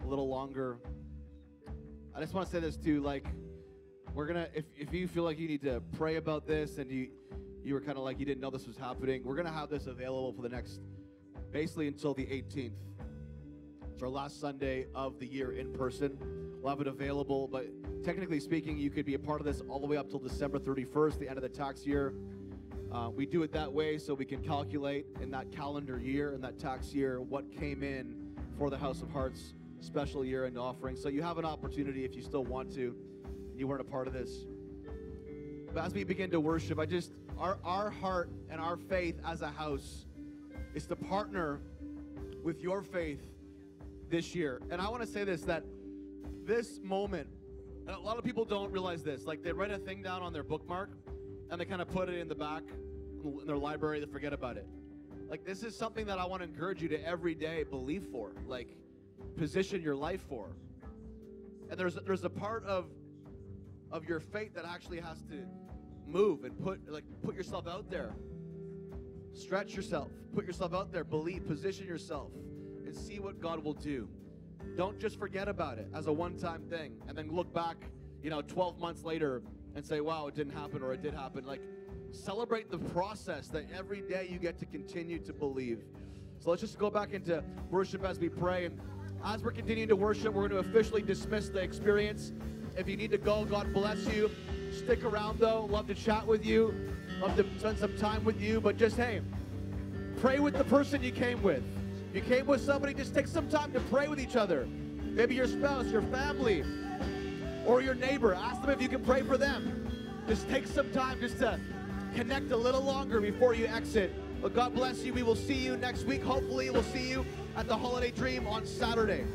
a 0.04 0.08
little 0.08 0.28
longer. 0.28 0.80
I 2.16 2.20
just 2.20 2.34
want 2.34 2.48
to 2.48 2.52
say 2.52 2.60
this 2.60 2.76
too, 2.76 3.02
like, 3.02 3.26
we're 4.16 4.26
gonna 4.26 4.48
if, 4.56 4.66
if 4.76 4.92
you 4.94 5.08
feel 5.08 5.24
like 5.24 5.38
you 5.38 5.48
need 5.48 5.62
to 5.62 5.80
pray 5.96 6.16
about 6.16 6.48
this 6.48 6.80
and 6.80 6.90
you 6.90 7.10
you 7.64 7.76
were 7.76 7.82
kind 7.82 8.00
of 8.00 8.04
like 8.04 8.20
you 8.20 8.26
didn't 8.26 8.42
know 8.42 8.50
this 8.50 8.66
was 8.66 8.78
happening, 8.78 9.22
we're 9.24 9.36
gonna 9.36 9.52
have 9.52 9.70
this 9.70 9.86
available 9.86 10.34
for 10.34 10.42
the 10.42 10.50
next 10.50 10.80
basically 11.52 11.88
until 11.88 12.16
the 12.16 12.26
18th. 12.26 12.72
Our 14.02 14.10
last 14.10 14.40
Sunday 14.40 14.86
of 14.94 15.18
the 15.18 15.26
year 15.26 15.54
in 15.54 15.74
person. 15.74 16.20
We'll 16.62 16.70
have 16.70 16.82
it 16.82 16.88
available, 16.88 17.48
but 17.48 17.66
technically 18.04 18.40
speaking, 18.40 18.78
you 18.78 18.92
could 18.92 19.06
be 19.06 19.16
a 19.16 19.20
part 19.20 19.42
of 19.42 19.46
this 19.46 19.64
all 19.68 19.80
the 19.80 19.88
way 19.88 19.98
up 19.98 20.08
till 20.08 20.20
December 20.20 20.60
31st, 20.60 21.18
the 21.18 21.28
end 21.28 21.38
of 21.38 21.42
the 21.42 21.50
tax 21.50 21.84
year. 21.84 22.14
Uh, 22.92 23.10
we 23.10 23.26
do 23.26 23.42
it 23.42 23.52
that 23.54 23.72
way 23.72 23.98
so 23.98 24.14
we 24.14 24.24
can 24.24 24.40
calculate 24.44 25.08
in 25.20 25.32
that 25.32 25.52
calendar 25.52 26.00
year, 26.00 26.34
in 26.34 26.42
that 26.42 26.60
tax 26.60 26.94
year, 26.94 27.22
what 27.22 27.52
came 27.52 27.82
in 27.82 28.36
for 28.58 28.70
the 28.70 28.78
House 28.78 29.02
of 29.02 29.10
Hearts 29.10 29.56
special 29.80 30.24
year 30.24 30.46
end 30.46 30.60
offering. 30.60 30.96
So 30.96 31.10
you 31.10 31.24
have 31.24 31.40
an 31.40 31.46
opportunity 31.46 32.06
if 32.06 32.16
you 32.16 32.22
still 32.22 32.46
want 32.46 32.72
to, 32.76 32.96
and 33.50 33.60
you 33.60 33.68
weren't 33.68 33.82
a 33.82 33.92
part 33.92 34.08
of 34.08 34.14
this. 34.14 34.46
But 35.74 35.86
as 35.86 35.94
we 35.96 36.04
begin 36.04 36.30
to 36.32 36.40
worship, 36.40 36.78
I 36.78 36.86
just, 36.86 37.14
our, 37.40 37.58
our 37.64 37.90
heart 37.90 38.30
and 38.52 38.62
our 38.62 38.78
faith 38.78 39.20
as 39.26 39.42
a 39.42 39.50
house 39.50 40.06
is 40.76 40.86
to 40.86 40.96
partner 40.96 41.62
with 42.44 42.62
your 42.62 42.84
faith 42.84 43.22
this 44.10 44.36
year. 44.36 44.62
And 44.70 44.82
I 44.82 44.90
want 44.90 45.02
to 45.02 45.08
say 45.08 45.24
this 45.24 45.42
that 45.44 45.64
this 46.46 46.80
moment, 46.84 47.28
a 47.88 48.00
lot 48.00 48.18
of 48.18 48.24
people 48.24 48.46
don't 48.46 48.72
realize 48.72 49.04
this, 49.04 49.26
like 49.26 49.44
they 49.44 49.52
write 49.52 49.72
a 49.72 49.78
thing 49.78 50.02
down 50.02 50.22
on 50.22 50.34
their 50.34 50.44
bookmark 50.44 50.92
and 51.50 51.60
they 51.60 51.66
kind 51.66 51.82
of 51.82 51.90
put 51.90 52.10
it 52.10 52.16
in 52.16 52.28
the 52.28 52.36
back 52.36 52.64
in 53.24 53.46
their 53.46 53.58
library, 53.58 54.00
they 54.00 54.06
forget 54.06 54.34
about 54.34 54.58
it. 54.58 54.68
Like 55.30 55.46
this 55.46 55.64
is 55.64 55.76
something 55.76 56.06
that 56.08 56.20
I 56.20 56.26
want 56.26 56.42
to 56.42 56.48
encourage 56.48 56.82
you 56.82 56.88
to 56.90 57.06
every 57.06 57.36
day 57.36 57.64
believe 57.64 58.08
for, 58.12 58.32
like 58.46 58.70
position 59.36 59.82
your 59.82 59.96
life 59.96 60.22
for. 60.30 60.50
And 61.70 61.78
there's 61.78 61.96
there's 62.06 62.24
a 62.24 62.30
part 62.30 62.64
of 62.66 62.86
of 63.92 64.06
your 64.06 64.20
faith 64.20 64.54
that 64.56 64.66
actually 64.66 65.00
has 65.00 65.22
to 65.24 65.44
move 66.06 66.46
and 66.46 66.58
put 66.58 66.80
like 66.92 67.04
put 67.24 67.36
yourself 67.36 67.68
out 67.68 67.90
there. 67.90 68.14
Stretch 69.34 69.76
yourself, 69.76 70.10
put 70.34 70.46
yourself 70.46 70.74
out 70.74 70.92
there, 70.92 71.04
believe, 71.04 71.46
position 71.46 71.86
yourself, 71.86 72.32
and 72.88 72.96
see 72.96 73.20
what 73.20 73.42
God 73.42 73.64
will 73.64 73.74
do. 73.74 74.08
Don't 74.78 74.98
just 74.98 75.20
forget 75.20 75.50
about 75.50 75.78
it 75.78 75.88
as 75.94 76.08
a 76.08 76.14
one-time 76.14 76.64
thing 76.70 76.94
and 77.08 77.18
then 77.18 77.30
look 77.30 77.54
back, 77.54 77.76
you 78.24 78.30
know, 78.30 78.42
12 78.42 78.80
months 78.80 79.04
later 79.04 79.42
and 79.76 79.86
say, 79.86 80.00
"Wow, 80.00 80.28
it 80.28 80.36
didn't 80.36 80.54
happen," 80.54 80.82
or 80.82 80.94
"It 80.94 81.02
did 81.02 81.14
happen." 81.14 81.46
Like 81.46 81.62
celebrate 82.12 82.72
the 82.72 82.78
process 82.78 83.50
that 83.50 83.66
every 83.78 84.02
day 84.02 84.28
you 84.32 84.40
get 84.40 84.58
to 84.60 84.66
continue 84.66 85.20
to 85.20 85.34
believe. 85.34 85.84
So 86.40 86.50
let's 86.50 86.62
just 86.62 86.80
go 86.80 86.90
back 86.90 87.12
into 87.12 87.44
worship 87.70 88.06
as 88.06 88.20
we 88.20 88.30
pray. 88.30 88.66
And 88.66 88.80
as 89.24 89.44
we're 89.44 89.52
continuing 89.52 89.90
to 89.90 89.96
worship, 89.96 90.34
we're 90.34 90.48
going 90.48 90.64
to 90.64 90.70
officially 90.70 91.02
dismiss 91.02 91.50
the 91.50 91.60
experience. 91.60 92.32
If 92.78 92.88
you 92.88 92.96
need 92.96 93.12
to 93.12 93.18
go, 93.18 93.44
God 93.44 93.74
bless 93.74 94.08
you. 94.08 94.32
Stick 94.72 95.04
around 95.04 95.40
though. 95.40 95.66
Love 95.66 95.88
to 95.88 95.96
chat 95.96 96.26
with 96.26 96.46
you. 96.46 96.74
Love 97.20 97.36
to 97.36 97.46
spend 97.60 97.80
some 97.80 97.98
time 97.98 98.24
with 98.24 98.40
you. 98.40 98.62
But 98.62 98.78
just, 98.78 98.96
hey, 98.96 99.22
pray 100.18 100.40
with 100.40 100.56
the 100.56 100.64
person 100.64 101.04
you 101.04 101.12
came 101.12 101.44
with. 101.44 101.64
You 102.14 102.22
came 102.22 102.46
with 102.46 102.62
somebody, 102.62 102.94
just 102.94 103.14
take 103.14 103.28
some 103.28 103.48
time 103.50 103.72
to 103.74 103.80
pray 103.82 104.08
with 104.08 104.20
each 104.20 104.36
other. 104.36 104.68
Maybe 105.04 105.36
your 105.36 105.48
spouse, 105.48 105.88
your 105.88 106.02
family, 106.04 106.64
or 107.66 107.82
your 107.82 107.96
neighbor. 107.96 108.34
Ask 108.34 108.62
them 108.62 108.72
if 108.72 108.82
you 108.82 108.88
can 108.88 109.04
pray 109.04 109.22
for 109.22 109.38
them. 109.38 109.90
Just 110.28 110.48
take 110.50 110.68
some 110.68 110.90
time 110.92 111.20
just 111.20 111.40
to 111.40 111.60
connect 112.16 112.52
a 112.52 112.58
little 112.58 112.82
longer 112.82 113.20
before 113.22 113.54
you 113.54 113.66
exit. 113.68 114.14
But 114.42 114.54
God 114.54 114.74
bless 114.74 115.04
you. 115.04 115.14
We 115.14 115.24
will 115.24 115.36
see 115.36 115.56
you 115.56 115.78
next 115.78 116.04
week. 116.06 116.22
Hopefully, 116.24 116.70
we'll 116.70 116.84
see 116.84 117.10
you 117.10 117.26
at 117.56 117.68
the 117.68 117.76
Holiday 117.76 118.12
Dream 118.12 118.48
on 118.48 118.66
Saturday. 118.66 119.26